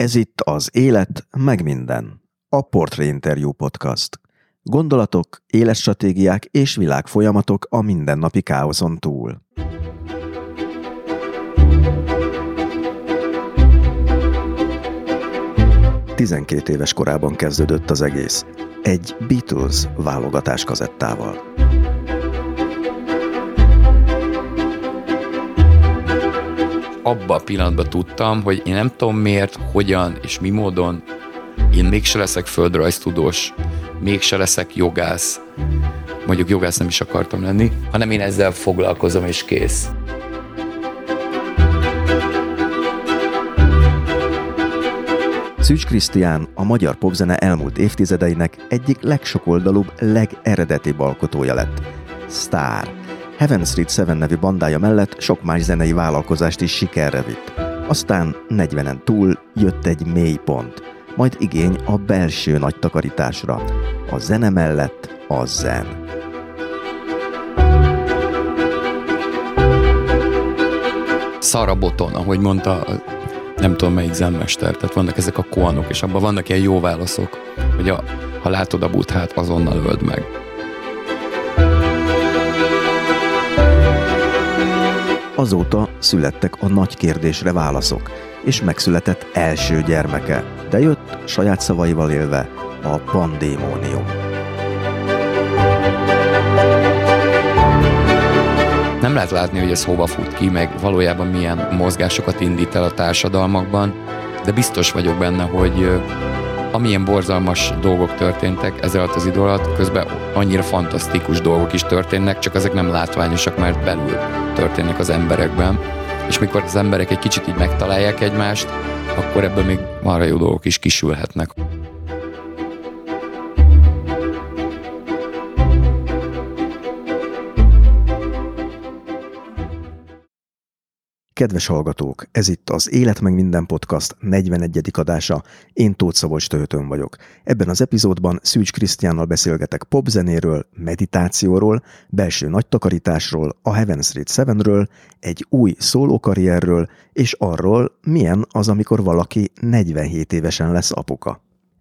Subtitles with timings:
[0.00, 2.22] Ez itt az Élet, meg minden.
[2.48, 4.20] A Portrait Interview Podcast.
[4.62, 9.42] Gondolatok, életstratégiák és világfolyamatok a mindennapi káoszon túl.
[16.14, 18.44] Tizenkét éves korában kezdődött az egész.
[18.82, 21.49] Egy Beatles válogatás kazettával.
[27.02, 31.02] Abban a pillanatban tudtam, hogy én nem tudom miért, hogyan és mi módon
[31.74, 33.54] én mégse leszek földrajztudós,
[34.00, 35.40] mégse leszek jogász,
[36.26, 39.88] mondjuk jogász nem is akartam lenni, hanem én ezzel foglalkozom és kész.
[45.58, 51.80] Szűcs Krisztián a magyar popzene elmúlt évtizedeinek egyik legsokoldalúbb, legeredetibb alkotója lett.
[52.26, 52.99] Sztár.
[53.40, 57.52] Heaven Street 7 nevű bandája mellett sok más zenei vállalkozást is sikerre vitt.
[57.88, 60.82] Aztán 40-en túl jött egy mély pont,
[61.16, 63.62] majd igény a belső nagy takarításra.
[64.10, 65.86] A zene mellett a zen.
[71.38, 72.86] Szaraboton, ahogy mondta,
[73.56, 77.38] nem tudom melyik zenmester, tehát vannak ezek a koanok, és abban vannak ilyen jó válaszok,
[77.76, 78.04] hogy a,
[78.42, 80.48] ha látod a buthát, azonnal öld meg.
[85.40, 88.10] Azóta születtek a nagy kérdésre válaszok,
[88.44, 92.48] és megszületett első gyermeke, de jött saját szavaival élve
[92.82, 94.04] a pandémónium.
[99.00, 102.94] Nem lehet látni, hogy ez hova fut ki, meg valójában milyen mozgásokat indít el a
[102.94, 103.94] társadalmakban,
[104.44, 106.00] de biztos vagyok benne, hogy
[106.72, 112.38] amilyen borzalmas dolgok történtek ez alatt az idő alatt, közben annyira fantasztikus dolgok is történnek,
[112.38, 114.18] csak ezek nem látványosak, mert belül
[114.54, 115.78] történnek az emberekben.
[116.28, 118.68] És mikor az emberek egy kicsit így megtalálják egymást,
[119.16, 121.50] akkor ebből még marha jó dolgok is kisülhetnek.
[131.40, 134.80] Kedves hallgatók, ez itt az Élet meg minden podcast 41.
[134.92, 135.42] adása.
[135.72, 137.16] Én Tóth Szabolcs Töltön vagyok.
[137.44, 144.86] Ebben az epizódban Szűcs Krisztiánnal beszélgetek popzenéről, meditációról, belső nagy takarításról, a Heaven Street 7-ről,
[145.20, 151.40] egy új szólókarrierről, és arról, milyen az, amikor valaki 47 évesen lesz apuka.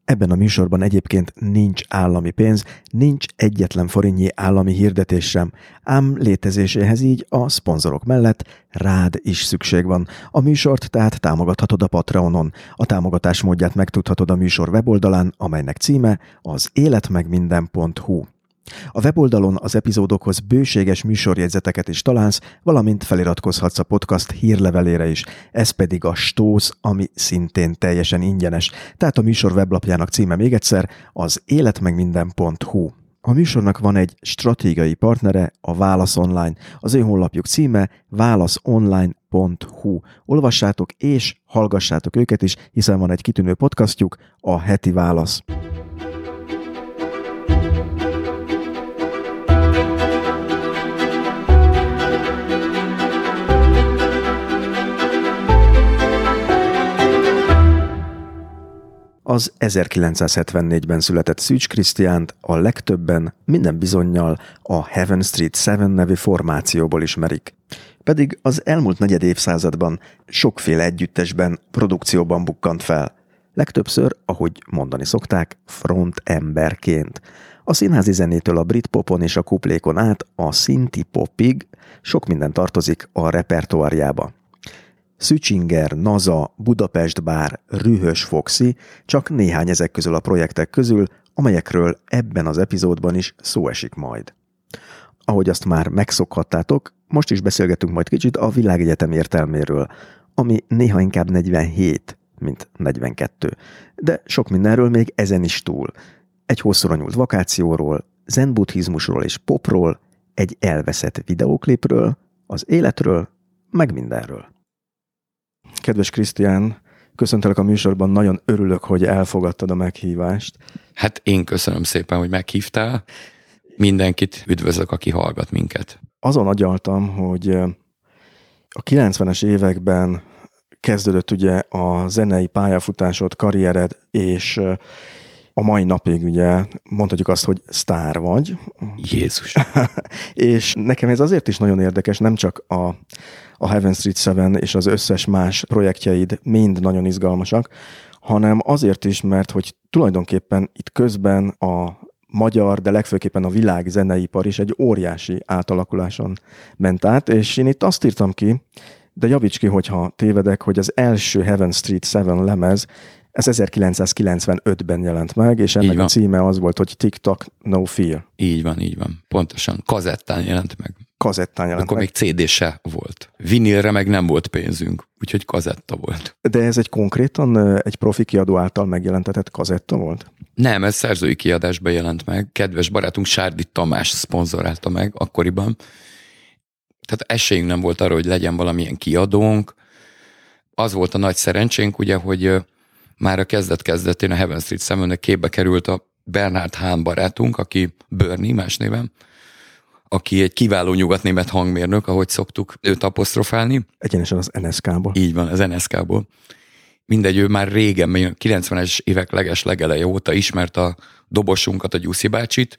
[0.09, 5.51] Ebben a műsorban egyébként nincs állami pénz, nincs egyetlen forintnyi állami hirdetés sem,
[5.83, 10.07] ám létezéséhez így a szponzorok mellett rád is szükség van.
[10.31, 12.53] A műsort tehát támogathatod a Patreonon.
[12.75, 18.23] A támogatás módját megtudhatod a műsor weboldalán, amelynek címe az életmegminden.hu.
[18.91, 25.69] A weboldalon az epizódokhoz bőséges műsorjegyzeteket is találsz, valamint feliratkozhatsz a podcast hírlevelére is, ez
[25.69, 28.71] pedig a Stósz, ami szintén teljesen ingyenes.
[28.97, 32.89] Tehát a műsor weblapjának címe még egyszer az életmegminden.hu.
[33.21, 36.53] A műsornak van egy stratégiai partnere, a Válasz Online.
[36.79, 39.99] Az ő honlapjuk címe válaszonline.hu.
[40.25, 45.43] Olvassátok és hallgassátok őket is, hiszen van egy kitűnő podcastjuk, a Heti Válasz.
[59.29, 67.01] Az 1974-ben született Szűcs Krisztiánt a legtöbben minden bizonyal a Heaven Street 7 nevű formációból
[67.01, 67.53] ismerik.
[68.03, 73.15] Pedig az elmúlt negyed évszázadban sokféle együttesben, produkcióban bukkant fel.
[73.53, 77.21] Legtöbbször, ahogy mondani szokták, front emberként.
[77.63, 81.67] A színházi zenétől a brit popon és a kuplékon át a szinti popig
[82.01, 84.31] sok minden tartozik a repertoárjába.
[85.19, 88.75] Szücsinger, NASA, Budapest Bár, Rühös Foxy
[89.05, 94.33] csak néhány ezek közül a projektek közül, amelyekről ebben az epizódban is szó esik majd.
[95.19, 99.87] Ahogy azt már megszokhattátok, most is beszélgetünk majd kicsit a világegyetem értelméről,
[100.33, 103.57] ami néha inkább 47, mint 42.
[103.95, 105.87] De sok mindenről még ezen is túl.
[106.45, 109.99] Egy hosszúra nyúlt vakációról, zen-buddhizmusról és popról,
[110.33, 112.17] egy elveszett videóklipről,
[112.47, 113.29] az életről,
[113.69, 114.57] meg mindenről.
[115.81, 116.81] Kedves Krisztián,
[117.15, 120.57] köszöntelek a műsorban, nagyon örülök, hogy elfogadtad a meghívást.
[120.93, 123.03] Hát én köszönöm szépen, hogy meghívtál.
[123.77, 125.99] Mindenkit üdvözlök, aki hallgat minket.
[126.19, 127.49] Azon agyaltam, hogy
[128.69, 130.21] a 90-es években
[130.79, 134.61] kezdődött ugye a zenei pályafutásod, karriered, és
[135.53, 138.57] a mai napig ugye mondhatjuk azt, hogy sztár vagy.
[138.95, 139.55] Jézus.
[140.33, 142.89] és nekem ez azért is nagyon érdekes, nem csak a,
[143.61, 147.69] a Heaven Street 7 és az összes más projektjeid mind nagyon izgalmasak,
[148.21, 154.45] hanem azért is, mert hogy tulajdonképpen itt közben a magyar, de legfőképpen a világ zeneipar
[154.45, 156.33] is egy óriási átalakuláson
[156.77, 158.61] ment át, és én itt azt írtam ki,
[159.13, 162.85] de javíts ki, hogyha tévedek, hogy az első Heaven Street 7 lemez
[163.31, 168.25] ez 1995-ben jelent meg, és ennek a címe az volt, hogy TikTok No Fear.
[168.35, 169.23] Így van, így van.
[169.27, 169.83] Pontosan.
[169.85, 171.08] Kazettán jelent meg.
[171.23, 172.11] Kazettán jelent Akkor meg.
[172.15, 173.31] még CD se volt.
[173.37, 176.37] Vinilre meg nem volt pénzünk, úgyhogy kazetta volt.
[176.41, 180.31] De ez egy konkrétan egy profi kiadó által megjelentetett kazetta volt?
[180.53, 182.47] Nem, ez szerzői kiadásban jelent meg.
[182.51, 185.75] Kedves barátunk Sárdi Tamás szponzorálta meg akkoriban.
[187.07, 189.73] Tehát esélyünk nem volt arra, hogy legyen valamilyen kiadónk.
[190.73, 192.55] Az volt a nagy szerencsénk, ugye, hogy
[193.17, 198.53] már a kezdet-kezdetén a Heaven Street Seven képbe került a Bernard Hahn barátunk, aki Bernie
[198.53, 199.11] más néven,
[200.09, 203.85] aki egy kiváló nyugatnémet hangmérnök, ahogy szoktuk őt apostrofálni.
[203.97, 205.11] Egyenesen az NSK-ból.
[205.15, 206.27] Így van, az NSK-ból.
[207.05, 210.95] Mindegy, ő már régen, 90-es évek leges legeleje óta ismert a
[211.27, 212.77] dobosunkat, a Gyuszi bácsit,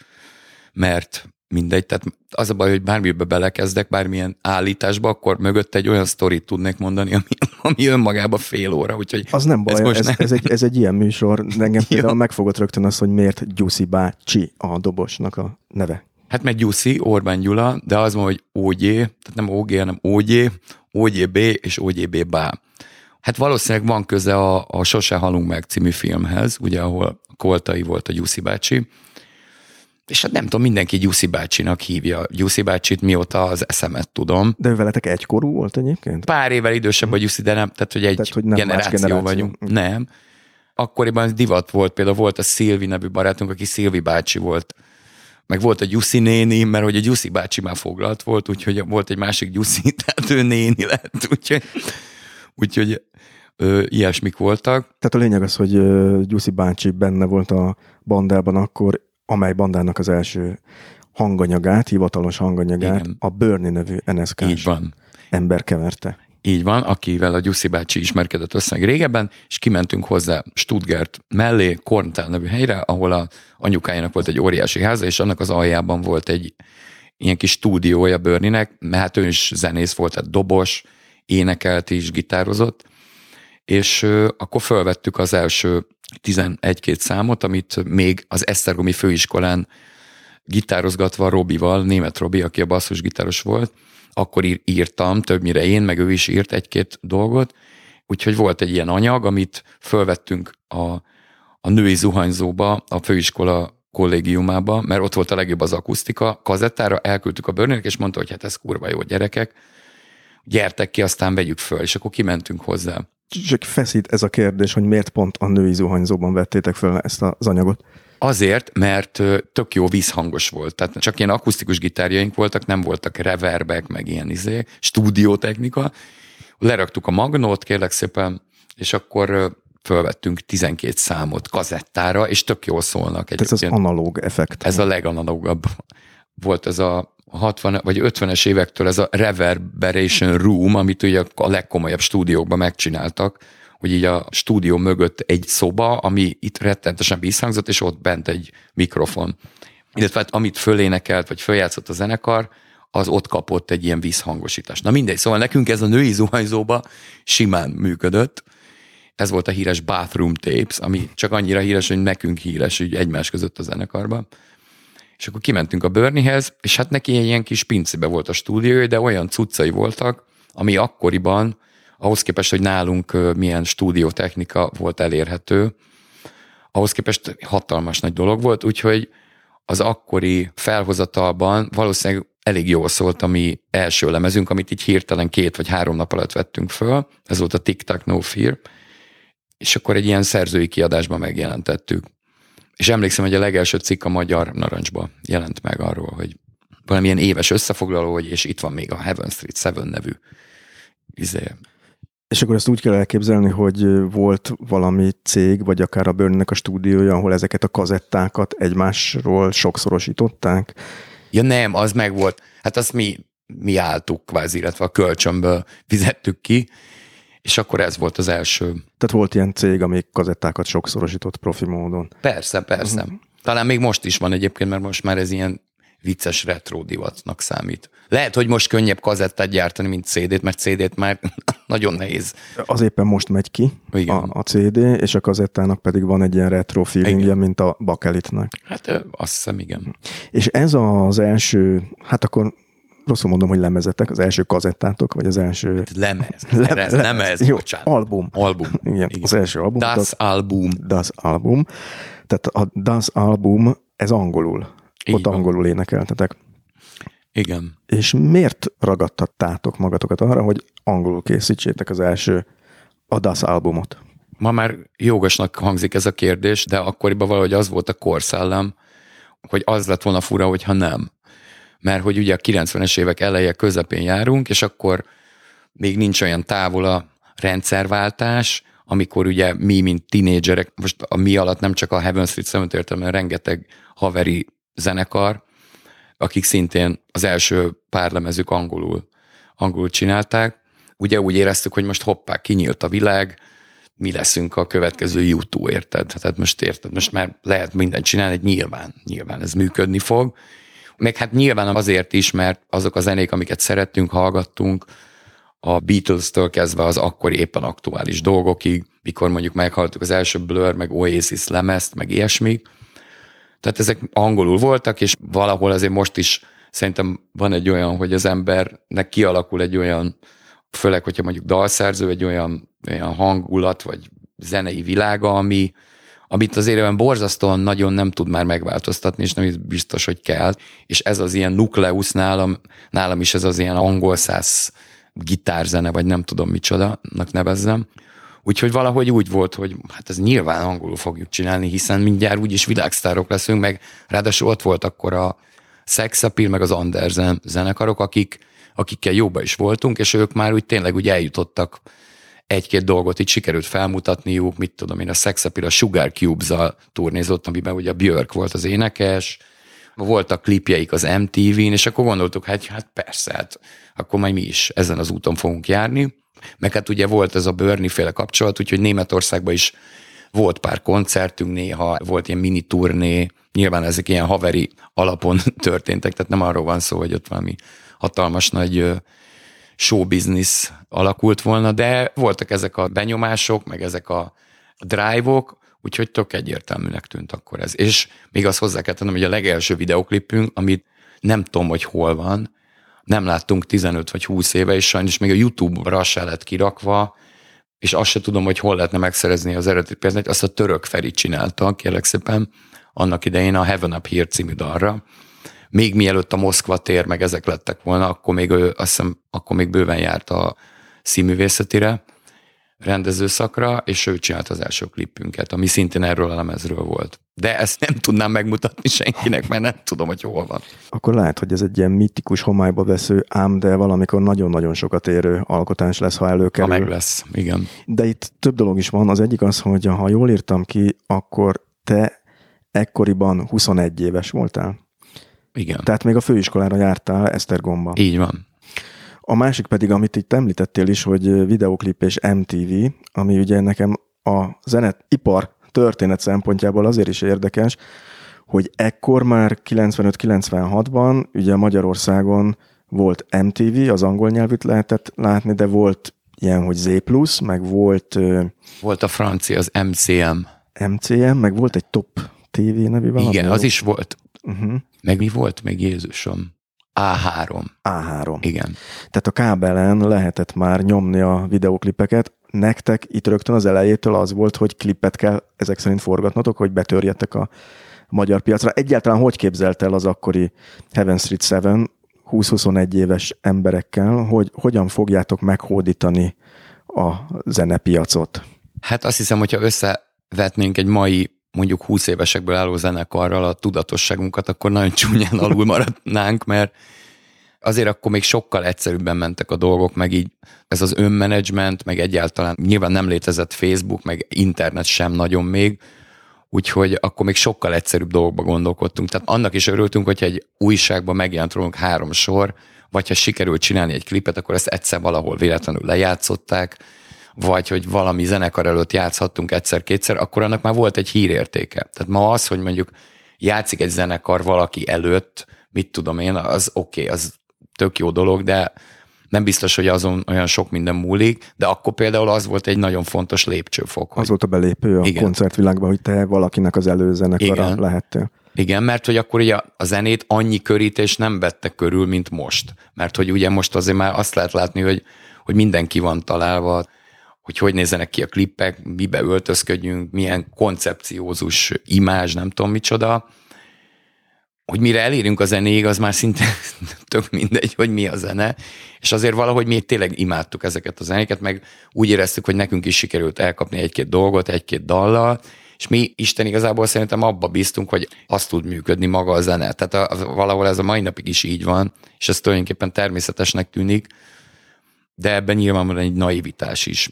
[0.72, 6.04] mert mindegy, tehát az a baj, hogy bármibe belekezdek, bármilyen állításba, akkor mögött egy olyan
[6.04, 7.24] sztorit tudnék mondani, ami,
[7.62, 9.26] ami önmagában fél óra, úgyhogy...
[9.30, 10.14] Az nem baj, ez, most ez, nem...
[10.18, 14.52] ez, egy, ez egy ilyen műsor, engem például megfogott rögtön az, hogy miért Gyuszi bácsi
[14.56, 16.09] a dobosnak a neve.
[16.30, 20.30] Hát meg Gyuszi, Orbán Gyula, de az van, hogy OG, tehát nem OG, hanem OG,
[20.92, 22.60] OGB és OGB bá.
[23.20, 28.08] Hát valószínűleg van köze a, a Sose halunk meg című filmhez, ugye, ahol Koltai volt
[28.08, 28.86] a Gyuszi bácsi,
[30.06, 32.22] és hát nem tudom, mindenki Gyuszi bácsinak hívja.
[32.28, 34.54] Gyuszi bácsit mióta az eszemet tudom.
[34.58, 36.24] De ő veletek egykorú volt egyébként?
[36.24, 39.22] Pár évvel idősebb a Gyuszi, de nem, tehát hogy egy tehát, hogy nem generáció, generáció
[39.22, 39.58] vagyunk.
[39.58, 40.08] Nem.
[40.74, 44.74] Akkoriban divat volt, például volt a Szilvi nevű barátunk, aki Szilvi bácsi volt.
[45.50, 49.10] Meg volt a Gyuszi néni, mert hogy a Gyuszi bácsi már foglalt volt, úgyhogy volt
[49.10, 51.62] egy másik Gyuszi, tehát ő néni lett, úgyhogy,
[52.54, 53.02] úgyhogy
[53.56, 54.82] ö, ilyesmik voltak.
[54.82, 55.70] Tehát a lényeg az, hogy
[56.26, 60.58] Gyuszi bácsi benne volt a bandában akkor, amely bandának az első
[61.12, 63.16] hanganyagát, hivatalos hanganyagát Igen.
[63.18, 63.96] a Bernie nevű
[64.64, 64.94] van.
[65.30, 66.18] ember keverte.
[66.42, 72.28] Így van, akivel a Gyuszi bácsi ismerkedett össze régebben, és kimentünk hozzá Stuttgart mellé, Korntál
[72.28, 73.28] nevű helyre, ahol a
[73.58, 76.54] anyukájának volt egy óriási háza, és annak az aljában volt egy
[77.16, 80.82] ilyen kis stúdiója Börninek, mert hát ő is zenész volt, tehát dobos,
[81.26, 82.84] énekelt is, gitározott,
[83.64, 84.02] és
[84.36, 85.86] akkor felvettük az első
[86.22, 89.68] 11-két számot, amit még az Esztergomi főiskolán
[90.44, 93.72] gitározgatva Robival, német Robi, aki a basszusgitáros volt,
[94.12, 97.54] akkor írtam, többnyire én, meg ő is írt egy-két dolgot,
[98.06, 100.86] úgyhogy volt egy ilyen anyag, amit fölvettünk a,
[101.60, 107.46] a női zuhanyzóba, a főiskola kollégiumába, mert ott volt a legjobb az akusztika, kazettára elküldtük
[107.46, 109.52] a bőrnének, és mondta, hogy hát ez kurva jó gyerekek,
[110.44, 113.00] gyertek ki, aztán vegyük föl, és akkor kimentünk hozzá.
[113.46, 117.46] Csak feszít ez a kérdés, hogy miért pont a női zuhanyzóban vettétek fel ezt az
[117.46, 117.84] anyagot?
[118.22, 119.22] Azért, mert
[119.52, 120.74] tök jó vízhangos volt.
[120.74, 125.92] Tehát csak ilyen akusztikus gitárjaink voltak, nem voltak reverbek, meg ilyen izé, stúdiótechnika.
[126.58, 128.42] Leraktuk a magnót, kérlek szépen,
[128.76, 133.40] és akkor fölvettünk 12 számot kazettára, és tök jól szólnak.
[133.40, 134.62] Ez az analóg effekt.
[134.62, 135.62] Ez a leganalógabb.
[136.34, 142.00] Volt ez a 60 vagy 50-es évektől ez a Reverberation Room, amit ugye a legkomolyabb
[142.00, 143.38] stúdiókban megcsináltak,
[143.80, 148.52] hogy így a stúdió mögött egy szoba, ami itt rettentesen visszhangzott, és ott bent egy
[148.74, 149.36] mikrofon.
[149.94, 152.48] Illetve hát, amit fölénekelt, vagy följátszott a zenekar,
[152.90, 154.84] az ott kapott egy ilyen vízhangosítást.
[154.84, 156.82] Na mindegy, szóval nekünk ez a női zuhanyzóba
[157.24, 158.44] simán működött.
[159.14, 163.30] Ez volt a híres Bathroom Tapes, ami csak annyira híres, hogy nekünk híres, hogy egymás
[163.30, 164.26] között a zenekarban.
[165.18, 169.00] És akkor kimentünk a Berniehez, és hát neki ilyen kis pincébe volt a stúdiója, de
[169.00, 171.58] olyan cuccai voltak, ami akkoriban,
[172.00, 175.74] ahhoz képest, hogy nálunk milyen stúdiótechnika volt elérhető,
[176.70, 179.08] ahhoz képest hatalmas nagy dolog volt, úgyhogy
[179.64, 185.56] az akkori felhozatalban valószínűleg elég jól szólt a mi első lemezünk, amit így hirtelen két
[185.56, 188.60] vagy három nap alatt vettünk föl, ez volt a TikTok No Fear,
[189.58, 192.04] és akkor egy ilyen szerzői kiadásban megjelentettük.
[192.76, 196.36] És emlékszem, hogy a legelső cikk a Magyar Narancsba jelent meg arról, hogy
[196.84, 200.10] valamilyen éves összefoglaló, hogy és itt van még a Heaven Street 7 nevű
[201.14, 201.44] izé.
[202.30, 206.54] És akkor ezt úgy kell elképzelni, hogy volt valami cég, vagy akár a Burnnek a
[206.54, 210.74] stúdiója, ahol ezeket a kazettákat egymásról sokszorosították?
[211.30, 212.42] Ja nem, az meg volt.
[212.62, 216.68] Hát azt mi, mi álltuk kvázi, illetve a kölcsönből fizettük ki,
[217.42, 218.72] és akkor ez volt az első.
[218.72, 222.08] Tehát volt ilyen cég, ami kazettákat sokszorosított profi módon.
[222.20, 223.02] Persze, persze.
[223.02, 223.18] Uh-huh.
[223.42, 225.60] Talán még most is van egyébként, mert most már ez ilyen
[226.02, 227.90] vicces retro divatnak számít.
[228.08, 231.20] Lehet, hogy most könnyebb kazettát gyártani, mint CD-t, mert CD-t már
[231.66, 232.34] nagyon nehéz.
[232.66, 234.16] Az éppen most megy ki Igen.
[234.16, 237.38] a, a CD, és a kazettának pedig van egy ilyen retro feelingje, Igen.
[237.38, 238.52] mint a bakelitnek.
[238.64, 239.96] Hát azt hiszem, igen.
[240.30, 242.54] És ez az első, hát akkor
[243.06, 245.82] rosszul mondom, hogy lemezetek, az első kazettátok, vagy az első...
[245.96, 246.46] Lemez.
[246.68, 247.86] Lemez, lemez Jó, bocsánat.
[247.86, 248.28] album.
[248.32, 248.68] Album.
[248.82, 249.22] Igen, Igen.
[249.22, 249.78] az első album.
[249.78, 250.70] Das Album.
[250.86, 251.64] Das Album.
[252.26, 254.66] Tehát a Das Album, ez angolul.
[255.06, 255.34] Így Ott van.
[255.34, 256.36] angolul énekeltetek.
[257.32, 257.78] Igen.
[257.86, 262.46] És miért ragadtattátok magatokat arra, hogy angolul készítsétek az első
[263.06, 263.98] a Das albumot?
[264.38, 268.74] Ma már jogosnak hangzik ez a kérdés, de akkoriban valahogy az volt a korszellem,
[269.48, 271.10] hogy az lett volna fura, hogyha nem.
[271.80, 275.04] Mert hogy ugye a 90-es évek eleje közepén járunk, és akkor
[275.72, 281.60] még nincs olyan távol a rendszerváltás, amikor ugye mi, mint tinédzserek, most a mi alatt
[281.60, 285.42] nem csak a Heaven Street Cemetery hanem rengeteg haveri zenekar,
[286.16, 289.08] akik szintén az első pár lemezük angolul,
[289.56, 290.58] angolul csinálták.
[290.96, 293.38] Ugye úgy éreztük, hogy most hoppá, kinyílt a világ,
[293.94, 296.06] mi leszünk a következő YouTube, érted?
[296.06, 300.34] Tehát most érted, most már lehet mindent csinálni, nyilván, nyilván ez működni fog.
[300.96, 304.84] Meg hát nyilván azért is, mert azok a zenék, amiket szerettünk, hallgattunk,
[305.60, 310.92] a Beatles-től kezdve az akkori éppen aktuális dolgokig, mikor mondjuk meghallottuk az első Blur, meg
[310.92, 312.60] Oasis lemezt, meg ilyesmi.
[313.60, 318.24] Tehát ezek angolul voltak, és valahol azért most is szerintem van egy olyan, hogy az
[318.24, 320.18] embernek kialakul egy olyan,
[320.70, 325.72] főleg, hogyha mondjuk dalszerző, egy olyan, olyan hangulat, vagy zenei világa, ami,
[326.28, 330.52] amit azért olyan borzasztóan nagyon nem tud már megváltoztatni, és nem is biztos, hogy kell.
[330.86, 334.72] És ez az ilyen nukleusz nálam, nálam is ez az ilyen angol száz
[335.12, 337.86] gitárzene, vagy nem tudom micsoda-nak nevezzem.
[338.42, 343.30] Úgyhogy valahogy úgy volt, hogy hát ez nyilván angolul fogjuk csinálni, hiszen mindjárt úgyis világsztárok
[343.30, 345.36] leszünk, meg ráadásul ott volt akkor a
[345.84, 348.38] Sex Appeal, meg az Andersen zenekarok, akik,
[348.74, 351.80] akikkel jóba is voltunk, és ők már úgy tényleg úgy eljutottak
[352.46, 357.46] egy-két dolgot itt sikerült felmutatniuk, mit tudom én, a Sex Appeal a Sugar Cubes-zal turnézott,
[357.46, 359.38] amiben ugye a Björk volt az énekes,
[359.94, 363.60] voltak klipjeik az MTV-n, és akkor gondoltuk, hát, hát persze, hát
[363.96, 366.14] akkor majd mi is ezen az úton fogunk járni.
[366.58, 369.72] Meg hát ugye volt ez a Bernie féle kapcsolat, úgyhogy Németországban is
[370.30, 376.30] volt pár koncertünk néha, volt ilyen mini turné, nyilván ezek ilyen haveri alapon történtek, tehát
[376.30, 377.54] nem arról van szó, hogy ott valami
[377.98, 378.94] hatalmas nagy ö,
[379.76, 384.32] show business alakult volna, de voltak ezek a benyomások, meg ezek a
[384.78, 387.78] drive-ok, úgyhogy tök egyértelműnek tűnt akkor ez.
[387.78, 390.84] És még azt hozzá kell tennem, hogy a legelső videoklipünk, amit
[391.20, 392.54] nem tudom, hogy hol van,
[393.10, 397.16] nem láttunk 15 vagy 20 éve, és sajnos még a YouTube-ra se lett kirakva,
[397.78, 401.10] és azt se tudom, hogy hol lehetne megszerezni az eredeti pénzt, azt a török Feri
[401.10, 402.50] csinálta, kérlek szépen,
[402.92, 405.04] annak idején a Heaven Up Here című dalra.
[405.70, 409.56] Még mielőtt a Moszkva tér, meg ezek lettek volna, akkor még, ő, azt hiszem, akkor
[409.56, 410.56] még bőven járt a
[411.02, 412.04] színművészetire,
[412.84, 417.20] rendezőszakra, és ő csinált az első klipünket, ami szintén erről a lemezről volt.
[417.34, 420.60] De ezt nem tudnám megmutatni senkinek, mert nem tudom, hogy hol van.
[420.88, 425.42] Akkor lehet, hogy ez egy ilyen mitikus homályba vesző, ám de valamikor nagyon-nagyon sokat érő
[425.46, 426.68] alkotás lesz, ha Ha előkerül.
[426.70, 427.68] meg lesz, igen.
[427.86, 429.08] De itt több dolog is van.
[429.08, 432.22] Az egyik az, hogy ha jól írtam ki, akkor te
[432.70, 434.78] ekkoriban 21 éves voltál.
[435.52, 435.80] Igen.
[435.84, 437.92] Tehát még a főiskolára jártál Esztergomba.
[437.96, 438.46] Így van.
[439.30, 442.72] A másik pedig, amit itt említettél is, hogy videoklip és MTV,
[443.12, 447.76] ami ugye nekem a zenepipar történet szempontjából azért is érdekes,
[448.46, 452.56] hogy ekkor már 95-96-ban ugye Magyarországon
[452.88, 456.88] volt MTV, az angol nyelvűt lehetett látni, de volt ilyen, hogy Z+,
[457.44, 458.18] meg volt
[458.80, 460.38] Volt a francia, az MCM.
[460.86, 462.20] MCM, meg volt egy Top
[462.50, 463.30] TV nevű valami.
[463.30, 464.16] Igen, az is volt.
[464.42, 464.74] Uh-huh.
[465.02, 466.58] Meg mi volt még Jézusom?
[466.94, 467.64] A3.
[467.82, 468.38] A3.
[468.40, 468.76] Igen.
[468.96, 472.32] Tehát a kábelen lehetett már nyomni a videoklipeket.
[472.50, 477.34] Nektek itt rögtön az elejétől az volt, hogy klipet kell ezek szerint forgatnotok, hogy betörjetek
[477.34, 477.48] a
[478.08, 478.70] magyar piacra.
[478.70, 480.52] Egyáltalán hogy képzelt el az akkori
[480.92, 481.90] Heaven Street 7
[482.30, 486.36] 20-21 éves emberekkel, hogy hogyan fogjátok meghódítani
[486.86, 487.12] a
[487.44, 488.42] zenepiacot?
[488.80, 494.70] Hát azt hiszem, hogyha összevetnénk egy mai mondjuk 20 évesekből álló zenekarral a tudatosságunkat, akkor
[494.70, 496.74] nagyon csúnyán alul maradnánk, mert
[497.60, 500.28] azért akkor még sokkal egyszerűbben mentek a dolgok, meg így
[500.68, 505.78] ez az önmenedzsment, meg egyáltalán nyilván nem létezett Facebook, meg internet sem nagyon még,
[506.48, 509.08] úgyhogy akkor még sokkal egyszerűbb dolgokba gondolkodtunk.
[509.08, 512.54] Tehát annak is örültünk, hogyha egy újságban megjelent rólunk három sor,
[512.90, 516.78] vagy ha sikerült csinálni egy klipet, akkor ezt egyszer valahol véletlenül lejátszották,
[517.34, 521.88] vagy hogy valami zenekar előtt játszhattunk egyszer-kétszer, akkor annak már volt egy hírértéke.
[521.92, 522.90] Tehát ma az, hogy mondjuk
[523.38, 527.34] játszik egy zenekar valaki előtt, mit tudom én, az oké, okay, az
[527.76, 528.72] tök jó dolog, de
[529.28, 533.02] nem biztos, hogy azon olyan sok minden múlik, de akkor például az volt egy nagyon
[533.02, 534.16] fontos lépcsőfok.
[534.16, 535.22] Az volt a belépő a Igen.
[535.22, 538.30] koncertvilágban, hogy te valakinek az előzenekara lehettél.
[538.54, 542.74] Igen, mert hogy akkor ugye a zenét annyi körítés nem vette körül, mint most.
[542.94, 545.02] Mert hogy ugye most azért már azt lehet látni, hogy,
[545.44, 546.84] hogy mindenki van találva,
[547.50, 553.28] hogy hogy nézzenek ki a klippek, mibe öltözködjünk, milyen koncepciózus imázs, nem tudom micsoda.
[554.64, 556.44] Hogy mire elérünk a zenéig, az már szinte
[557.12, 558.56] tök mindegy, hogy mi a zene.
[559.00, 562.96] És azért valahogy mi tényleg imádtuk ezeket a zenéket, meg úgy éreztük, hogy nekünk is
[562.96, 565.40] sikerült elkapni egy-két dolgot, egy-két dallal,
[565.78, 569.72] és mi Isten igazából szerintem abba bíztunk, hogy azt tud működni maga a zene.
[569.72, 574.06] Tehát a, valahol ez a mai napig is így van, és ez tulajdonképpen természetesnek tűnik,
[575.14, 577.10] de ebben nyilván van egy naivitás is.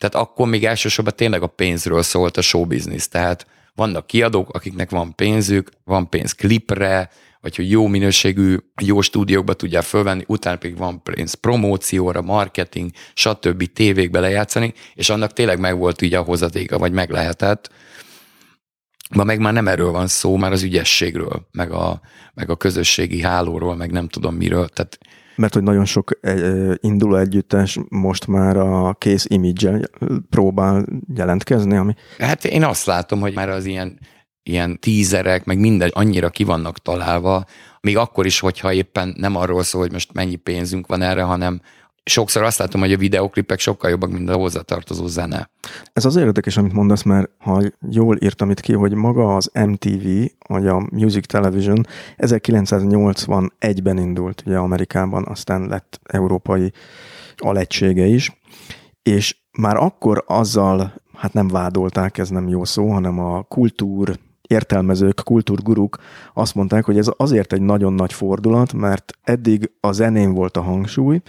[0.00, 5.14] Tehát akkor még elsősorban tényleg a pénzről szólt a showbiznisz, tehát vannak kiadók, akiknek van
[5.14, 11.02] pénzük, van pénz klipre, vagy hogy jó minőségű, jó stúdiókba tudják fölvenni, utána pedig van
[11.02, 13.72] pénz promócióra, marketing, stb.
[13.72, 17.70] tévékbe lejátszani, és annak tényleg meg volt így a hozatéka, vagy meg lehetett.
[19.14, 22.00] Ma meg már nem erről van szó, már az ügyességről, meg a,
[22.34, 24.68] meg a közösségi hálóról, meg nem tudom miről.
[24.68, 24.98] Tehát
[25.36, 26.18] mert hogy nagyon sok
[26.76, 29.80] induló együttes most már a kész image
[30.30, 30.84] próbál
[31.14, 31.94] jelentkezni, ami...
[32.18, 33.98] Hát én azt látom, hogy már az ilyen,
[34.42, 37.44] ilyen tízerek, meg minden annyira ki vannak találva,
[37.80, 41.60] még akkor is, hogyha éppen nem arról szól, hogy most mennyi pénzünk van erre, hanem
[42.10, 45.50] sokszor azt látom, hogy a videoklipek sokkal jobbak, mint a hozzátartozó zene.
[45.92, 50.06] Ez az érdekes, amit mondasz, mert ha jól írtam itt ki, hogy maga az MTV,
[50.48, 51.86] vagy a Music Television
[52.16, 56.72] 1981-ben indult ugye Amerikában, aztán lett európai
[57.36, 58.40] alegysége is,
[59.02, 64.18] és már akkor azzal, hát nem vádolták, ez nem jó szó, hanem a kultúr
[64.50, 65.96] értelmezők, kultúrguruk
[66.34, 70.62] azt mondták, hogy ez azért egy nagyon nagy fordulat, mert eddig a zenén volt a
[70.62, 71.20] hangsúly,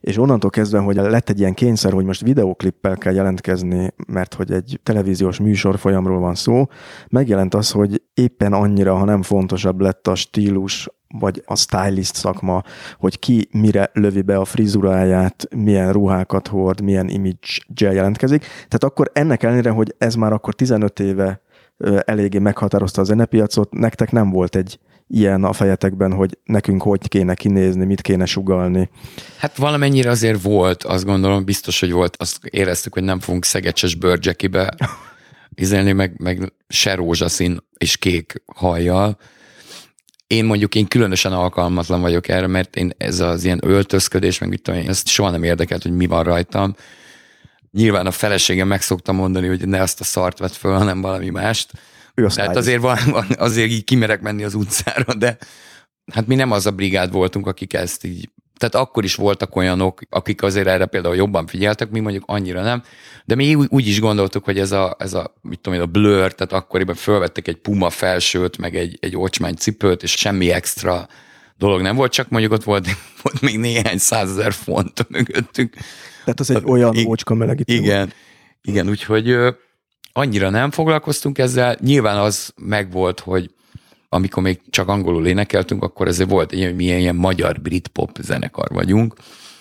[0.00, 4.52] és onnantól kezdve, hogy lett egy ilyen kényszer, hogy most videoklippel kell jelentkezni, mert hogy
[4.52, 6.66] egy televíziós műsor folyamról van szó,
[7.08, 12.62] megjelent az, hogy éppen annyira, ha nem fontosabb lett a stílus, vagy a stylist szakma,
[12.98, 17.48] hogy ki mire lövi be a frizuráját, milyen ruhákat hord, milyen image
[17.80, 18.40] jelentkezik.
[18.40, 21.40] Tehát akkor ennek ellenére, hogy ez már akkor 15 éve
[22.04, 27.34] eléggé meghatározta a zenepiacot, nektek nem volt egy ilyen a fejetekben, hogy nekünk hogy kéne
[27.34, 28.90] kinézni, mit kéne sugalni?
[29.36, 32.16] Hát valamennyire azért volt, azt gondolom, biztos, hogy volt.
[32.18, 34.74] Azt éreztük, hogy nem fogunk szegecses bőrcsekibe
[35.54, 39.18] izelni, meg, meg se rózsaszín és kék hajjal.
[40.26, 44.62] Én mondjuk én különösen alkalmatlan vagyok erre, mert én ez az ilyen öltözködés, meg mit
[44.62, 46.74] tudom én, ezt soha nem érdekelt, hogy mi van rajtam.
[47.72, 51.30] Nyilván a feleségem meg szokta mondani, hogy ne azt a szart vett föl, hanem valami
[51.30, 51.70] mást
[52.16, 55.36] ő a Tehát azért, van, van, azért így kimerek menni az utcára, de
[56.12, 60.00] hát mi nem az a brigád voltunk, akik ezt így tehát akkor is voltak olyanok,
[60.10, 62.82] akik azért erre például jobban figyeltek, mi mondjuk annyira nem,
[63.24, 65.90] de mi úgy, úgy is gondoltuk, hogy ez a, ez a, mit tudom én, a
[65.90, 71.08] blur, tehát akkoriban fölvettek egy puma felsőt, meg egy, egy ocsmány cipőt, és semmi extra
[71.58, 72.86] dolog nem volt, csak mondjuk ott volt,
[73.22, 75.74] volt még néhány százezer font mögöttünk.
[76.24, 77.74] Tehát az egy olyan ócska melegítő.
[77.74, 78.12] Igen,
[78.62, 79.36] igen, úgyhogy
[80.16, 81.76] annyira nem foglalkoztunk ezzel.
[81.80, 83.50] Nyilván az megvolt, hogy
[84.08, 88.68] amikor még csak angolul énekeltünk, akkor ezért volt egy, hogy milyen ilyen magyar brit-pop zenekar
[88.68, 89.14] vagyunk.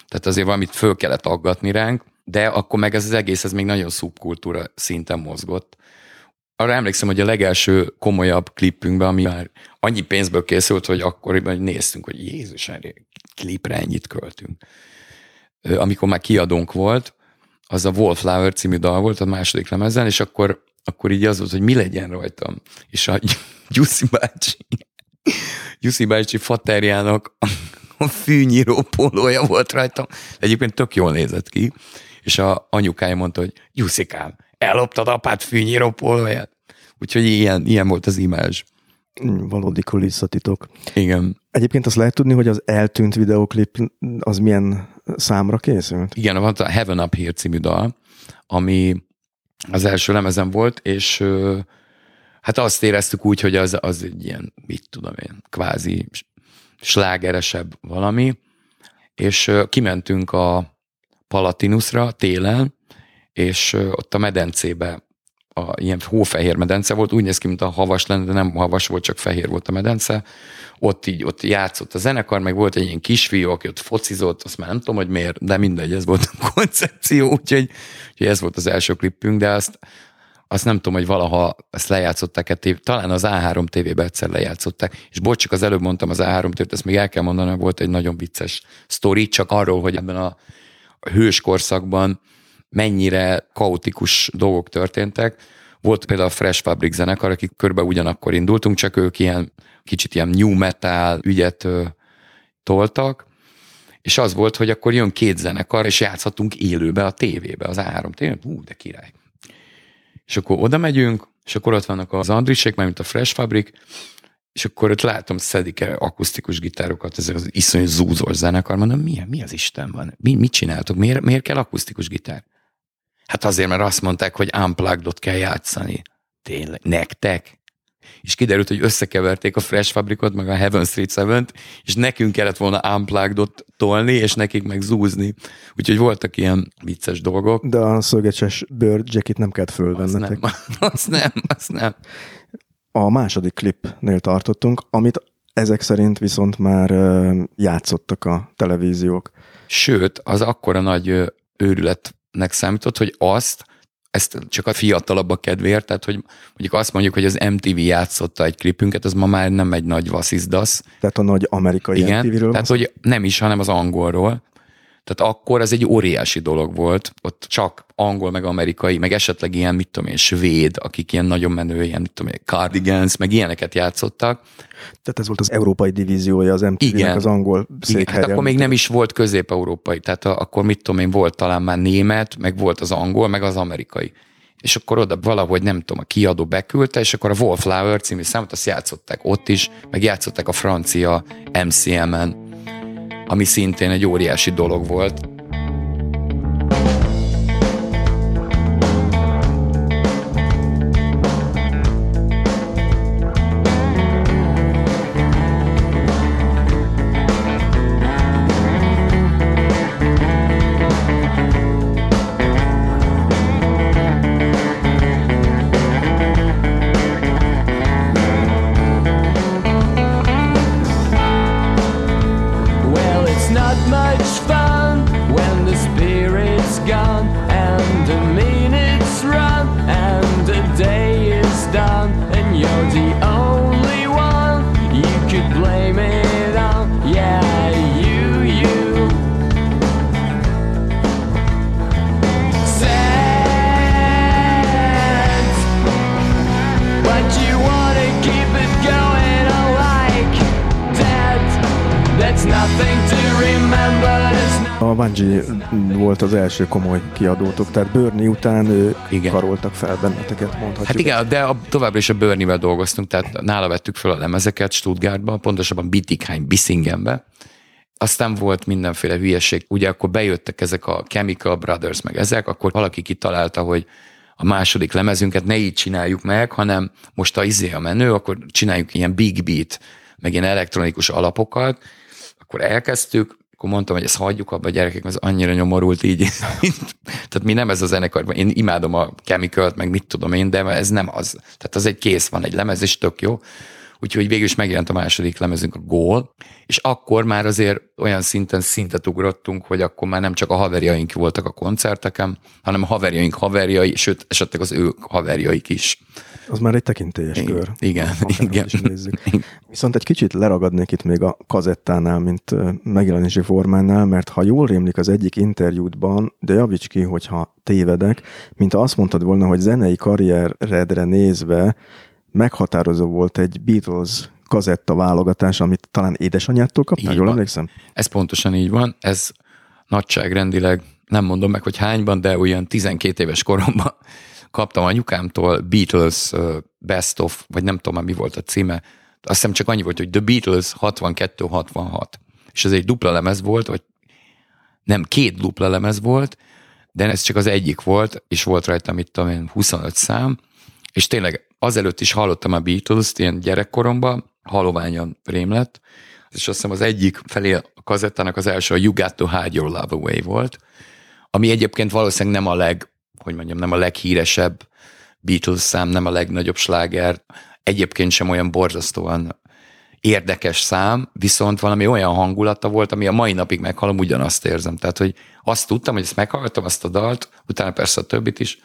[0.08, 3.66] Tehát azért valamit föl kellett aggatni ránk, de akkor meg ez az egész, ez még
[3.66, 5.78] nagyon szubkultúra szinten mozgott.
[6.56, 12.06] Arra emlékszem, hogy a legelső komolyabb klippünkben, ami már annyi pénzből készült, hogy akkoriban néztünk,
[12.06, 12.72] hogy Jézus,
[13.36, 14.64] klipre ennyit költünk.
[15.62, 17.14] Amikor már kiadónk volt,
[17.68, 21.52] az a Wallflower című dal volt a második lemezen, és akkor, akkor így az volt,
[21.52, 22.62] hogy mi legyen rajtam.
[22.90, 23.20] És a
[23.70, 24.58] Gyuszi bácsi,
[25.80, 27.38] Gyuszi bácsi faterjának
[27.98, 30.06] a fűnyíró pólója volt rajtam.
[30.40, 31.72] Egyébként tök jól nézett ki,
[32.22, 36.50] és a anyukája mondta, hogy Jusszikám, elloptad apát fűnyíró pólóját.
[37.00, 38.64] Úgyhogy ilyen, ilyen volt az imázs.
[39.24, 40.68] Valódi kulisszatitok.
[40.94, 41.42] Igen.
[41.52, 43.78] Egyébként azt lehet tudni, hogy az eltűnt videoklip
[44.20, 46.16] az milyen számra készült?
[46.16, 47.96] Igen, van a Heaven Up Here című dal,
[48.48, 49.04] ami
[49.72, 51.24] az első lemezen volt, és
[52.42, 56.08] hát azt éreztük úgy, hogy az, az egy ilyen, mit tudom én, kvázi
[56.82, 58.40] slágeresebb valami,
[59.16, 60.78] és kimentünk a
[61.28, 62.74] Palatinusra télen,
[63.34, 65.04] és ott a medencébe
[65.58, 68.88] a ilyen hófehér medence volt, úgy néz ki, mint a havas lenne, de nem havas
[68.88, 70.24] volt, csak fehér volt a medence.
[70.80, 74.58] Ott így, ott játszott a zenekar, meg volt egy ilyen kisfiú, aki ott focizott, azt
[74.58, 77.70] már nem tudom, hogy miért, de mindegy, ez volt a koncepció, úgyhogy,
[78.12, 79.80] úgyhogy ez volt az első klippünk, de azt
[80.48, 85.20] azt nem tudom, hogy valaha ezt lejátszották-e, tév, talán az A3 TV-be egyszer lejátszották, és
[85.20, 87.90] bocs, csak az előbb mondtam az A3 tv ezt még el kell mondanom, volt egy
[87.90, 90.38] nagyon vicces sztori, csak arról, hogy ebben a
[91.12, 92.20] hős korszakban
[92.70, 95.42] mennyire kaotikus dolgok történtek.
[95.86, 99.52] Volt például a Fresh Fabric zenekar, akik körbe ugyanakkor indultunk, csak ők ilyen
[99.84, 101.84] kicsit ilyen new metal ügyet ö,
[102.64, 103.26] toltak,
[104.02, 108.14] és az volt, hogy akkor jön két zenekar, és játszhatunk élőbe a tévébe, az A3
[108.14, 108.40] tévében.
[108.44, 109.12] Hú, de király.
[110.26, 113.70] És akkor oda megyünk, és akkor ott vannak az Andrisék, mint a Fresh Fabric,
[114.54, 119.22] és akkor ott látom, szedik el akusztikus gitárokat, ezek az iszonyú zúzós zenekar, mondom, mi,
[119.28, 120.14] mi az Isten van?
[120.18, 120.96] Mi, mit csináltok?
[120.96, 122.44] Miért, miért kell akusztikus gitár?
[123.28, 126.02] Hát azért, mert azt mondták, hogy unplugged kell játszani.
[126.42, 127.60] Tényleg, nektek?
[128.22, 132.58] És kiderült, hogy összekeverték a Fresh Fabricot, meg a Heaven Street 7 és nekünk kellett
[132.58, 135.34] volna unplugged tolni, és nekik meg zúzni.
[135.78, 137.66] Úgyhogy voltak ilyen vicces dolgok.
[137.66, 140.38] De a szögecses bőr jacket nem kellett fölvennetek.
[140.42, 141.96] Azt nem, azt nem, azt nem.
[142.92, 146.90] A második klipnél tartottunk, amit ezek szerint viszont már
[147.56, 149.32] játszottak a televíziók.
[149.68, 151.34] Sőt, az akkora nagy
[152.36, 153.66] őrületnek számított, hogy azt
[154.12, 158.56] ezt csak a fiatalabbak kedvéért, tehát hogy mondjuk azt mondjuk, hogy az MTV játszotta egy
[158.56, 160.84] klipünket, az ma már nem egy nagy vasszizdasz.
[161.00, 164.42] Tehát a nagy amerikai Igen, MTV-ről tehát hogy nem is, hanem az angolról.
[165.06, 169.76] Tehát akkor ez egy óriási dolog volt, ott csak angol, meg amerikai, meg esetleg ilyen,
[169.76, 173.76] mit tudom én, svéd, akik ilyen nagyon menő, ilyen, mit tudom én, cardigans, meg ilyeneket
[173.76, 174.42] játszottak.
[175.02, 178.02] Tehát ez volt az európai divíziója az MTV-nek, az angol székhelye.
[178.10, 181.62] Igen, hát akkor még nem is volt közép-európai, tehát akkor mit tudom én, volt talán
[181.62, 184.12] már német, meg volt az angol, meg az amerikai.
[184.62, 188.52] És akkor oda valahogy, nem tudom, a kiadó beküldte, és akkor a Wallflower című számot
[188.52, 191.24] azt játszották ott is, meg játszották a francia
[191.66, 192.45] MCM-en,
[193.28, 195.35] ami szintén egy óriási dolog volt.
[256.20, 259.32] Volt az első komoly kiadótok, tehát Börni után ő igen.
[259.32, 260.88] karoltak fel benneteket, mondhatjuk.
[260.88, 264.72] Hát igen, de a, továbbra is a Börnivel dolgoztunk, tehát nála vettük fel a lemezeket
[264.72, 267.26] Stuttgartban, pontosabban Bittigheim, Bissingenbe.
[267.98, 269.66] Aztán volt mindenféle hülyeség.
[269.68, 273.86] Ugye akkor bejöttek ezek a Chemical Brothers, meg ezek, akkor valaki kitalálta, hogy
[274.36, 278.94] a második lemezünket ne így csináljuk meg, hanem most a izé a menő, akkor csináljuk
[278.94, 279.80] ilyen big beat,
[280.18, 281.84] meg ilyen elektronikus alapokat,
[282.40, 286.18] akkor elkezdtük, akkor mondtam, hogy ezt hagyjuk abba a gyerekek, az annyira nyomorult így.
[287.30, 290.66] Tehát mi nem ez a zenekar, én imádom a chemical meg mit tudom én, de
[290.66, 291.32] ez nem az.
[291.32, 293.40] Tehát az egy kész van, egy lemez, és tök jó.
[294.06, 296.34] Úgyhogy végül is megjelent a második lemezünk, a Gól,
[296.66, 301.14] és akkor már azért olyan szinten szintet ugrottunk, hogy akkor már nem csak a haverjaink
[301.14, 306.04] voltak a koncerteken, hanem a haverjaink haverjai, sőt, esetleg az ő haverjaik is.
[306.50, 307.72] Az már egy tekintélyes kör.
[307.80, 308.68] Igen, igen.
[309.70, 314.98] Viszont egy kicsit leragadnék itt még a kazettánál, mint megjelenési formánál, mert ha jól rémlik
[314.98, 318.22] az egyik interjútban, de javíts ki, hogyha tévedek,
[318.56, 321.76] mint azt mondtad volna, hogy zenei karrieredre nézve
[322.36, 327.70] meghatározó volt egy Beatles kazetta válogatás, amit talán édesanyától kaptál, jól emlékszem?
[327.94, 329.32] Ez pontosan így van, ez
[329.88, 333.94] nagyságrendileg nem mondom meg, hogy hányban, de olyan 12 éves koromban
[334.52, 336.32] kaptam anyukámtól Beatles
[336.78, 338.82] Best of, vagy nem tudom mi volt a címe,
[339.22, 342.02] azt hiszem csak annyi volt, hogy The Beatles 62-66.
[342.52, 343.82] És ez egy dupla lemez volt, vagy
[344.84, 346.38] nem, két dupla lemez volt,
[346.92, 350.38] de ez csak az egyik volt, és volt rajta, mit tudom én, 25 szám,
[350.96, 355.80] és tényleg azelőtt is hallottam a Beatles-t ilyen gyerekkoromban, haloványan rém lett,
[356.30, 359.50] és azt hiszem az egyik felé a kazettának az első a You Got to Hide
[359.52, 360.58] Your Love Away volt,
[361.30, 364.68] ami egyébként valószínűleg nem a leg, hogy mondjam, nem a leghíresebb
[365.20, 367.24] Beatles szám, nem a legnagyobb sláger,
[367.64, 369.40] egyébként sem olyan borzasztóan
[370.00, 374.76] érdekes szám, viszont valami olyan hangulata volt, ami a mai napig meghallom, ugyanazt érzem.
[374.76, 378.60] Tehát, hogy azt tudtam, hogy ezt meghallgattam, azt a dalt, utána persze a többit is,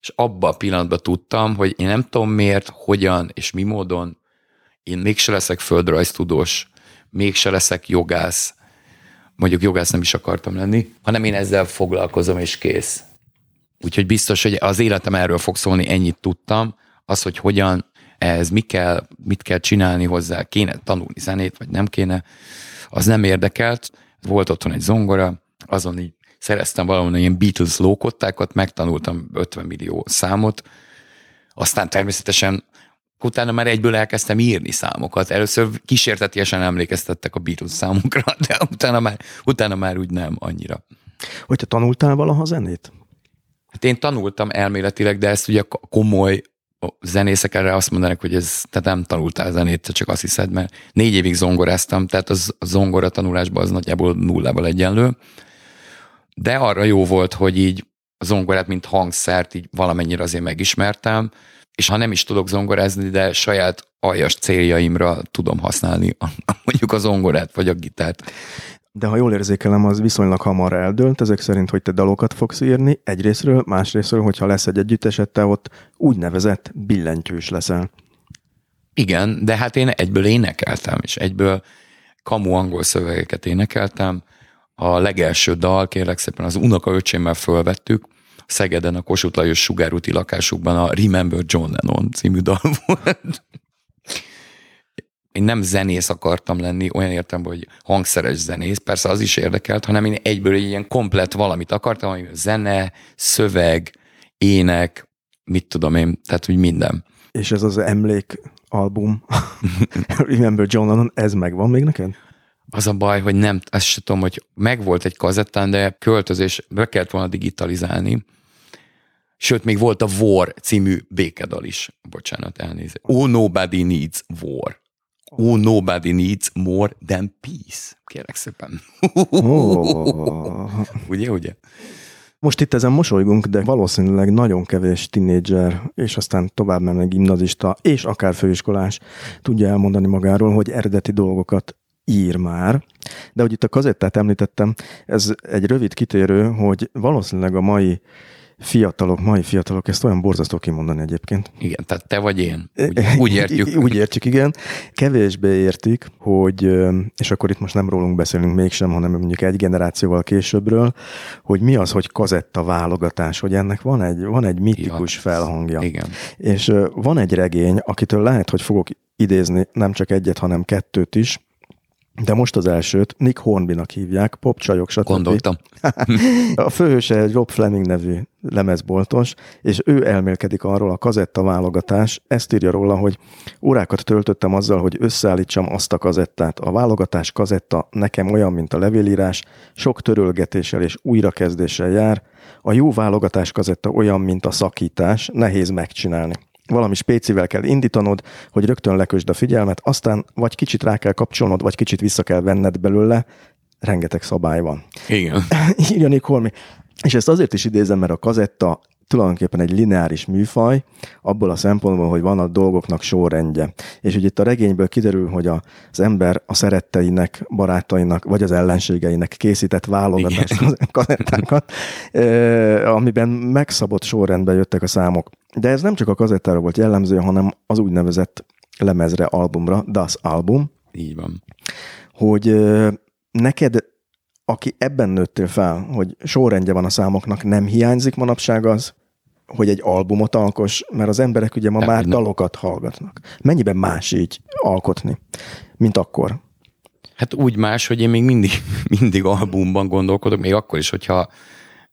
[0.00, 4.18] és abban a pillanatban tudtam, hogy én nem tudom miért, hogyan és mi módon
[4.82, 6.70] én mégse leszek földrajztudós,
[7.10, 8.54] mégse leszek jogász,
[9.34, 13.02] mondjuk jogász nem is akartam lenni, hanem én ezzel foglalkozom, és kész.
[13.84, 17.84] Úgyhogy biztos, hogy az életem erről fog szólni, ennyit tudtam, az, hogy hogyan,
[18.18, 22.24] ez mi kell, mit kell csinálni hozzá, kéne tanulni zenét, vagy nem kéne,
[22.88, 23.90] az nem érdekelt.
[24.22, 30.62] Volt otthon egy zongora, azon így szereztem valami ilyen Beatles lókottákat, megtanultam 50 millió számot,
[31.54, 32.64] aztán természetesen
[33.22, 35.30] utána már egyből elkezdtem írni számokat.
[35.30, 40.84] Először kísértetiesen emlékeztettek a Beatles számokra, de utána már, utána már úgy nem annyira.
[41.46, 42.92] Hogy te tanultál valaha zenét?
[43.66, 46.42] Hát én tanultam elméletileg, de ezt ugye komoly
[47.00, 51.14] zenészek erre azt mondanak, hogy ez, tehát nem tanultál zenét, csak azt hiszed, mert négy
[51.14, 55.16] évig zongoráztam, tehát az, a zongora tanulásban az nagyjából nullával egyenlő.
[56.40, 57.84] De arra jó volt, hogy így
[58.18, 61.30] a zongorát, mint hangszert így valamennyire azért megismertem,
[61.74, 66.16] és ha nem is tudok zongorázni, de saját aljas céljaimra tudom használni
[66.64, 68.32] mondjuk a zongorát vagy a gitárt.
[68.92, 73.00] De ha jól érzékelem, az viszonylag hamar eldőlt, ezek szerint, hogy te dalokat fogsz írni
[73.04, 77.90] egyrésztről, másrésztről, hogyha lesz egy együtteset, te ott úgynevezett billentyűs leszel.
[78.94, 81.62] Igen, de hát én egyből énekeltem, és egyből
[82.22, 84.22] kamu angol szövegeket énekeltem.
[84.80, 88.04] A legelső dal, kérlek szépen, az unokaöcsémmel fölvettük,
[88.46, 93.44] Szegeden a Kossuth Lajos sugárúti lakásukban a Remember John Lennon című dal volt.
[95.32, 100.04] Én nem zenész akartam lenni, olyan értem, hogy hangszeres zenész, persze az is érdekelt, hanem
[100.04, 103.90] én egyből egy ilyen komplet valamit akartam, ami zene, szöveg,
[104.38, 105.08] ének,
[105.44, 107.04] mit tudom én, tehát hogy minden.
[107.30, 109.24] És ez az emlék album,
[110.28, 112.14] Remember John Lennon, ez megvan még neked?
[112.70, 116.88] Az a baj, hogy nem, azt sem tudom, hogy megvolt egy kazettán, de költözés, be
[116.88, 118.24] kellett volna digitalizálni,
[119.40, 121.90] Sőt, még volt a War című békedal is.
[122.10, 123.00] Bocsánat, elnézést.
[123.02, 124.80] Oh, nobody needs war.
[125.30, 127.96] Oh, nobody needs more than peace.
[128.04, 128.80] Kérek szépen.
[129.30, 130.70] Oh.
[131.08, 131.54] ugye, ugye?
[132.38, 138.04] Most itt ezen mosolygunk, de valószínűleg nagyon kevés tinédzser, és aztán tovább menve gimnazista, és
[138.04, 139.00] akár főiskolás
[139.42, 141.76] tudja elmondani magáról, hogy eredeti dolgokat
[142.08, 142.84] ír már.
[143.32, 144.74] De hogy itt a kazettát említettem,
[145.06, 148.00] ez egy rövid kitérő, hogy valószínűleg a mai
[148.58, 151.50] fiatalok, mai fiatalok, ezt olyan borzasztó kimondani egyébként.
[151.58, 152.70] Igen, tehát te vagy én.
[152.76, 153.76] Úgy, úgy értjük.
[153.76, 154.54] úgy értjük, igen.
[154.92, 156.62] Kevésbé értik, hogy,
[157.16, 160.92] és akkor itt most nem rólunk beszélünk mégsem, hanem mondjuk egy generációval későbbről,
[161.42, 165.80] hogy mi az, hogy kazetta válogatás, hogy ennek van egy, van egy mitikus ja, felhangja.
[165.80, 166.06] Igen.
[166.36, 171.38] És van egy regény, akitől lehet, hogy fogok idézni nem csak egyet, hanem kettőt is,
[172.24, 175.04] de most az elsőt Nick Hornbynak hívják, popcsajok, stb.
[175.04, 175.56] Gondoltam.
[176.54, 182.52] a főhőse egy Rob Fleming nevű lemezboltos, és ő elmélkedik arról a kazetta válogatás, ezt
[182.52, 183.18] írja róla, hogy
[183.62, 186.58] órákat töltöttem azzal, hogy összeállítsam azt a kazettát.
[186.58, 189.42] A válogatás kazetta nekem olyan, mint a levélírás,
[189.74, 192.22] sok törölgetéssel és újrakezdéssel jár.
[192.62, 196.34] A jó válogatás kazetta olyan, mint a szakítás, nehéz megcsinálni
[196.68, 201.62] valami spécivel kell indítanod, hogy rögtön lekösd a figyelmet, aztán vagy kicsit rá kell kapcsolnod,
[201.62, 203.26] vagy kicsit vissza kell venned belőle,
[203.80, 204.84] rengeteg szabály van.
[205.08, 205.42] Igen.
[205.92, 206.50] Írja Nick Holmi.
[207.02, 210.82] És ezt azért is idézem, mert a kazetta tulajdonképpen egy lineáris műfaj,
[211.22, 213.72] abból a szempontból, hogy van a dolgoknak sorrendje.
[214.00, 219.34] És ugye itt a regényből kiderül, hogy az ember a szeretteinek, barátainak, vagy az ellenségeinek
[219.36, 221.72] készített válogatás kazettákat,
[222.98, 225.30] amiben megszabott sorrendben jöttek a számok.
[225.56, 228.44] De ez nem csak a kazettára volt jellemző, hanem az úgynevezett
[228.78, 230.70] lemezre, albumra, Das Album.
[230.92, 231.42] Így van.
[232.12, 232.54] Hogy
[233.30, 233.76] neked
[234.50, 238.94] aki ebben nőttél fel, hogy sorrendje van a számoknak, nem hiányzik manapság az,
[239.46, 242.10] hogy egy albumot alkos, mert az emberek ugye ma De már nem.
[242.10, 243.20] dalokat hallgatnak.
[243.42, 245.18] Mennyiben más így alkotni,
[245.76, 246.40] mint akkor?
[247.14, 248.50] Hát úgy más, hogy én még mindig,
[249.00, 251.28] mindig albumban gondolkodok, még akkor is, hogyha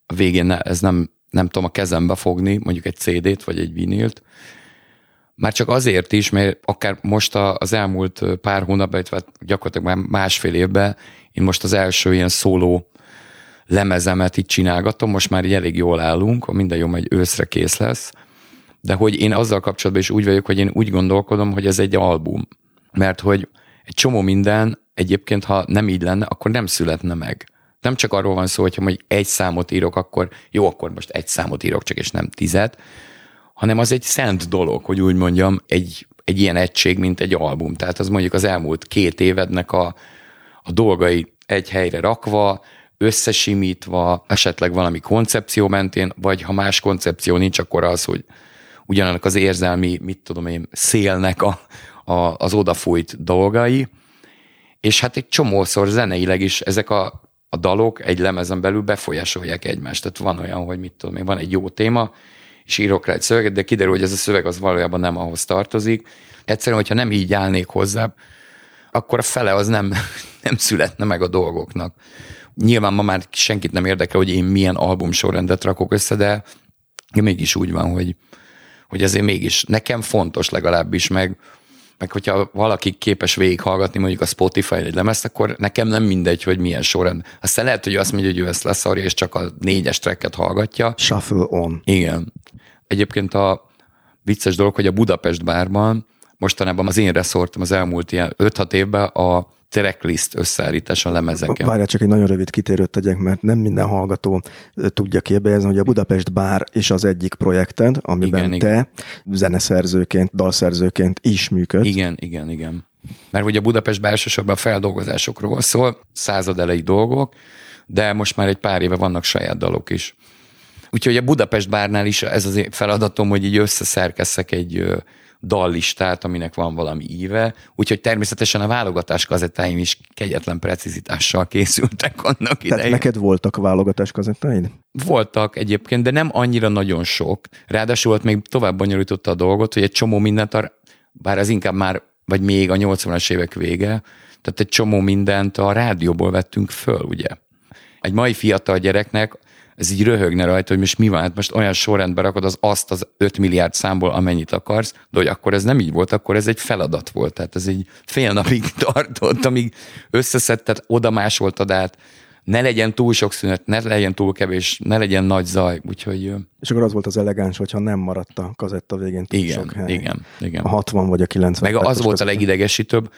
[0.06, 4.21] a végén ez nem, nem tudom a kezembe fogni, mondjuk egy CD-t vagy egy vinilt,
[5.36, 10.54] már csak azért is, mert akár most az elmúlt pár hónapban, illetve gyakorlatilag már másfél
[10.54, 10.95] évben
[11.32, 12.88] én most az első ilyen szóló
[13.65, 18.12] lemezemet itt csinálgatom, most már így elég jól állunk, minden jó, egy őszre kész lesz,
[18.82, 21.95] de hogy én azzal kapcsolatban is úgy vagyok, hogy én úgy gondolkodom, hogy ez egy
[21.95, 22.48] album.
[22.91, 23.48] Mert hogy
[23.84, 27.50] egy csomó minden egyébként, ha nem így lenne, akkor nem születne meg.
[27.86, 31.28] Nem csak arról van szó, hogy ha egy számot írok, akkor jó, akkor most egy
[31.28, 32.78] számot írok csak, és nem tizet,
[33.54, 37.74] hanem az egy szent dolog, hogy úgy mondjam, egy, egy ilyen egység, mint egy album.
[37.74, 39.95] Tehát az mondjuk az elmúlt két évednek a,
[40.63, 42.63] a dolgai egy helyre rakva,
[42.98, 48.26] összesimítva, esetleg valami koncepció mentén, vagy ha más koncepció nincs, akkor az, hogy
[48.86, 51.60] ugyanannak az érzelmi, mit tudom én, szélnek a,
[52.04, 53.88] a, az odafújt dolgai,
[54.80, 57.25] és hát egy csomószor zeneileg is ezek a,
[57.56, 60.02] a dalok egy lemezen belül befolyásolják egymást.
[60.02, 62.12] Tehát van olyan, hogy mit tudom én, van egy jó téma,
[62.65, 65.46] és írok rá egy szöveget, de kiderül, hogy ez a szöveg az valójában nem ahhoz
[65.46, 66.08] tartozik.
[66.46, 68.13] Egyszerűen, hogyha nem így állnék hozzá,
[68.91, 69.94] akkor a fele az nem,
[70.48, 71.96] nem születne meg a dolgoknak.
[72.56, 76.44] Nyilván ma már senkit nem érdekel, hogy én milyen albumsorrendet rakok össze, de
[77.22, 78.15] mégis úgy van, hogy,
[78.88, 81.38] hogy azért mégis nekem fontos legalábbis, meg,
[81.98, 86.60] meg hogyha valaki képes végighallgatni mondjuk a Spotify egy lemezt, akkor nekem nem mindegy, hogy
[86.60, 87.26] milyen sorrend.
[87.42, 90.94] Aztán lehet, hogy azt mondja, hogy ő ezt leszarja, és csak a négyes tracket hallgatja.
[90.98, 91.82] Shuffle on.
[91.84, 92.34] Igen.
[92.88, 93.70] Egyébként a
[94.24, 96.06] vicces dolog, hogy a Budapest bárban
[96.38, 99.48] mostanában az én reszortom az elmúlt ilyen 5-6 évben a
[99.82, 101.68] tracklist összeállítás a lemezeken.
[101.68, 104.42] Várjál, csak egy nagyon rövid kitérőt tegyek, mert nem minden hallgató
[104.88, 108.88] tudja kérbejezni, hogy a Budapest Bár is az egyik projekted, amiben igen, te igen.
[109.32, 111.86] zeneszerzőként, dalszerzőként is működsz.
[111.86, 112.86] Igen, igen, igen.
[113.30, 117.34] Mert ugye a Budapest Bár elsősorban feldolgozásokról szól, század elejé dolgok,
[117.86, 120.16] de most már egy pár éve vannak saját dalok is.
[120.92, 124.84] Úgyhogy a Budapest Bárnál is ez az feladatom, hogy így összeszerkesszek egy
[125.46, 132.64] dallistát, aminek van valami íve, úgyhogy természetesen a válogatás kazettáim is kegyetlen precizitással készültek annak
[132.64, 132.76] idején.
[132.76, 134.72] Tehát neked voltak válogatás kazettáid?
[134.92, 137.48] Voltak egyébként, de nem annyira nagyon sok.
[137.68, 140.72] Ráadásul volt még tovább bonyolította a dolgot, hogy egy csomó mindent, a,
[141.12, 144.02] bár ez inkább már, vagy még a 80-as évek vége,
[144.42, 147.28] tehát egy csomó mindent a rádióból vettünk föl, ugye.
[148.02, 149.38] Egy mai fiatal gyereknek
[149.76, 152.92] ez így röhögne rajta, hogy most mi van, hát most olyan sorrendbe rakod az azt
[152.92, 156.48] az 5 milliárd számból, amennyit akarsz, de hogy akkor ez nem így volt, akkor ez
[156.48, 157.34] egy feladat volt.
[157.34, 159.74] Tehát ez egy fél napig tartott, amíg
[160.10, 161.98] összeszedted, oda másoltad át,
[162.44, 166.34] ne legyen túl sok szünet, ne legyen túl kevés, ne legyen nagy zaj, úgyhogy...
[166.60, 169.74] És akkor az volt az elegáns, hogyha nem maradt a kazetta végén túl igen, sok
[169.74, 169.94] hely.
[169.94, 170.64] Igen, igen.
[170.64, 171.72] A 60 vagy a 90.
[171.72, 173.10] Meg az volt a legidegesítőbb,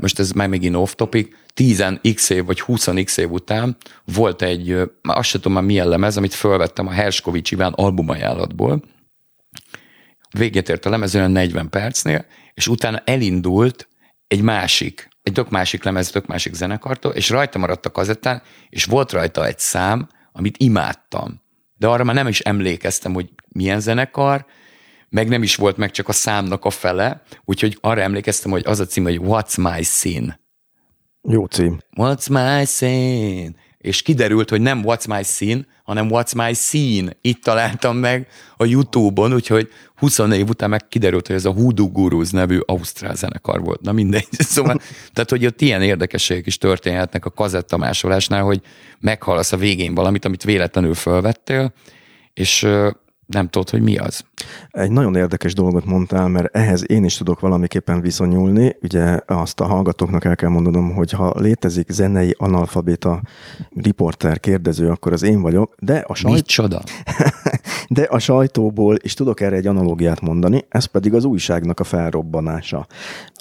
[0.00, 5.18] most ez már megint off topic, 10x év vagy 20x év után volt egy, már
[5.18, 8.82] azt sem tudom már milyen lemez, amit felvettem a Herskovics Iván albumajánlatból.
[10.30, 13.88] Véget ért a lemez olyan 40 percnél, és utána elindult
[14.26, 18.84] egy másik, egy tök másik lemez, tök másik zenekartól, és rajta maradt a kazettán, és
[18.84, 21.40] volt rajta egy szám, amit imádtam.
[21.76, 24.46] De arra már nem is emlékeztem, hogy milyen zenekar,
[25.12, 28.80] meg nem is volt meg csak a számnak a fele, úgyhogy arra emlékeztem, hogy az
[28.80, 30.40] a cím, hogy What's My Sin.
[31.28, 31.78] Jó cím.
[31.96, 33.56] What's My Sin?
[33.78, 37.16] És kiderült, hogy nem What's My Sin, hanem What's My Scene.
[37.20, 41.88] Itt találtam meg a Youtube-on, úgyhogy 20 év után meg kiderült, hogy ez a Hoodoo
[41.88, 43.80] Gurus nevű ausztrál zenekar volt.
[43.80, 44.28] Na mindegy.
[44.54, 44.80] Szóval,
[45.12, 48.60] tehát, hogy ott ilyen érdekességek is történhetnek a kazettamásolásnál, hogy
[49.00, 51.72] meghalasz a végén valamit, amit véletlenül felvettél,
[52.34, 52.66] és
[53.32, 54.24] nem tudod, hogy mi az.
[54.70, 58.76] Egy nagyon érdekes dolgot mondtál, mert ehhez én is tudok valamiképpen viszonyulni.
[58.82, 63.22] Ugye azt a hallgatóknak el kell mondanom, hogy ha létezik zenei analfabéta
[63.74, 66.46] riporter, kérdező, akkor az én vagyok, de a sajt...
[66.46, 66.82] csoda?
[67.88, 72.86] de a sajtóból is tudok erre egy analógiát mondani, ez pedig az újságnak a felrobbanása.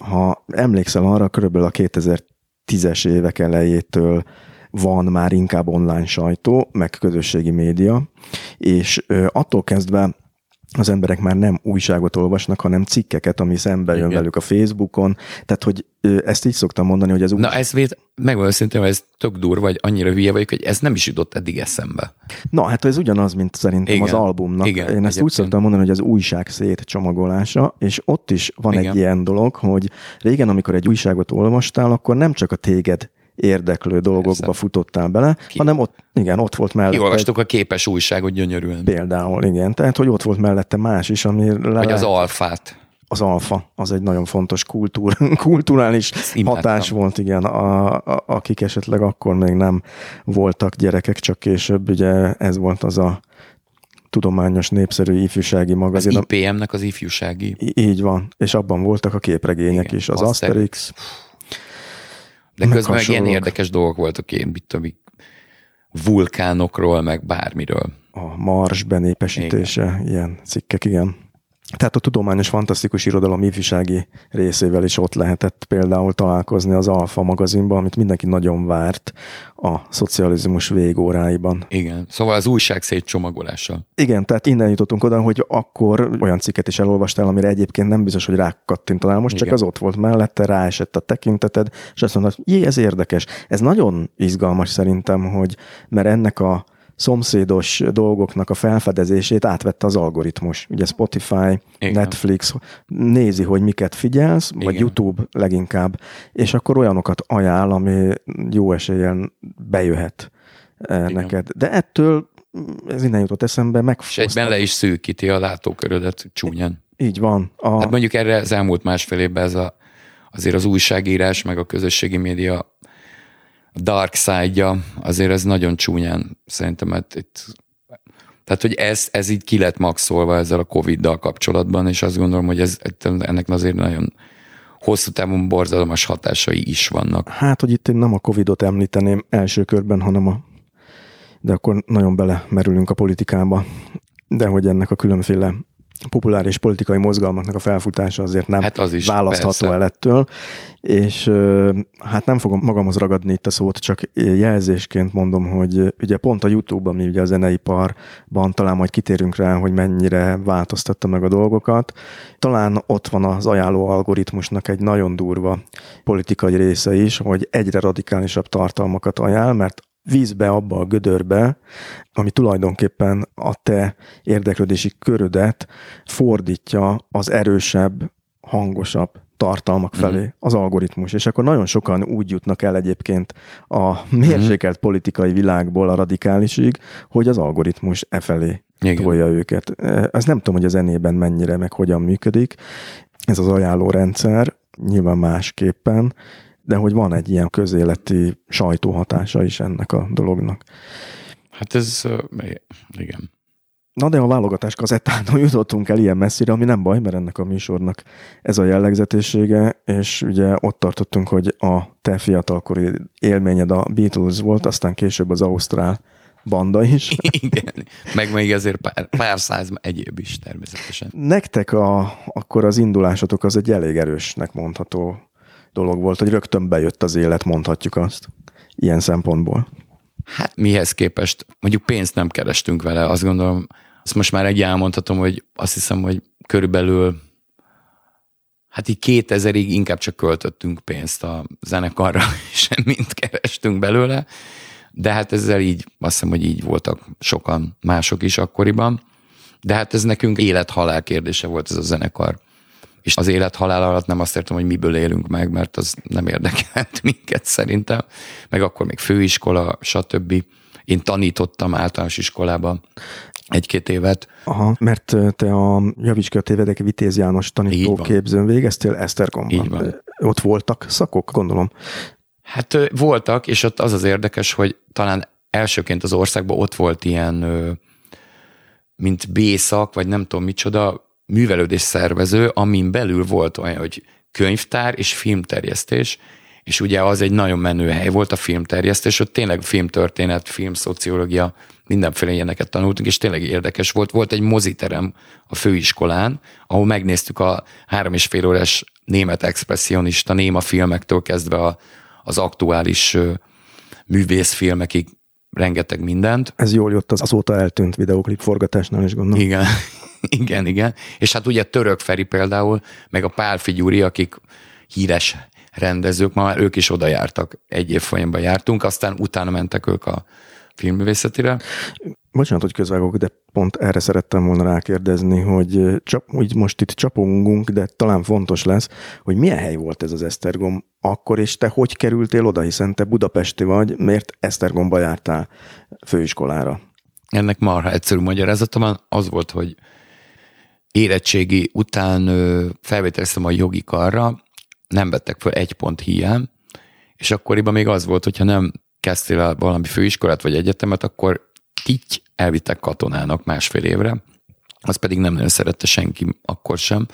[0.06, 4.24] Ha emlékszel arra, körülbelül a 2010-es évek elejétől
[4.72, 8.04] van már inkább online sajtó, meg közösségi média,
[8.58, 10.16] és attól kezdve
[10.78, 14.18] az emberek már nem újságot olvasnak, hanem cikkeket, ami szembe jön Igen.
[14.18, 15.18] velük a Facebookon.
[15.46, 15.86] Tehát, hogy
[16.26, 17.40] ezt így szoktam mondani, hogy ez úgy...
[17.40, 20.80] Na, ez véd, megmondom őszintén, hogy ez tök durva, vagy annyira hülye vagyok, hogy ez
[20.80, 22.14] nem is jutott eddig eszembe.
[22.50, 24.08] Na, hát ez ugyanaz, mint szerintem Igen.
[24.08, 24.68] az albumnak.
[24.68, 25.24] Igen, Én ezt egyébként.
[25.24, 28.86] úgy szoktam mondani, hogy az újság szétcsomagolása, és ott is van Igen.
[28.86, 33.10] egy ilyen dolog, hogy régen, amikor egy újságot olvastál, akkor nem csak a téged
[33.42, 34.54] érdeklő dolgokba Persze.
[34.54, 35.58] futottál bele, Ki?
[35.58, 36.98] hanem ott, igen, ott volt mellette.
[36.98, 38.84] Kiolvastuk a képes újságot gyönyörűen.
[38.84, 39.74] Például, igen.
[39.74, 41.50] Tehát, hogy ott volt mellette más is, ami...
[41.50, 42.80] Le Vagy az alfát.
[43.08, 46.12] Az alfa, az egy nagyon fontos kultúr, kulturális
[46.46, 49.82] hatás volt, igen, a, a, akik esetleg akkor még nem
[50.24, 53.20] voltak gyerekek, csak később, ugye ez volt az a
[54.10, 56.18] tudományos, népszerű ifjúsági magazin.
[56.18, 57.56] Az IPM-nek az ifjúsági.
[57.74, 60.50] Így van, és abban voltak a képregények igen, is, az Asterix.
[60.52, 60.94] Asterix
[62.56, 64.92] de közben meg ilyen érdekes dolgok voltak én, mit tudom,
[66.04, 67.94] vulkánokról, meg bármiről.
[68.12, 70.08] A Mars benépesítése, igen.
[70.08, 71.21] ilyen cikkek, igen.
[71.78, 77.78] Tehát a tudományos fantasztikus irodalom ifjúsági részével is ott lehetett például találkozni az Alfa magazinban,
[77.78, 79.14] amit mindenki nagyon várt
[79.56, 81.66] a szocializmus végóráiban.
[81.70, 83.88] Igen, szóval az újság szétcsomagolással.
[83.96, 88.26] Igen, tehát innen jutottunk oda, hogy akkor olyan cikket is elolvastál, amire egyébként nem biztos,
[88.26, 89.48] hogy rákattintanál, most Igen.
[89.48, 93.26] csak az ott volt mellette, ráesett a tekinteted, és azt mondod, jé, ez érdekes.
[93.48, 95.58] Ez nagyon izgalmas szerintem, hogy
[95.90, 96.66] mert ennek a
[96.96, 100.68] szomszédos dolgoknak a felfedezését átvette az algoritmus.
[100.70, 101.94] Ugye Spotify, Igen.
[101.94, 102.54] Netflix
[102.88, 104.66] nézi, hogy miket figyelsz, Igen.
[104.66, 106.00] vagy YouTube leginkább,
[106.32, 108.14] és akkor olyanokat ajánl, ami
[108.50, 109.34] jó esélyen
[109.70, 110.32] bejöhet
[110.78, 111.12] eh, Igen.
[111.12, 111.48] neked.
[111.56, 112.30] De ettől
[112.88, 114.00] ez innen jutott eszembe, meg.
[114.02, 116.84] És egyben le is szűkíti a látókörödet csúnyán.
[116.98, 117.52] Így van.
[117.56, 117.80] A...
[117.80, 119.76] Hát mondjuk erre az elmúlt másfél évben ez a,
[120.32, 122.76] azért az újságírás, meg a közösségi média
[123.74, 127.46] dark side-ja, azért ez nagyon csúnyán szerintem, mert itt
[128.44, 132.46] tehát, hogy ez, ez így ki lett maxolva ezzel a Covid-dal kapcsolatban, és azt gondolom,
[132.46, 132.78] hogy ez,
[133.20, 134.14] ennek azért nagyon
[134.80, 137.30] hosszú távon borzalmas hatásai is vannak.
[137.30, 140.40] Hát, hogy itt én nem a Covid-ot említeném első körben, hanem a
[141.42, 143.66] de akkor nagyon belemerülünk a politikába,
[144.28, 145.54] de hogy ennek a különféle
[146.10, 149.74] populáris politikai mozgalmaknak a felfutása azért nem hát az is, választható persze.
[149.74, 150.26] el ettől,
[150.82, 151.32] és
[152.00, 156.48] hát nem fogom magamhoz ragadni itt a szót, csak jelzésként mondom, hogy ugye pont a
[156.48, 161.94] YouTube, ami ugye a zeneiparban talán majd kitérünk rá, hogy mennyire változtatta meg a dolgokat,
[162.40, 165.60] talán ott van az ajánló algoritmusnak egy nagyon durva
[166.04, 171.58] politikai része is, hogy egyre radikálisabb tartalmakat ajánl, mert vízbe, abba a gödörbe,
[172.14, 175.68] ami tulajdonképpen a te érdeklődési körödet
[176.06, 180.28] fordítja az erősebb, hangosabb tartalmak felé mm.
[180.40, 181.14] az algoritmus.
[181.14, 183.34] És akkor nagyon sokan úgy jutnak el egyébként
[183.68, 184.82] a mérsékelt mm.
[184.82, 186.78] politikai világból a radikálisig,
[187.10, 189.04] hogy az algoritmus e felé Igen.
[189.04, 189.82] tolja őket.
[190.12, 192.56] Ez nem tudom, hogy a zenében mennyire, meg hogyan működik.
[193.26, 196.14] Ez az ajánló rendszer nyilván másképpen,
[196.72, 200.64] de hogy van egy ilyen közéleti sajtóhatása is ennek a dolognak.
[201.50, 202.04] Hát ez,
[202.98, 203.32] igen.
[203.94, 207.44] Na de a válogatás kazettától jutottunk el ilyen messzire, ami nem baj, mert ennek a
[207.44, 208.04] műsornak
[208.42, 214.66] ez a jellegzetessége, és ugye ott tartottunk, hogy a te fiatalkori élményed a Beatles volt,
[214.66, 216.00] aztán később az Ausztrál
[216.44, 217.16] banda is.
[217.42, 221.10] Igen, meg még ezért pár, pár száz egyéb is természetesen.
[221.12, 225.31] Nektek a, akkor az indulásatok az egy elég erősnek mondható
[225.74, 228.28] dolog volt, hogy rögtön bejött az élet, mondhatjuk azt,
[228.76, 229.68] ilyen szempontból.
[230.26, 233.68] Hát mihez képest, mondjuk pénzt nem kerestünk vele, azt gondolom,
[234.04, 237.22] azt most már egy elmondhatom, hogy azt hiszem, hogy körülbelül
[238.70, 244.26] hát így 2000-ig inkább csak költöttünk pénzt a zenekarra, és mint kerestünk belőle,
[244.92, 249.02] de hát ezzel így, azt hiszem, hogy így voltak sokan mások is akkoriban,
[249.62, 252.40] de hát ez nekünk élet-halál kérdése volt ez a zenekar
[253.02, 256.28] és az élet halál alatt nem azt értem, hogy miből élünk meg, mert az nem
[256.28, 258.02] érdekelt minket szerintem.
[258.50, 260.44] Meg akkor még főiskola, stb.
[260.86, 262.82] Én tanítottam általános iskolában
[263.48, 264.28] egy-két évet.
[264.44, 269.66] Aha, mert te a Javíts ki a tévedek Vitéz János tanítóképzőn végeztél Esztergomban.
[269.66, 270.02] Így van.
[270.18, 271.70] Ott voltak szakok, gondolom.
[272.42, 277.36] Hát voltak, és ott az az érdekes, hogy talán elsőként az országban ott volt ilyen,
[278.96, 285.14] mint B-szak, vagy nem tudom micsoda, művelődés szervező, amin belül volt olyan, hogy könyvtár és
[285.14, 286.20] filmterjesztés,
[286.64, 291.54] és ugye az egy nagyon menő hely volt a filmterjesztés, ott tényleg filmtörténet, filmszociológia,
[291.88, 294.12] mindenféle ilyeneket tanultunk, és tényleg érdekes volt.
[294.12, 295.14] Volt egy moziterem
[295.48, 301.78] a főiskolán, ahol megnéztük a három és fél órás német expressionista néma filmektől kezdve a,
[302.24, 303.18] az aktuális
[304.06, 305.08] művészfilmekig
[305.50, 306.54] rengeteg mindent.
[306.56, 309.42] Ez jól jött az azóta eltűnt videóklip forgatásnál is gondolom.
[309.42, 309.66] Igen,
[310.40, 310.94] igen, igen.
[311.20, 314.36] És hát ugye Török Feri például, meg a Pál Figyúri, akik
[314.88, 315.38] híres
[315.72, 320.06] rendezők, ma már ők is oda jártak, egy év folyamban jártunk, aztán utána mentek ők
[320.06, 320.26] a
[320.76, 321.60] filmművészetire.
[322.32, 327.70] Bocsánat, hogy közvágok, de pont erre szerettem volna rákérdezni, hogy csap, úgy most itt csapongunk,
[327.70, 328.90] de talán fontos lesz,
[329.24, 333.04] hogy milyen hely volt ez az Esztergom akkor, és te hogy kerültél oda, hiszen te
[333.04, 335.48] budapesti vagy, miért Esztergomba jártál
[336.08, 336.80] főiskolára?
[337.30, 339.76] Ennek marha egyszerű magyarázata van, az volt, hogy
[340.92, 342.26] érettségi után
[342.82, 344.44] felvételeztem a jogi karra,
[344.88, 346.50] nem vettek fel egy pont hiány,
[347.16, 351.50] és akkoriban még az volt, hogyha nem kezdtél el valami főiskolát vagy egyetemet, akkor
[351.86, 354.24] így elvittek katonának másfél évre,
[354.82, 357.08] az pedig nem nagyon szerette senki akkor sem.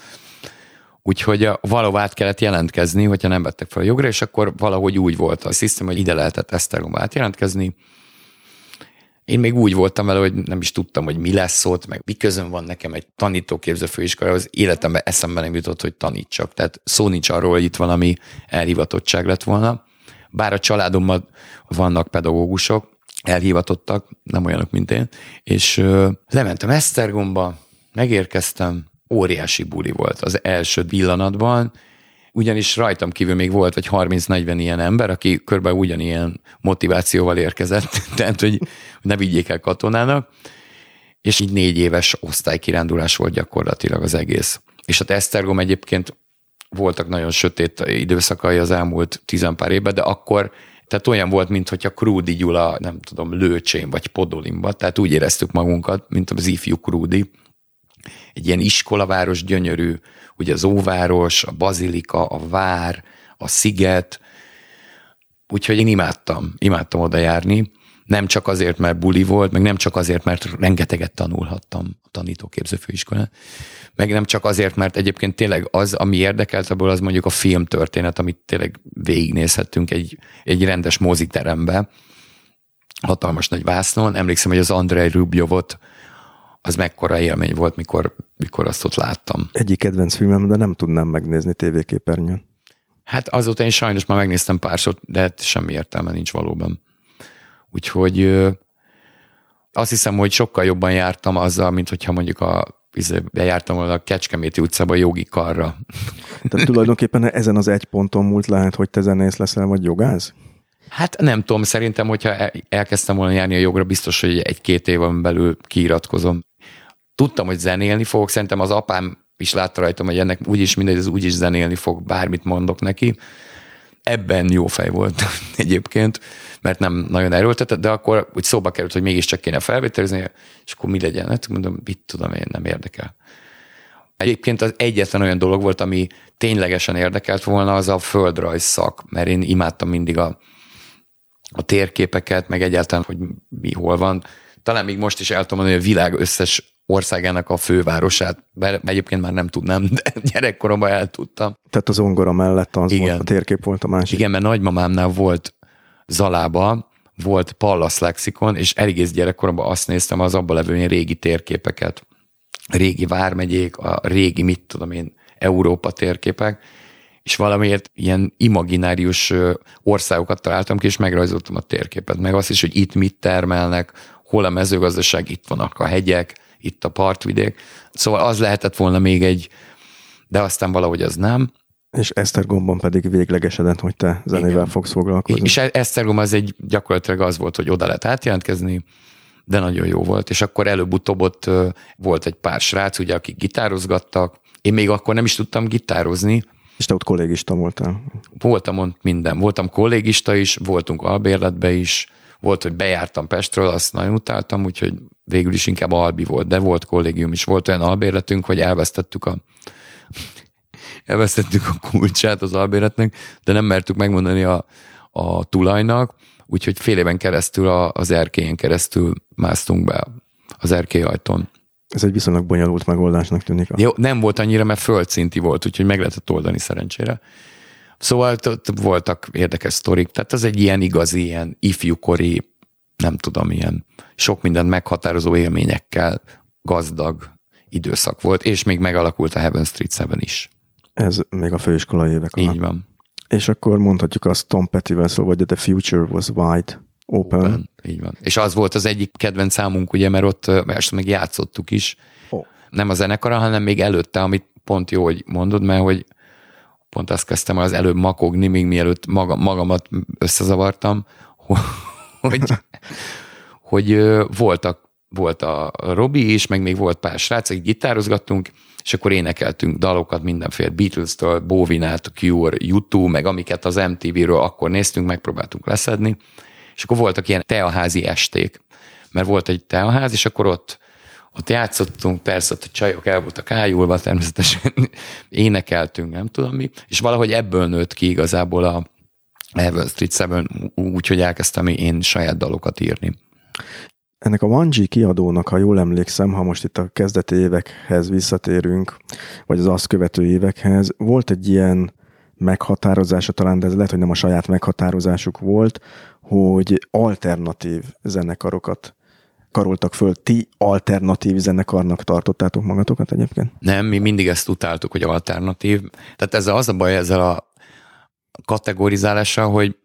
[1.02, 5.18] Úgyhogy valahol át kellett jelentkezni, hogyha nem vettek fel a jogra, és akkor valahogy úgy
[5.18, 7.76] volt a szisztem, hogy ide lehetett Esztergomba átjelentkezni,
[9.28, 12.14] Én még úgy voltam vele, hogy nem is tudtam, hogy mi lesz ott, meg mi
[12.14, 14.48] közön van nekem egy tanítóképző főiskolához.
[14.52, 16.54] Életemben eszembe nem jutott, hogy tanítsak.
[16.54, 18.16] Tehát szó nincs arról, hogy itt valami
[18.48, 19.84] elhivatottság lett volna.
[20.30, 21.28] Bár a családomban
[21.68, 22.90] vannak pedagógusok,
[23.22, 25.08] elhivatottak, nem olyanok, mint én,
[25.44, 27.58] és ö, lementem Esztergomba,
[27.94, 31.72] megérkeztem, óriási buli volt az első pillanatban,
[32.38, 38.42] ugyanis rajtam kívül még volt vagy 30-40 ilyen ember, aki körülbelül ugyanilyen motivációval érkezett, tehát
[38.42, 38.62] hogy
[39.02, 40.30] ne vigyék el katonának,
[41.22, 44.62] és így négy éves osztálykirándulás volt gyakorlatilag az egész.
[44.86, 46.18] És hát Esztergom egyébként
[46.70, 50.52] voltak nagyon sötét időszakai az elmúlt tizenpár évben, de akkor
[50.88, 56.06] tehát olyan volt, mintha Krúdi Gyula, nem tudom, Lőcsén vagy Podolimba, tehát úgy éreztük magunkat,
[56.10, 57.32] mint az ifjú Krúdi.
[58.38, 59.96] Egy ilyen iskolaváros gyönyörű,
[60.36, 63.04] ugye az óváros, a bazilika, a vár,
[63.38, 64.20] a sziget,
[65.48, 67.72] úgyhogy én imádtam, imádtam oda járni,
[68.04, 72.76] nem csak azért, mert buli volt, meg nem csak azért, mert rengeteget tanulhattam a tanítóképző
[72.76, 73.32] főiskolán,
[73.96, 78.20] meg nem csak azért, mert egyébként tényleg az, ami érdekelt abból, az mondjuk a filmtörténet,
[78.20, 81.90] amit tényleg végignézhettünk egy, egy rendes moziterembe,
[83.02, 84.16] hatalmas nagy vásznon.
[84.16, 85.80] Emlékszem, hogy az Andrei Rubjovot
[86.68, 89.50] az mekkora élmény volt, mikor, mikor azt ott láttam.
[89.52, 92.46] Egyik kedvenc filmem, de nem tudnám megnézni tévéképernyőn.
[93.04, 96.82] Hát azóta én sajnos már megnéztem párszor, de hát semmi értelme nincs valóban.
[97.72, 98.46] Úgyhogy
[99.72, 104.04] azt hiszem, hogy sokkal jobban jártam azzal, mint hogyha mondjuk a izé, bejártam volna a
[104.04, 105.78] Kecskeméti utcába jogi karra.
[106.50, 110.34] Tehát tulajdonképpen ezen az egy ponton múlt lehet, hogy te zenész leszel, vagy jogász?
[110.90, 115.58] Hát nem tudom, szerintem, hogyha elkezdtem volna járni a jogra, biztos, hogy egy-két éven belül
[115.62, 116.46] kiiratkozom.
[117.18, 121.08] Tudtam, hogy zenélni fogok, szerintem az apám is látta rajtam, hogy ennek úgyis mindegy, ez
[121.08, 123.16] úgyis zenélni fog, bármit mondok neki.
[124.04, 125.22] Ebben jó fej volt
[125.56, 126.20] egyébként,
[126.62, 130.32] mert nem nagyon erőltetett, de akkor úgy szóba került, hogy mégiscsak kéne felvételizni,
[130.66, 131.28] és akkor mi legyen?
[131.28, 133.16] Hát mondom, mit tudom én, nem érdekel.
[134.18, 136.08] Egyébként az egyetlen olyan dolog volt, ami
[136.38, 140.40] ténylegesen érdekelt volna, az a földrajz szak, mert én imádtam mindig a,
[141.52, 143.18] a térképeket, meg egyáltalán, hogy
[143.50, 144.24] mi hol van.
[144.64, 148.90] Talán még most is el tudom mondani, hogy a világ összes országának a fővárosát, mert
[148.90, 151.58] egyébként már nem tudnám, de gyerekkoromban el tudtam.
[151.70, 153.08] Tehát az ongora mellett az Igen.
[153.08, 154.20] volt, a térkép volt a másik.
[154.20, 155.56] Igen, mert nagymamámnál volt
[156.08, 156.90] Zalába,
[157.24, 162.06] volt Pallas Lexikon, és egész gyerekkoromban azt néztem az abban levő régi térképeket.
[162.72, 166.64] Régi vármegyék, a régi, mit tudom én, Európa térképek,
[167.24, 169.34] és valamiért ilyen imaginárius
[169.84, 173.92] országokat találtam ki, és megrajzoltam a térképet, meg azt is, hogy itt mit termelnek,
[174.24, 177.60] hol a mezőgazdaság, itt vannak a hegyek, itt a partvidék.
[177.92, 179.50] Szóval az lehetett volna még egy,
[180.28, 181.52] de aztán valahogy az nem.
[181.98, 184.68] És Esztergomban pedig véglegesedett, hogy te zenével Igen.
[184.68, 185.42] fogsz foglalkozni.
[185.44, 188.84] És Esztergom az egy gyakorlatilag az volt, hogy oda lehet átjelentkezni,
[189.46, 190.30] de nagyon jó volt.
[190.30, 191.50] És akkor előbb-utóbb ott
[191.98, 194.40] volt egy pár srác, ugye, akik gitározgattak.
[194.62, 196.44] Én még akkor nem is tudtam gitározni.
[196.78, 198.02] És te ott kollégista voltál?
[198.40, 199.40] Voltam ott minden.
[199.40, 202.08] Voltam kollégista is, voltunk albérletbe is,
[202.40, 204.94] volt, hogy bejártam Pestről, azt nagyon utáltam, úgyhogy
[205.30, 207.44] végül is inkább albi volt, de volt kollégium is.
[207.44, 209.38] Volt olyan albérletünk, hogy elvesztettük a
[211.06, 214.66] elvesztettük a kulcsát az albéletnek, de nem mertük megmondani a,
[215.12, 216.14] a tulajnak,
[216.46, 220.04] úgyhogy fél éven keresztül a, az erkélyen keresztül másztunk be
[220.58, 221.50] az erkély ajtón.
[221.88, 223.68] Ez egy viszonylag bonyolult megoldásnak tűnik.
[223.76, 227.20] Jó, nem volt annyira, mert földszinti volt, úgyhogy meg lehetett oldani szerencsére.
[227.98, 228.36] Szóval
[228.82, 232.56] voltak érdekes sztorik, tehát az egy ilyen igazi, ilyen ifjúkori,
[232.98, 233.86] nem tudom, ilyen
[234.16, 236.22] sok mindent meghatározó élményekkel
[236.62, 237.32] gazdag
[237.70, 240.50] időszak volt, és még megalakult a Heaven Street 7 is.
[240.94, 242.54] Ez még a főiskolai évek alatt.
[242.54, 242.88] Így van.
[243.28, 247.40] És akkor mondhatjuk azt Tom Petty-vel szó, hogy the future was wide, open.
[247.40, 247.70] open.
[247.84, 248.18] Így van.
[248.22, 251.96] És az volt az egyik kedvenc számunk, ugye, mert ott ezt meg játszottuk is.
[252.30, 252.46] Oh.
[252.70, 256.06] Nem a zenekara, hanem még előtte, amit pont jó, hogy mondod, mert hogy
[256.90, 261.06] pont azt kezdtem az előbb makogni, még mielőtt maga, magamat összezavartam,
[262.20, 262.42] hogy,
[263.72, 263.98] hogy
[264.38, 268.50] voltak, volt a Robi is, meg még volt pár srác, akik gitározgattunk,
[268.84, 275.08] és akkor énekeltünk dalokat mindenféle Beatles-től, Bovinát, Cure, YouTube, meg amiket az MTV-ről akkor néztünk,
[275.08, 276.18] megpróbáltunk leszedni,
[276.76, 278.62] és akkor voltak ilyen teaházi esték,
[279.12, 280.80] mert volt egy teaház, és akkor ott
[281.38, 284.74] ott játszottunk, persze ott a csajok el voltak ájulva, természetesen
[285.30, 288.84] énekeltünk, nem tudom mi, és valahogy ebből nőtt ki igazából a
[289.52, 290.46] Ever Street
[290.76, 293.14] 7, úgyhogy elkezdtem én saját dalokat írni.
[294.18, 298.98] Ennek a 1G kiadónak, ha jól emlékszem, ha most itt a kezdeti évekhez visszatérünk,
[299.46, 301.94] vagy az azt követő évekhez, volt egy ilyen
[302.36, 305.80] meghatározása, talán, de ez lehet, hogy nem a saját meghatározásuk volt,
[306.22, 308.96] hogy alternatív zenekarokat
[309.52, 310.16] karoltak föl.
[310.16, 313.52] Ti alternatív zenekarnak tartottátok magatokat egyébként?
[313.60, 315.82] Nem, mi mindig ezt utáltuk, hogy alternatív.
[316.16, 317.47] Tehát ez az a baj ezzel a
[318.46, 319.76] kategorizálással, hogy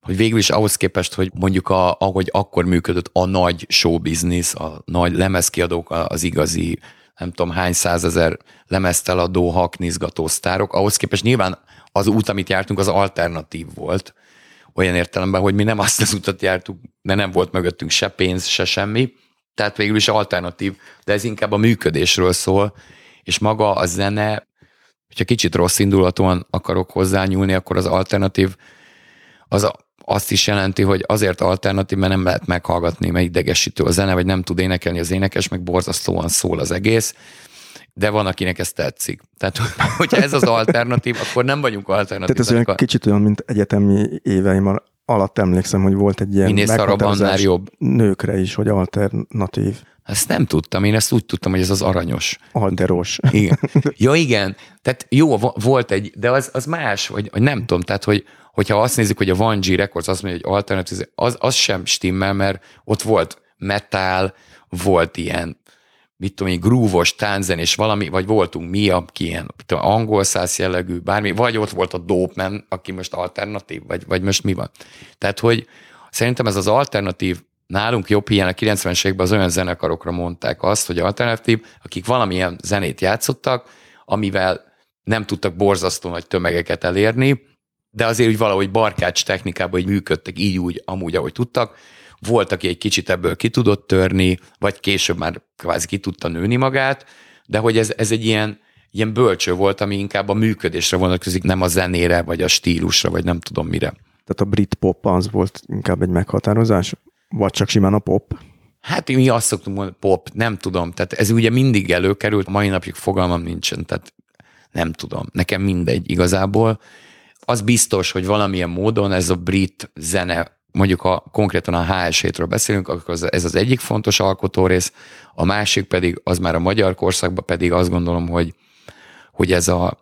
[0.00, 4.54] hogy végül is ahhoz képest, hogy mondjuk a, ahogy akkor működött a nagy show business,
[4.54, 6.78] a nagy lemezkiadók, az igazi,
[7.18, 11.58] nem tudom hány százezer lemezt eladó, haknizgató sztárok, ahhoz képest nyilván
[11.92, 14.14] az út, amit jártunk, az alternatív volt.
[14.74, 18.46] Olyan értelemben, hogy mi nem azt az utat jártuk, de nem volt mögöttünk se pénz,
[18.46, 19.12] se semmi.
[19.54, 22.74] Tehát végül is alternatív, de ez inkább a működésről szól,
[23.22, 24.48] és maga a zene,
[25.10, 28.56] hogyha kicsit rossz indulatúan akarok hozzányúlni, akkor az alternatív
[29.48, 29.70] az
[30.04, 34.26] azt is jelenti, hogy azért alternatív, mert nem lehet meghallgatni, mert idegesítő a zene, vagy
[34.26, 37.14] nem tud énekelni az énekes, meg borzasztóan szól az egész,
[37.92, 39.20] de van, akinek ez tetszik.
[39.38, 39.58] Tehát,
[39.98, 42.36] hogyha ez az alternatív, akkor nem vagyunk alternatív.
[42.36, 47.36] Tehát ez olyan kicsit olyan, mint egyetemi éveim alatt emlékszem, hogy volt egy ilyen Minél
[47.36, 47.70] jobb.
[47.78, 49.82] nőkre is, hogy alternatív.
[50.10, 52.38] Ezt nem tudtam, én ezt úgy tudtam, hogy ez az aranyos.
[52.52, 53.18] Alteros.
[53.30, 53.58] Igen.
[53.96, 54.56] Ja, igen.
[54.82, 58.82] Tehát jó, volt egy, de az, az más, vagy, vagy nem tudom, tehát hogy, hogyha
[58.82, 62.32] azt nézzük, hogy a Van G Records azt mondja, hogy alternatív, az, az sem stimmel,
[62.32, 64.34] mert ott volt metal,
[64.68, 65.58] volt ilyen
[66.16, 67.14] mit tudom én, grúvos,
[67.56, 71.94] és valami, vagy voltunk mi, aki ilyen tudom, angol száz jellegű, bármi, vagy ott volt
[71.94, 74.70] a Dopeman, aki most alternatív, vagy, vagy most mi van.
[75.18, 75.66] Tehát, hogy
[76.10, 77.40] szerintem ez az alternatív
[77.70, 82.58] nálunk jobb ilyen a 90-es években az olyan zenekarokra mondták azt, hogy alternatív, akik valamilyen
[82.62, 83.68] zenét játszottak,
[84.04, 84.64] amivel
[85.02, 87.40] nem tudtak borzasztó nagy tömegeket elérni,
[87.90, 91.76] de azért úgy valahogy barkács technikában, hogy működtek így úgy, amúgy, ahogy tudtak.
[92.26, 96.56] Volt, aki egy kicsit ebből ki tudott törni, vagy később már kvázi ki tudta nőni
[96.56, 97.06] magát,
[97.46, 98.60] de hogy ez, ez egy ilyen,
[98.90, 103.24] ilyen bölcső volt, ami inkább a működésre vonatkozik, nem a zenére, vagy a stílusra, vagy
[103.24, 103.88] nem tudom mire.
[104.24, 106.94] Tehát a brit pop az volt inkább egy meghatározás?
[107.30, 108.38] Vagy csak simán a pop?
[108.80, 110.92] Hát mi azt szoktunk mondani, pop, nem tudom.
[110.92, 114.12] Tehát ez ugye mindig előkerült, mai napig fogalmam nincsen, tehát
[114.70, 115.26] nem tudom.
[115.32, 116.80] Nekem mindegy igazából
[117.40, 122.88] az biztos, hogy valamilyen módon ez a brit zene, mondjuk ha konkrétan a HSE-ről beszélünk,
[122.88, 124.92] akkor ez az egyik fontos alkotórész,
[125.34, 128.54] a másik pedig, az már a magyar korszakban pedig azt gondolom, hogy,
[129.32, 129.98] hogy ez a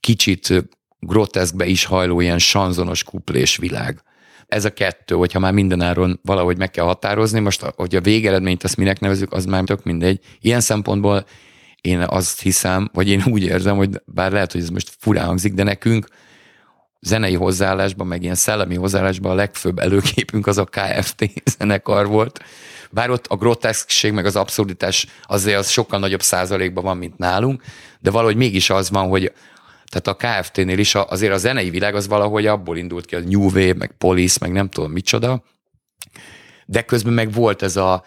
[0.00, 0.64] kicsit
[0.98, 4.02] groteszkbe is hajló ilyen sanzonos kuplés világ.
[4.48, 8.76] Ez a kettő, hogyha már mindenáron valahogy meg kell határozni, most hogy a végeredményt ezt
[8.76, 10.20] minek nevezük, az már tök mindegy.
[10.40, 11.26] Ilyen szempontból
[11.80, 15.54] én azt hiszem, vagy én úgy érzem, hogy bár lehet, hogy ez most furán hangzik,
[15.54, 16.06] de nekünk
[17.00, 22.40] zenei hozzáállásban, meg ilyen szellemi hozzáállásban a legfőbb előképünk az a KFT zenekar volt.
[22.90, 27.62] Bár ott a groteszkség, meg az abszurditás azért az sokkal nagyobb százalékban van, mint nálunk,
[28.00, 29.32] de valahogy mégis az van, hogy
[29.94, 33.42] tehát a KFT-nél is azért a zenei világ az valahogy abból indult ki, a New
[33.42, 35.42] Wave, meg Police, meg nem tudom micsoda,
[36.66, 38.04] de közben meg volt ez, a,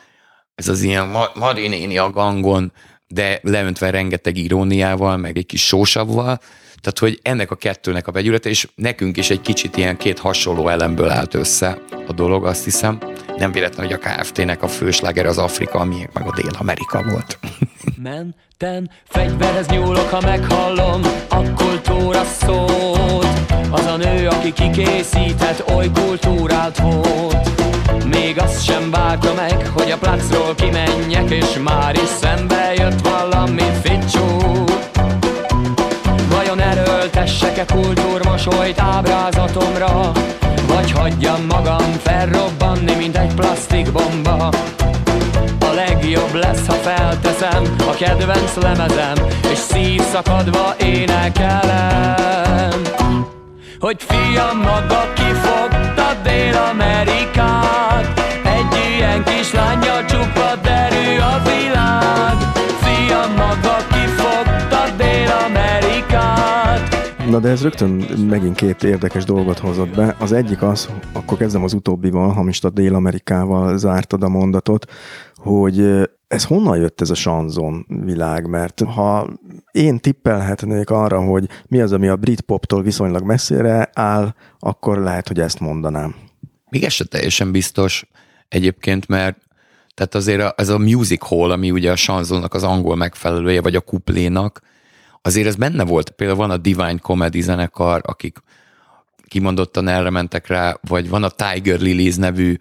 [0.56, 2.74] ez az ilyen Marinéni a gangon,
[3.08, 6.40] de leöntve rengeteg iróniával, meg egy kis sósavval,
[6.82, 10.68] tehát, hogy ennek a kettőnek a vegyülete, és nekünk is egy kicsit ilyen két hasonló
[10.68, 13.00] elemből állt össze a dolog, azt hiszem.
[13.38, 17.40] Nem véletlen, hogy a KFT-nek a fősláger az Afrika, ami meg a Dél-Amerika volt.
[18.04, 23.28] Menten fegyverhez nyúlok, ha meghallom a kultúra szót.
[23.70, 27.50] Az a nő, aki kikészített oly kultúrát volt.
[28.06, 33.72] Még azt sem várta meg, hogy a placról kimenjek, és már is szembe jött valami
[33.84, 34.64] ficsú.
[36.30, 40.12] Vajon erőltessek-e kultúrmosolyt ábrázatomra
[40.88, 44.50] Vagy hagyjam magam felrobbanni, mint egy plastikbomba
[45.60, 49.16] A legjobb lesz, ha felteszem a kedvenc lemezem
[49.52, 52.82] És szívszakadva énekelem.
[53.80, 62.36] Hogy fiam maga kifogta Dél-Amerikát Egy ilyen kislányjal csupa derű a világ.
[62.82, 64.47] Fiam maga kifogta
[67.30, 67.90] Na de ez rögtön
[68.30, 70.16] megint két érdekes dolgot hozott be.
[70.20, 74.92] Az egyik az, akkor kezdem az utóbbival, a Dél-Amerikával zártad a mondatot,
[75.36, 78.48] hogy ez honnan jött ez a sanzon világ?
[78.50, 79.30] Mert ha
[79.72, 85.28] én tippelhetnék arra, hogy mi az, ami a brit poptól viszonylag messzire áll, akkor lehet,
[85.28, 86.16] hogy ezt mondanám.
[86.70, 88.10] Még ez se teljesen biztos
[88.48, 89.38] egyébként, mert
[89.94, 93.82] tehát azért ez a music hall, ami ugye a sanzonnak az angol megfelelője, vagy a
[93.82, 94.62] kuplénak,
[95.22, 96.10] azért ez benne volt.
[96.10, 98.38] Például van a Divine Comedy zenekar, akik
[99.28, 102.56] kimondottan erre mentek rá, vagy van a Tiger Lilies nevű,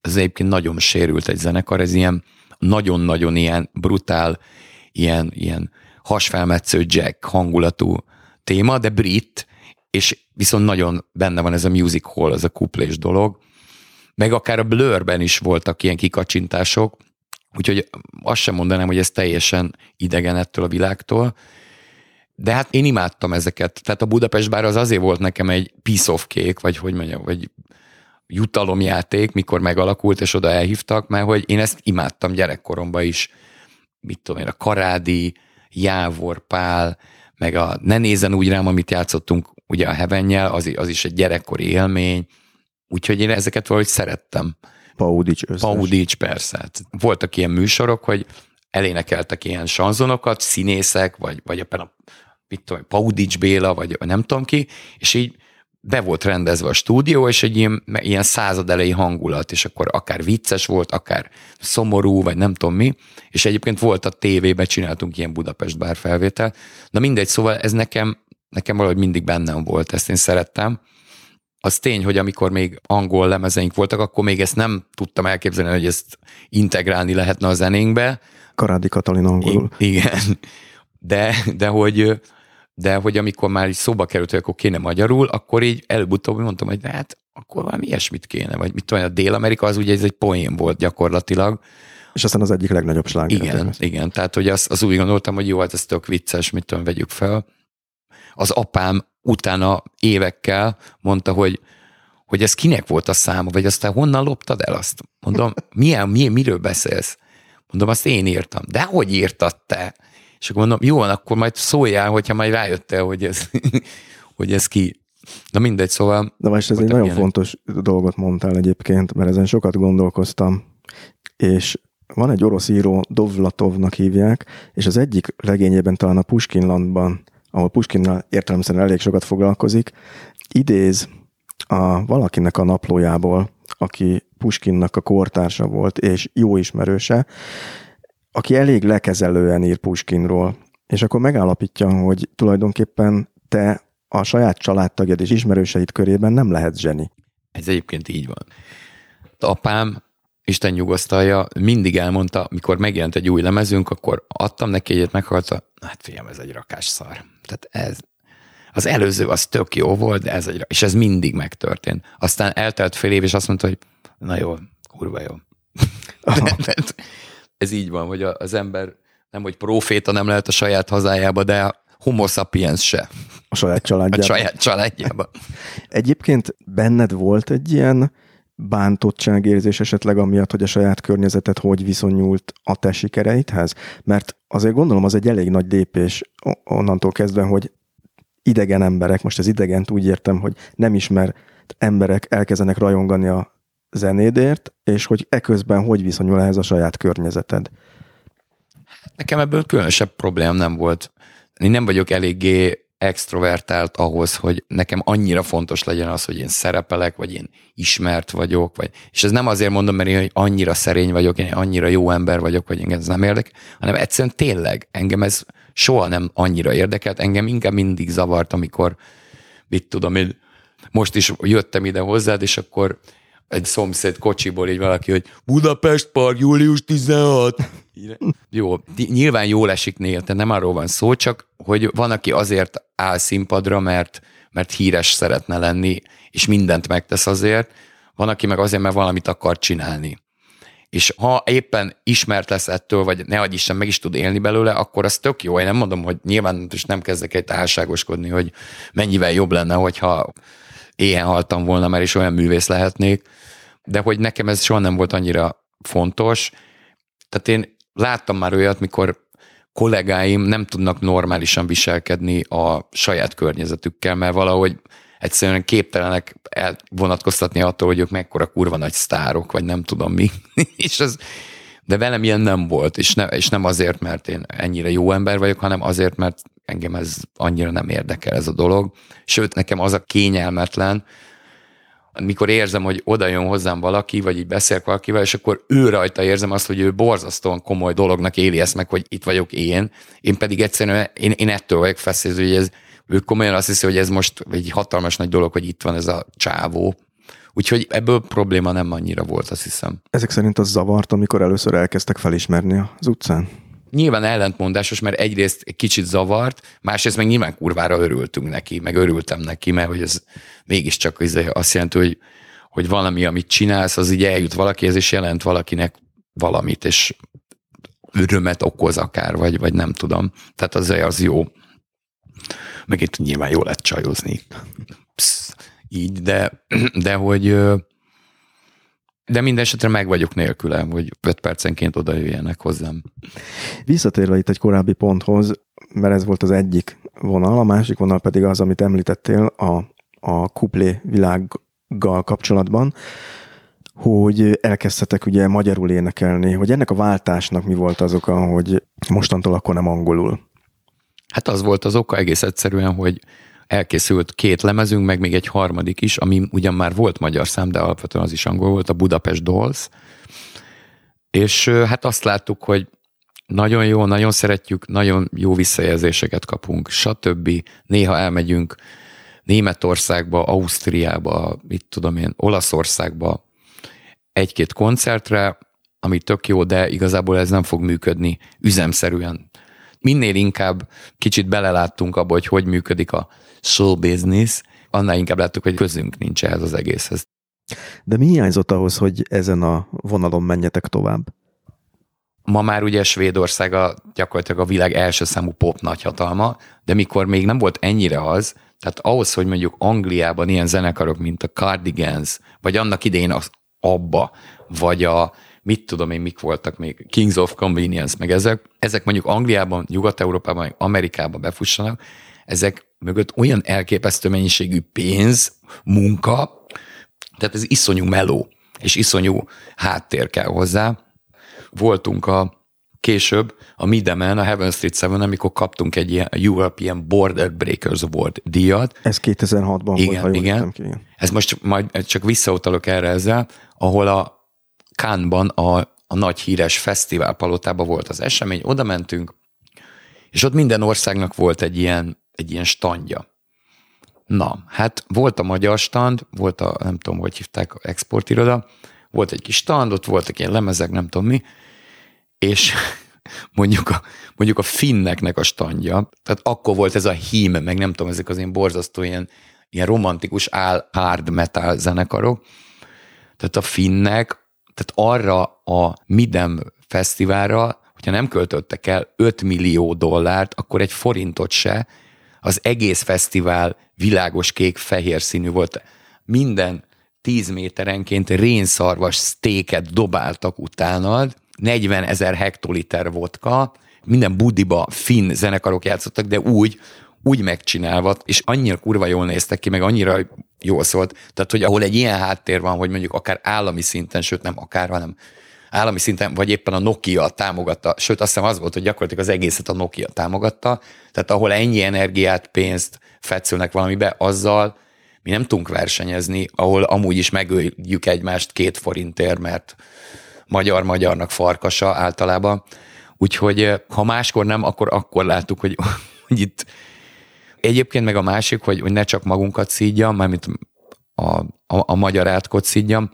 [0.00, 2.24] ez egyébként nagyon sérült egy zenekar, ez ilyen
[2.58, 4.38] nagyon-nagyon ilyen brutál,
[4.92, 5.70] ilyen, ilyen
[6.02, 7.96] hasfelmetsző jack hangulatú
[8.44, 9.46] téma, de brit,
[9.90, 13.38] és viszont nagyon benne van ez a music hall, ez a kuplés dolog.
[14.14, 16.96] meg akár a Blurben is voltak ilyen kikacsintások,
[17.56, 17.88] úgyhogy
[18.22, 21.34] azt sem mondanám, hogy ez teljesen idegen ettől a világtól,
[22.42, 23.80] de hát én imádtam ezeket.
[23.82, 27.22] Tehát a Budapest bár az azért volt nekem egy piece of cake, vagy hogy mondjam,
[27.22, 27.50] vagy
[28.26, 33.30] jutalomjáték, mikor megalakult, és oda elhívtak, mert hogy én ezt imádtam gyerekkoromban is.
[34.00, 35.34] Mit tudom én, a Karádi,
[35.68, 36.98] Jávor, Pál,
[37.36, 41.14] meg a Ne nézen úgy rám, amit játszottunk ugye a Hevennyel, az, az is egy
[41.14, 42.26] gyerekkori élmény,
[42.88, 44.56] úgyhogy én ezeket valahogy szerettem.
[44.96, 45.60] Paudics összes.
[45.60, 46.58] Paudics, persze.
[46.58, 48.26] Hát voltak ilyen műsorok, hogy
[48.70, 51.92] elénekeltek ilyen sanzonokat, színészek, vagy, vagy éppen a
[52.52, 54.66] mit tudom, Paudics Béla, vagy nem tudom ki,
[54.98, 55.36] és így
[55.80, 60.24] be volt rendezve a stúdió, és egy ilyen, ilyen század elejé hangulat, és akkor akár
[60.24, 61.30] vicces volt, akár
[61.60, 62.94] szomorú, vagy nem tudom mi,
[63.30, 66.54] és egyébként volt a tévében, csináltunk ilyen Budapest bár felvétel.
[66.90, 70.80] Na mindegy, szóval ez nekem, nekem valahogy mindig bennem volt, ezt én szerettem.
[71.60, 75.86] Az tény, hogy amikor még angol lemezeink voltak, akkor még ezt nem tudtam elképzelni, hogy
[75.86, 78.20] ezt integrálni lehetne a zenénkbe.
[78.54, 79.70] Karádi Katalin angolul.
[79.78, 80.38] I- igen,
[80.98, 82.20] de, de hogy
[82.74, 86.68] de hogy amikor már így szóba került, hogy akkor kéne magyarul, akkor így előbb-utóbb mondtam,
[86.68, 90.12] hogy hát akkor valami ilyesmit kéne, vagy mit tudom, a Dél-Amerika az ugye ez egy
[90.12, 91.60] poén volt gyakorlatilag.
[92.12, 93.42] És aztán az egyik legnagyobb sláger.
[93.42, 96.64] Igen, igen, tehát hogy az, az úgy gondoltam, hogy jó, hát ez tök vicces, mit
[96.64, 97.46] tudom, vegyük fel.
[98.34, 101.60] Az apám utána évekkel mondta, hogy
[102.26, 105.00] hogy ez kinek volt a száma, vagy aztán honnan loptad el azt?
[105.20, 107.18] Mondom, milyen, milyen miről beszélsz?
[107.66, 108.62] Mondom, azt én írtam.
[108.68, 109.94] De hogy írtad te?
[110.42, 113.50] És akkor mondom, jó, akkor majd szóljál, hogyha majd rájöttél, hogy ez,
[114.36, 115.00] hogy ez ki.
[115.52, 116.34] Na mindegy, szóval...
[116.36, 117.20] De most ez egy nagyon ilyenek.
[117.20, 120.64] fontos dolgot mondtál egyébként, mert ezen sokat gondolkoztam,
[121.36, 121.78] és
[122.14, 128.24] van egy orosz író, Dovlatovnak hívják, és az egyik regényében talán a Puskinlandban, ahol Puskinnal
[128.28, 129.90] értelemszerűen elég sokat foglalkozik,
[130.52, 131.08] idéz
[131.66, 137.26] a valakinek a naplójából, aki Puskinnak a kortársa volt, és jó ismerőse,
[138.32, 140.56] aki elég lekezelően ír Puskinról,
[140.86, 147.10] és akkor megállapítja, hogy tulajdonképpen te a saját családtagjad és ismerőseid körében nem lehet zseni.
[147.52, 148.46] Ez egyébként így van.
[149.38, 150.02] Apám,
[150.44, 156.02] Isten nyugosztalja, mindig elmondta, mikor megjelent egy új lemezünk, akkor adtam neki egyet, meghallta, hát
[156.02, 157.24] fiam, ez egy rakás szar.
[157.42, 157.98] Tehát ez,
[158.72, 162.04] az előző az tök jó volt, de ez egy, és ez mindig megtörtént.
[162.18, 163.78] Aztán eltelt fél év, és azt mondta, hogy
[164.18, 164.54] na jó,
[164.96, 165.34] kurva jó
[167.62, 168.92] ez így van, hogy az ember
[169.30, 173.08] nem, hogy proféta nem lehet a saját hazájába, de homo sapiens se.
[173.48, 174.20] A saját családjában.
[174.20, 175.26] A saját családjában.
[175.88, 178.12] Egyébként benned volt egy ilyen
[178.54, 183.74] bántottságérzés esetleg amiatt, hogy a saját környezetet hogy viszonyult a te sikereidhez?
[184.04, 186.22] Mert azért gondolom az egy elég nagy lépés
[186.64, 187.72] onnantól kezdve, hogy
[188.42, 191.34] idegen emberek, most az idegent úgy értem, hogy nem ismer
[191.78, 193.61] emberek elkezdenek rajongani a
[193.92, 197.70] zenédért, és hogy eközben hogy viszonyul ehhez a saját környezeted?
[199.16, 201.12] Nekem ebből különösebb problém nem volt.
[201.60, 207.16] Én nem vagyok eléggé extrovertált ahhoz, hogy nekem annyira fontos legyen az, hogy én szerepelek,
[207.16, 211.38] vagy én ismert vagyok, vagy, és ez nem azért mondom, mert én annyira szerény vagyok,
[211.38, 215.42] én annyira jó ember vagyok, vagy engem ez nem érdekel, hanem egyszerűen tényleg engem ez
[215.72, 218.96] soha nem annyira érdekelt, engem inkább mindig zavart, amikor
[219.68, 220.38] mit tudom én,
[220.90, 222.98] most is jöttem ide hozzád, és akkor
[223.48, 227.56] egy szomszéd kocsiból így valaki, hogy Budapest Park, július 16.
[228.50, 232.82] Jó, nyilván jól esik néha, tehát nem arról van szó, csak hogy van, aki azért
[232.94, 234.20] áll színpadra, mert,
[234.50, 237.70] mert híres szeretne lenni, és mindent megtesz azért,
[238.14, 240.18] van, aki meg azért, mert valamit akar csinálni.
[240.88, 244.72] És ha éppen ismert lesz ettől, vagy ne adj Isten, meg is tud élni belőle,
[244.72, 245.58] akkor az tök jó.
[245.58, 248.52] Én nem mondom, hogy nyilván és nem kezdek egy álságoskodni, hogy
[248.92, 250.32] mennyivel jobb lenne, hogyha
[251.02, 253.22] éhen haltam volna, mert is olyan művész lehetnék,
[253.84, 256.50] de hogy nekem ez soha nem volt annyira fontos.
[257.28, 259.20] Tehát én láttam már olyat, mikor
[259.72, 264.76] kollégáim nem tudnak normálisan viselkedni a saját környezetükkel, mert valahogy
[265.18, 270.30] egyszerűen képtelenek elvonatkoztatni attól, hogy ők mekkora kurva nagy sztárok, vagy nem tudom mi.
[270.76, 271.16] és ez,
[271.86, 275.38] de velem ilyen nem volt, és, ne, és nem azért, mert én ennyire jó ember
[275.38, 278.92] vagyok, hanem azért, mert engem ez annyira nem érdekel ez a dolog.
[279.24, 281.04] Sőt, nekem az a kényelmetlen,
[282.20, 286.22] mikor érzem, hogy oda jön hozzám valaki, vagy így beszélek valakivel, és akkor ő rajta
[286.22, 290.36] érzem azt, hogy ő borzasztóan komoly dolognak éli ezt meg, hogy itt vagyok én, én
[290.36, 292.70] pedig egyszerűen, én, én ettől vagyok feszélyező, hogy ez,
[293.06, 296.06] ő komolyan azt hiszi, hogy ez most egy hatalmas nagy dolog, hogy itt van ez
[296.06, 296.94] a csávó,
[297.54, 300.00] Úgyhogy ebből probléma nem annyira volt, azt hiszem.
[300.10, 303.48] Ezek szerint az zavart, amikor először elkezdtek felismerni az utcán?
[303.92, 309.40] nyilván ellentmondásos, mert egyrészt egy kicsit zavart, másrészt meg nyilván kurvára örültünk neki, meg örültem
[309.40, 310.22] neki, mert hogy ez
[310.64, 312.18] mégiscsak izé azt jelenti, hogy
[312.72, 315.94] hogy valami, amit csinálsz, az így eljut valakihez, és jelent valakinek
[316.32, 317.14] valamit, és
[318.12, 320.32] örömet okoz akár, vagy, vagy nem tudom.
[320.54, 321.44] Tehát az, az jó.
[322.86, 324.40] Meg itt nyilván jó lett csajozni.
[325.14, 325.54] Psz,
[325.94, 326.64] így, de,
[327.04, 327.56] de hogy
[329.26, 333.02] de minden esetre meg vagyok nélküle, hogy 5 percenként oda jöjjenek hozzám.
[333.84, 335.52] Visszatérve itt egy korábbi ponthoz,
[335.94, 339.84] mert ez volt az egyik vonal, a másik vonal pedig az, amit említettél a,
[340.20, 342.94] a kuplé világgal kapcsolatban,
[343.94, 349.54] hogy elkezdtetek ugye magyarul énekelni, hogy ennek a váltásnak mi volt az oka, hogy mostantól
[349.54, 350.40] akkor nem angolul?
[351.34, 353.20] Hát az volt az oka egész egyszerűen, hogy
[353.66, 357.78] elkészült két lemezünk, meg még egy harmadik is, ami ugyan már volt magyar szám, de
[357.78, 359.88] alapvetően az is angol volt, a Budapest Dolls.
[361.30, 362.88] És hát azt láttuk, hogy
[363.46, 367.50] nagyon jó, nagyon szeretjük, nagyon jó visszajelzéseket kapunk, stb.
[367.86, 368.74] Néha elmegyünk
[369.42, 373.44] Németországba, Ausztriába, mit tudom én, Olaszországba
[374.32, 375.58] egy-két koncertre,
[376.00, 379.50] ami tök jó, de igazából ez nem fog működni üzemszerűen.
[379.98, 380.88] Minél inkább
[381.18, 383.28] kicsit beleláttunk abba, hogy hogy működik a
[383.62, 387.26] show business, annál inkább láttuk, hogy közünk nincs ehhez az egészhez.
[388.04, 391.34] De mi hiányzott ahhoz, hogy ezen a vonalon menjetek tovább?
[392.44, 397.46] Ma már ugye Svédország a, gyakorlatilag a világ első számú pop nagyhatalma, de mikor még
[397.46, 402.76] nem volt ennyire az, tehát ahhoz, hogy mondjuk Angliában ilyen zenekarok, mint a Cardigans, vagy
[402.76, 403.50] annak idején az
[403.80, 404.30] Abba,
[404.78, 405.32] vagy a
[405.62, 410.74] mit tudom én, mik voltak még, Kings of Convenience, meg ezek, ezek mondjuk Angliában, Nyugat-Európában,
[410.78, 412.00] Amerikában befussanak,
[412.44, 415.52] ezek mögött olyan elképesztő mennyiségű pénz,
[415.84, 416.64] munka,
[417.38, 418.48] tehát ez iszonyú meló,
[418.78, 419.44] és iszonyú
[419.76, 420.98] háttér kell hozzá.
[421.70, 422.60] Voltunk a
[423.00, 428.40] később a Midemen, a Heaven Street Seven, amikor kaptunk egy ilyen European Border Breakers Award
[428.44, 428.98] díjat.
[429.02, 430.72] Ez 2006-ban igen, volt, igen.
[430.72, 431.02] Ki, igen.
[431.16, 433.48] Ez most majd csak visszautalok erre ezzel,
[433.78, 434.40] ahol a
[434.94, 435.76] Kánban a,
[436.06, 439.34] a nagy híres fesztiválpalotában volt az esemény, oda mentünk,
[440.30, 443.26] és ott minden országnak volt egy ilyen egy ilyen standja.
[444.26, 448.66] Na, hát volt a magyar stand, volt a, nem tudom, hogy hívták, exportiroda,
[449.10, 451.42] volt egy kis stand, ott voltak ilyen lemezek, nem tudom mi,
[452.38, 452.72] és
[453.58, 454.02] mondjuk a,
[454.36, 458.28] mondjuk a finneknek a standja, tehát akkor volt ez a hím, meg nem tudom, ezek
[458.28, 459.28] az ilyen borzasztó ilyen,
[459.70, 462.44] ilyen romantikus áll hard metal zenekarok,
[463.36, 464.38] tehát a finnek,
[464.74, 471.50] tehát arra a Midem fesztiválra, hogyha nem költöttek el 5 millió dollárt, akkor egy forintot
[471.50, 471.86] se,
[472.44, 475.82] az egész fesztivál világos kék-fehér színű volt.
[476.24, 476.84] Minden
[477.20, 483.72] tíz méterenként rénszarvas sztéket dobáltak utánad, 40 ezer hektoliter vodka,
[484.04, 486.80] minden budiba finn zenekarok játszottak, de úgy,
[487.22, 490.18] úgy megcsinálva, és annyira kurva jól néztek ki, meg annyira
[490.60, 491.16] jól szólt.
[491.34, 494.88] Tehát, hogy ahol egy ilyen háttér van, hogy mondjuk akár állami szinten, sőt nem akár,
[494.88, 495.16] hanem
[495.72, 499.30] állami szinten, vagy éppen a Nokia támogatta, sőt azt hiszem az volt, hogy gyakorlatilag az
[499.30, 500.80] egészet a Nokia támogatta,
[501.12, 504.76] tehát ahol ennyi energiát, pénzt fetszülnek valamibe, azzal
[505.22, 509.76] mi nem tudunk versenyezni, ahol amúgy is megöljük egymást két forintért, mert
[510.46, 512.62] magyar-magyarnak farkasa általában.
[513.16, 515.76] Úgyhogy eh, ha máskor nem, akkor akkor láttuk, hogy,
[516.28, 516.66] hogy itt
[517.60, 520.46] egyébként meg a másik, hogy, hogy ne csak magunkat szídjam, mármint
[521.14, 523.10] a, a, a magyar átkot szídjam,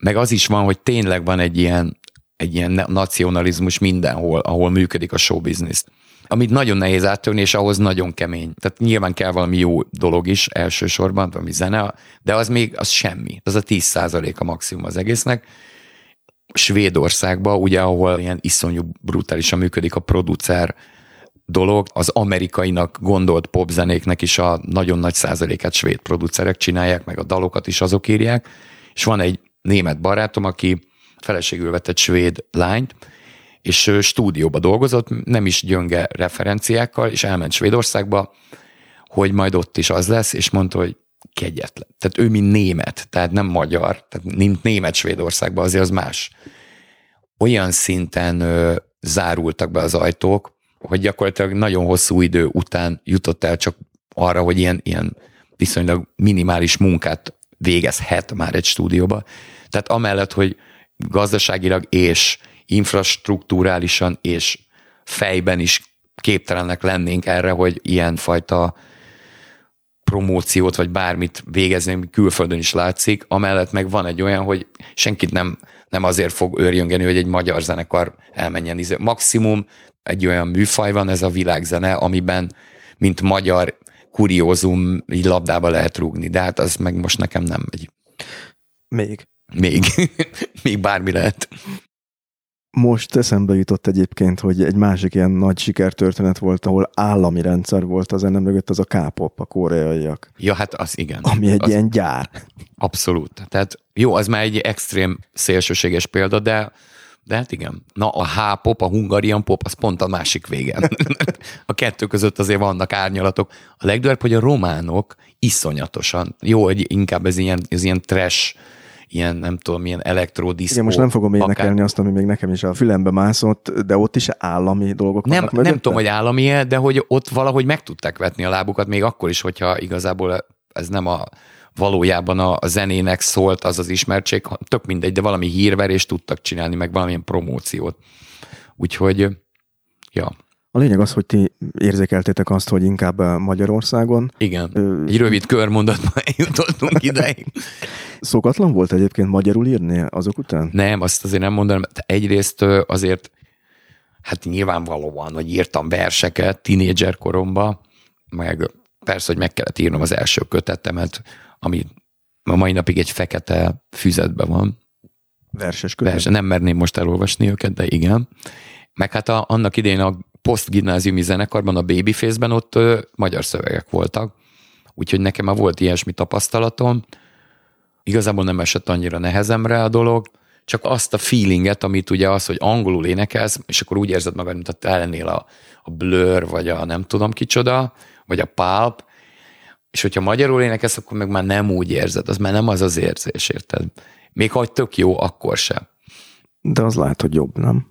[0.00, 1.98] meg az is van, hogy tényleg van egy ilyen,
[2.36, 5.84] egy ilyen nacionalizmus mindenhol, ahol működik a show business.
[6.26, 8.52] Amit nagyon nehéz áttörni, és ahhoz nagyon kemény.
[8.60, 13.40] Tehát nyilván kell valami jó dolog is elsősorban, valami zene, de az még az semmi.
[13.42, 15.46] Az a 10% a maximum az egésznek.
[16.54, 20.74] Svédországban, ugye, ahol ilyen iszonyú brutálisan működik a producer
[21.46, 27.24] dolog, az amerikainak gondolt popzenéknek is a nagyon nagy százalékát svéd producerek csinálják, meg a
[27.24, 28.48] dalokat is azok írják,
[28.94, 30.78] és van egy német barátom, aki
[31.20, 32.94] feleségül vett egy svéd lányt,
[33.62, 38.34] és stúdióba dolgozott, nem is gyönge referenciákkal, és elment Svédországba,
[39.06, 40.96] hogy majd ott is az lesz, és mondta, hogy
[41.32, 41.88] kegyetlen.
[41.98, 46.30] Tehát ő, mint német, tehát nem magyar, tehát mint német Svédországban, azért az más.
[47.38, 53.56] Olyan szinten ö, zárultak be az ajtók, hogy gyakorlatilag nagyon hosszú idő után jutott el
[53.56, 53.76] csak
[54.14, 55.16] arra, hogy ilyen, ilyen
[55.56, 59.22] viszonylag minimális munkát végezhet már egy stúdióba.
[59.68, 60.56] Tehát amellett, hogy
[60.96, 64.58] gazdaságilag és infrastruktúrálisan és
[65.04, 65.82] fejben is
[66.14, 68.74] képtelenek lennénk erre, hogy ilyenfajta
[70.04, 75.32] promóciót vagy bármit végezni, ami külföldön is látszik, amellett meg van egy olyan, hogy senkit
[75.32, 75.58] nem,
[75.88, 78.78] nem azért fog őrjöngeni, hogy egy magyar zenekar elmenjen.
[78.78, 79.66] Izé, maximum
[80.02, 82.52] egy olyan műfaj van, ez a világzene, amiben
[82.98, 83.78] mint magyar
[84.20, 87.90] kuriózum így labdába lehet rúgni, de hát az meg most nekem nem megy.
[88.88, 89.26] Még.
[89.54, 89.84] Még.
[90.64, 91.48] Még bármi lehet.
[92.76, 98.12] Most eszembe jutott egyébként, hogy egy másik ilyen nagy sikertörténet volt, ahol állami rendszer volt
[98.12, 100.30] az ennek mögött, az a K-pop, a koreaiak.
[100.36, 101.20] Ja, hát az igen.
[101.22, 102.30] Ami egy az ilyen gyár.
[102.76, 103.46] Abszolút.
[103.48, 106.72] Tehát jó, az már egy extrém szélsőséges példa, de
[107.30, 107.82] de hát igen.
[107.94, 110.88] Na, a H-pop, a Hungarian pop, az pont a másik végen.
[111.66, 113.50] a kettő között azért vannak árnyalatok.
[113.76, 118.54] A legdurvább, hogy a románok iszonyatosan, jó, hogy inkább ez ilyen, ez ilyen trash,
[119.08, 120.72] ilyen, nem tudom, ilyen elektrodiszkó.
[120.72, 121.84] Igen, most nem fogom énekelni akár...
[121.84, 125.64] azt, ami még nekem is a fülembe mászott, de ott is állami dolgok nem, vannak
[125.64, 129.28] Nem tudom, hogy állami de hogy ott valahogy meg tudták vetni a lábukat, még akkor
[129.28, 131.24] is, hogyha igazából ez nem a
[131.74, 136.74] valójában a, a zenének szólt az az ismertség, tök mindegy, de valami hírverést tudtak csinálni,
[136.74, 137.96] meg valamilyen promóciót.
[138.76, 139.28] Úgyhogy,
[140.12, 140.36] ja.
[140.72, 144.32] A lényeg az, hogy ti érzékeltétek azt, hogy inkább Magyarországon.
[144.38, 147.46] Igen, ö, egy rövid körmondatban jutottunk ideig.
[148.20, 150.68] Szokatlan volt egyébként magyarul írni azok után?
[150.72, 151.82] Nem, azt azért nem mondanám.
[152.06, 153.30] Egyrészt azért,
[154.22, 157.80] hát nyilvánvalóan, hogy írtam verseket tínédzser koromban,
[158.28, 158.70] meg
[159.04, 161.22] persze, hogy meg kellett írnom az első kötetemet,
[161.60, 161.86] ami
[162.42, 164.78] a mai napig egy fekete füzetben van.
[165.50, 166.12] Verses kötet?
[166.12, 168.28] Verse, nem merném most elolvasni őket, de igen.
[168.94, 174.34] Meg hát a, annak idején a posztgimnáziumi zenekarban, a Babyface-ben ott ö, magyar szövegek voltak,
[174.94, 177.04] úgyhogy nekem már volt ilyesmi tapasztalatom.
[178.02, 180.26] Igazából nem esett annyira nehezemre a dolog,
[180.64, 184.54] csak azt a feelinget, amit ugye az, hogy angolul énekelsz, és akkor úgy érzed magad,
[184.54, 185.46] mint a te lennél a,
[185.82, 187.92] a Blur, vagy a nem tudom kicsoda,
[188.26, 189.04] vagy a Pulp,
[189.90, 192.96] és hogyha magyarul énekelsz, akkor meg már nem úgy érzed, az már nem az az
[192.96, 193.84] érzés, érted?
[194.32, 195.88] Még ha tök jó, akkor sem.
[196.60, 197.86] De az lehet, hogy jobb, nem?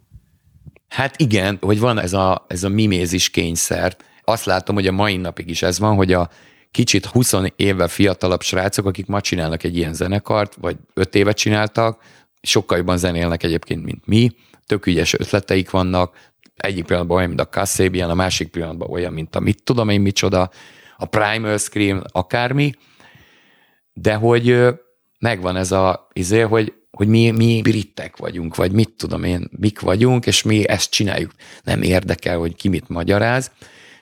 [0.87, 3.97] Hát igen, hogy van ez a, ez a mimézis kényszer.
[4.23, 6.29] Azt látom, hogy a mai napig is ez van, hogy a
[6.71, 12.01] kicsit 20 évvel fiatalabb srácok, akik ma csinálnak egy ilyen zenekart, vagy 5 évet csináltak,
[12.41, 14.31] sokkal jobban zenélnek egyébként, mint mi,
[14.65, 19.35] tök ügyes ötleteik vannak, egyik pillanatban olyan, mint a Kasszabian, a másik pillanatban olyan, mint
[19.35, 20.49] a mit tudom én micsoda,
[20.99, 22.71] a Primal Scream, akármi,
[23.93, 24.67] de hogy
[25.19, 29.79] megvan ez a izé, hogy, hogy mi, mi britek vagyunk, vagy mit tudom én, mik
[29.79, 31.31] vagyunk, és mi ezt csináljuk.
[31.63, 33.51] Nem érdekel, hogy ki mit magyaráz.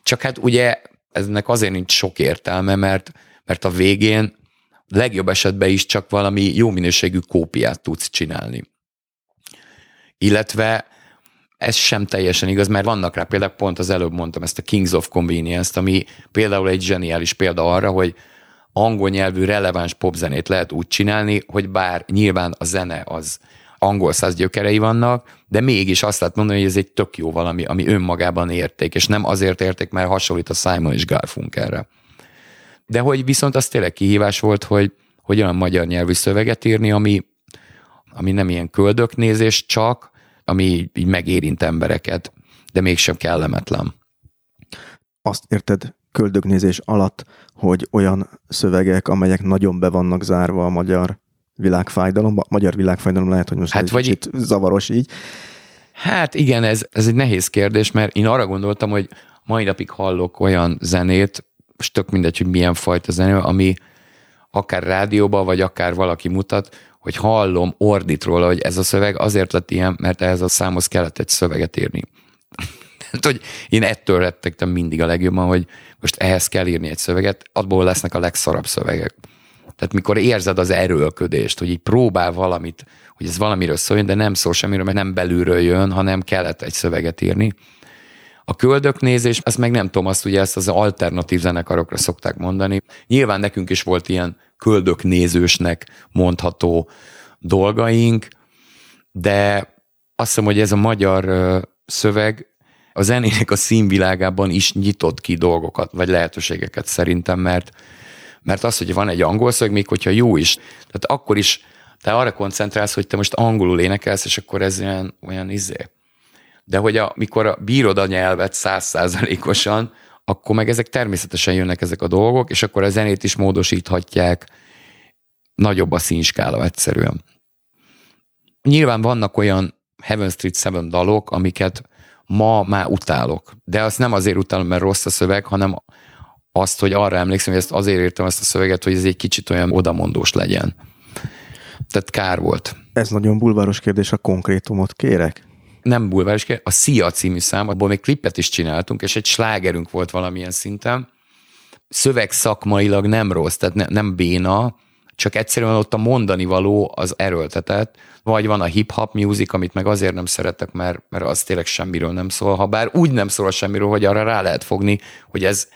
[0.04, 0.82] Csak hát ugye
[1.12, 3.12] eznek azért nincs sok értelme, mert,
[3.46, 4.36] mert a végén
[4.88, 8.64] legjobb esetben is csak valami jó minőségű kópiát tudsz csinálni.
[10.18, 10.88] Illetve
[11.58, 14.92] ez sem teljesen igaz, mert vannak rá például, pont az előbb mondtam ezt a Kings
[14.92, 18.16] of Convenience-t, ami például egy zseniális példa arra, hogy
[18.74, 23.40] angol nyelvű releváns popzenét lehet úgy csinálni, hogy bár nyilván a zene az
[23.78, 27.66] angol száz gyökerei vannak, de mégis azt lehet mondani, hogy ez egy tök jó valami,
[27.66, 31.88] ami önmagában érték, és nem azért érték, mert hasonlít a Simon és Garfunkelre.
[32.86, 34.92] De hogy viszont az tényleg kihívás volt, hogy,
[35.22, 37.26] hogy olyan magyar nyelvű szöveget írni, ami,
[38.12, 40.12] ami nem ilyen köldöknézés csak,
[40.50, 42.34] ami így megérint embereket,
[42.74, 43.94] de mégsem kellemetlen.
[45.22, 47.24] Azt érted köldögnézés alatt,
[47.54, 51.20] hogy olyan szövegek, amelyek nagyon be vannak zárva a magyar
[51.56, 52.44] világfájdalomba.
[52.50, 55.10] Magyar világfájdalom lehet, hogy most hát egy vagy kicsit zavaros így.
[55.94, 59.10] Hát igen, ez, ez egy nehéz kérdés, mert én arra gondoltam, hogy
[59.44, 61.46] mai napig hallok olyan zenét,
[61.78, 63.74] és tök mindegy, hogy milyen fajta zené, ami
[64.52, 66.76] akár rádióban, vagy akár valaki mutat,
[67.08, 70.88] hogy hallom, ordít róla, hogy ez a szöveg azért lett ilyen, mert ehhez a számhoz
[70.88, 72.02] kellett egy szöveget írni.
[72.98, 75.66] Tehát, hogy én ettől rettegtem mindig a legjobban, hogy
[76.00, 79.16] most ehhez kell írni egy szöveget, abból lesznek a legszarabb szövegek.
[79.76, 82.86] Tehát mikor érzed az erőlködést, hogy így próbál valamit,
[83.16, 86.74] hogy ez valamiről szóljon, de nem szól semmiről, mert nem belülről jön, hanem kellett egy
[86.74, 87.54] szöveget írni.
[88.46, 92.82] A köldöknézés, ezt meg nem tudom, azt ugye ezt az alternatív zenekarokra szokták mondani.
[93.08, 96.90] Nyilván nekünk is volt ilyen köldöknézősnek mondható
[97.40, 98.28] dolgaink,
[99.12, 99.74] de
[100.16, 101.26] azt hiszem, hogy ez a magyar
[101.86, 102.48] szöveg
[102.94, 107.72] a zenének a színvilágában is nyitott ki dolgokat, vagy lehetőségeket szerintem, mert,
[108.42, 111.66] mert az, hogy van egy angol szöveg, még hogyha jó is, tehát akkor is
[112.02, 115.90] te arra koncentrálsz, hogy te most angolul énekelsz, és akkor ez olyan, olyan izé.
[116.64, 119.94] De hogy amikor bírod a nyelvet százszázalékosan,
[120.30, 124.50] akkor meg ezek természetesen jönnek ezek a dolgok, és akkor a zenét is módosíthatják,
[125.56, 127.24] nagyobb a színskála egyszerűen.
[128.62, 129.74] Nyilván vannak olyan
[130.04, 131.90] Heaven Street Seven dalok, amiket
[132.26, 133.52] ma már utálok.
[133.64, 135.76] De azt nem azért utálom, mert rossz a szöveg, hanem
[136.52, 139.50] azt, hogy arra emlékszem, hogy ezt azért írtam ezt a szöveget, hogy ez egy kicsit
[139.50, 140.76] olyan odamondós legyen.
[141.92, 142.76] Tehát kár volt.
[142.94, 145.47] Ez nagyon bulváros kérdés, a konkrétumot kérek?
[145.88, 149.92] Nem bulváros kérdés, a Szia című szám, abból még klippet is csináltunk, és egy slágerünk
[149.92, 151.10] volt valamilyen szinten.
[151.90, 154.76] Szöveg szakmailag nem rossz, tehát ne, nem béna,
[155.16, 159.88] csak egyszerűen ott a mondani való az erőltetett, vagy van a hip-hop music, amit meg
[159.88, 163.48] azért nem szeretek, mert, mert az tényleg semmiről nem szól, ha bár úgy nem szól
[163.48, 165.68] a semmiről, hogy arra rá lehet fogni, hogy ez,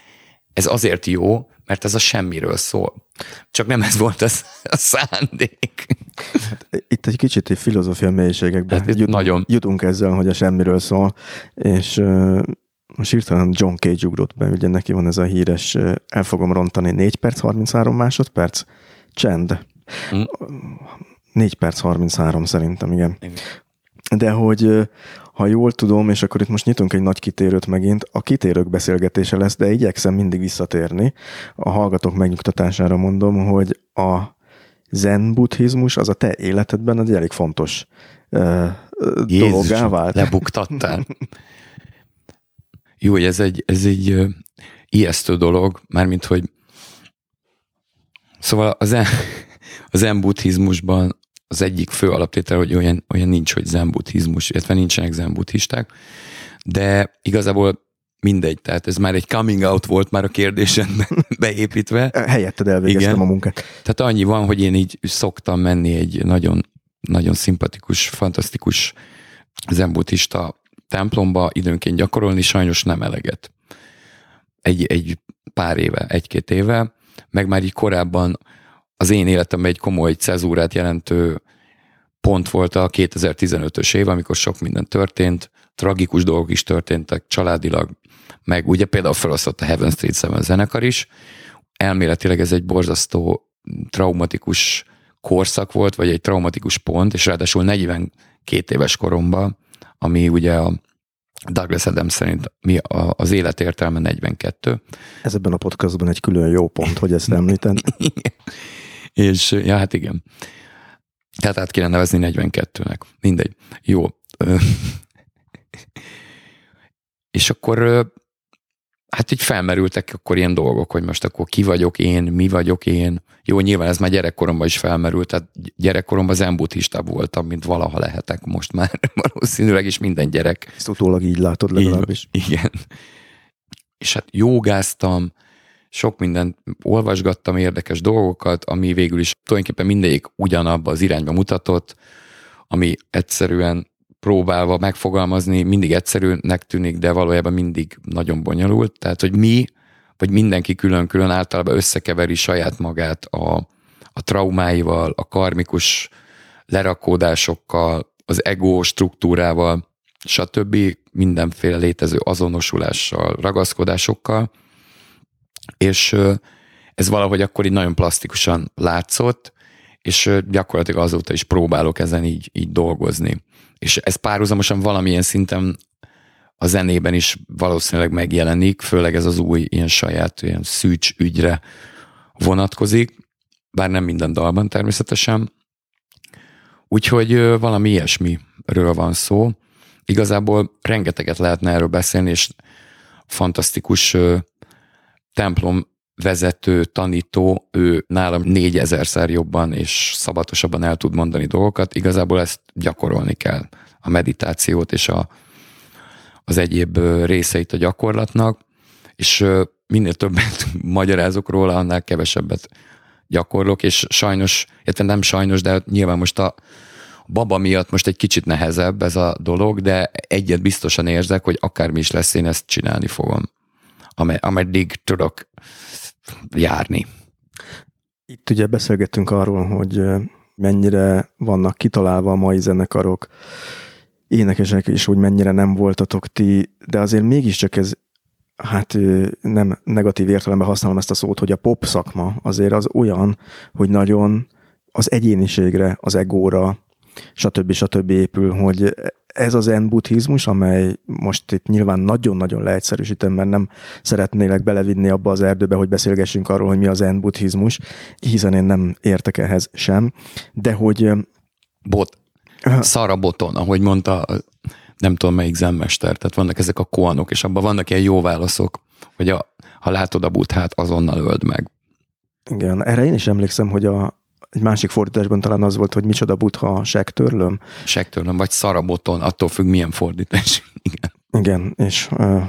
[0.53, 2.93] ez azért jó, mert ez a semmiről szól.
[3.51, 5.85] Csak nem ez volt az, a szándék.
[6.87, 9.45] Itt egy kicsit egy filozófia mélységekbe hát jutunk, nagyon.
[9.47, 11.13] jutunk ezzel, hogy a semmiről szól,
[11.53, 12.41] és uh,
[12.95, 16.53] most hirtelen John Cage ugrott be, ugye neki van ez a híres, uh, el fogom
[16.53, 18.63] rontani 4 perc, 33 másodperc,
[19.13, 19.65] csend.
[20.15, 20.21] Mm.
[21.33, 23.17] 4 perc 33 szerintem, igen.
[23.19, 23.35] igen.
[24.17, 24.89] De hogy
[25.33, 29.37] ha jól tudom, és akkor itt most nyitunk egy nagy kitérőt megint, a kitérők beszélgetése
[29.37, 31.13] lesz, de igyekszem mindig visszatérni.
[31.55, 34.19] A hallgatók megnyugtatására mondom, hogy a
[34.91, 37.85] zen buddhizmus az a te életedben egy elég fontos
[38.29, 38.69] uh,
[39.25, 40.15] dologá vált.
[40.15, 41.05] lebuktattál.
[42.97, 44.25] Jó, hogy ez egy, ez egy
[44.89, 46.43] ijesztő dolog, mármint, hogy
[48.39, 49.05] szóval az zen,
[49.91, 54.73] az zen buddhizmusban az egyik fő alaptétel, hogy olyan, olyan nincs, hogy zen buddhizmus, illetve
[54.73, 55.91] nincsenek zen buddhisták,
[56.65, 57.89] de igazából
[58.21, 60.87] mindegy, tehát ez már egy coming out volt már a kérdésen
[61.39, 62.11] beépítve.
[62.27, 63.25] Helyetted elvégeztem Igen.
[63.25, 63.63] a munkát.
[63.81, 66.65] Tehát annyi van, hogy én így szoktam menni egy nagyon,
[66.99, 68.93] nagyon szimpatikus, fantasztikus
[69.69, 73.51] zen buddhista templomba időnként gyakorolni, sajnos nem eleget.
[74.61, 75.17] Egy, egy
[75.53, 76.93] pár éve, egy-két éve,
[77.29, 78.39] meg már így korábban
[78.97, 81.41] az én életemben egy komoly cezúrát jelentő
[82.21, 87.89] pont volt a 2015-ös év, amikor sok minden történt, tragikus dolgok is történtek családilag,
[88.43, 91.07] meg ugye például felosztott a Heaven Street Seven zenekar is.
[91.77, 93.49] Elméletileg ez egy borzasztó
[93.89, 94.83] traumatikus
[95.21, 99.57] korszak volt, vagy egy traumatikus pont, és ráadásul 42 éves koromban,
[99.97, 100.73] ami ugye a
[101.49, 104.81] Douglas Adams szerint mi a, az élet értelme 42.
[105.23, 107.75] Ez ebben a podcastban egy külön jó pont, hogy ezt említem.
[109.13, 110.23] És ja, hát igen.
[111.37, 112.97] Tehát át kéne nevezni 42-nek.
[113.19, 113.55] Mindegy.
[113.81, 114.05] Jó.
[117.31, 118.11] És akkor
[119.07, 123.23] hát így felmerültek akkor ilyen dolgok, hogy most akkor ki vagyok én, mi vagyok én.
[123.43, 128.73] Jó, nyilván ez már gyerekkoromban is felmerült, tehát gyerekkoromban zenbuddhistább voltam, mint valaha lehetek most
[128.73, 130.73] már valószínűleg is minden gyerek.
[130.75, 132.27] Ezt utólag így látod legalábbis.
[132.31, 132.71] Így, igen.
[133.97, 135.33] És hát jogáztam,
[135.89, 141.95] sok mindent olvasgattam, érdekes dolgokat, ami végül is tulajdonképpen mindegyik ugyanabba az irányba mutatott,
[142.67, 143.90] ami egyszerűen
[144.21, 148.99] próbálva megfogalmazni, mindig egyszerűnek tűnik, de valójában mindig nagyon bonyolult.
[148.99, 149.65] Tehát, hogy mi,
[150.17, 153.55] vagy mindenki külön-külön általában összekeveri saját magát a,
[154.13, 156.09] a traumáival, a karmikus
[156.65, 159.89] lerakódásokkal, az ego struktúrával,
[160.25, 160.77] stb.
[161.11, 164.51] mindenféle létező azonosulással, ragaszkodásokkal,
[165.77, 166.15] és
[166.95, 169.53] ez valahogy akkor így nagyon plastikusan látszott,
[170.01, 173.43] és gyakorlatilag azóta is próbálok ezen így, így dolgozni.
[173.81, 175.77] És ez párhuzamosan valamilyen szinten
[176.57, 181.61] a zenében is valószínűleg megjelenik, főleg ez az új ilyen saját ilyen szűcs ügyre
[182.33, 183.15] vonatkozik,
[183.71, 185.53] bár nem minden dalban természetesen.
[186.87, 189.51] Úgyhogy valami ilyesmiről van szó.
[190.05, 192.49] Igazából rengeteget lehetne erről beszélni, és
[193.27, 194.17] fantasztikus
[195.33, 195.87] templom
[196.21, 201.95] vezető, tanító, ő nálam négyezerszer jobban és szabatosabban el tud mondani dolgokat.
[201.95, 203.69] Igazából ezt gyakorolni kell,
[203.99, 205.27] a meditációt és a,
[206.43, 208.59] az egyéb részeit a gyakorlatnak,
[209.15, 209.45] és
[209.87, 212.69] minél többet magyarázok róla, annál kevesebbet
[213.27, 216.55] gyakorlok, és sajnos, illetve nem sajnos, de nyilván most a
[217.27, 221.99] baba miatt most egy kicsit nehezebb ez a dolog, de egyet biztosan érzek, hogy akármi
[221.99, 223.43] is lesz, én ezt csinálni fogom
[224.39, 225.47] ameddig tudok
[226.55, 227.05] járni.
[228.25, 230.01] Itt ugye beszélgettünk arról, hogy
[230.55, 233.27] mennyire vannak kitalálva a mai zenekarok,
[234.27, 237.91] énekesek, és hogy mennyire nem voltatok ti, de azért mégiscsak ez,
[238.55, 238.97] hát
[239.41, 243.37] nem negatív értelemben használom ezt a szót, hogy a pop szakma azért az olyan,
[243.73, 244.47] hogy nagyon
[244.91, 246.77] az egyéniségre, az egóra,
[247.33, 247.71] stb.
[247.71, 248.09] stb.
[248.09, 248.93] épül, hogy
[249.33, 253.69] ez az zen buddhizmus, amely most itt nyilván nagyon-nagyon leegyszerűsítem, mert nem
[254.01, 257.79] szeretnélek belevinni abba az erdőbe, hogy beszélgessünk arról, hogy mi az zen buddhizmus,
[258.19, 260.13] hiszen én nem értek ehhez sem,
[260.53, 261.11] de hogy...
[261.89, 262.17] Bot.
[262.79, 264.25] Szara boton, ahogy mondta,
[264.97, 268.79] nem tudom melyik zenmester, tehát vannak ezek a koanok, és abban vannak ilyen jó válaszok,
[269.15, 271.71] hogy a, ha látod a buthát, azonnal öld meg.
[272.49, 274.20] Igen, erre én is emlékszem, hogy a,
[274.51, 277.59] egy másik fordításban talán az volt, hogy micsoda butha sektörlöm.
[277.85, 280.63] Sektörlöm, vagy szaraboton, attól függ milyen fordítás.
[280.91, 281.11] Igen.
[281.37, 282.41] Igen, és uh,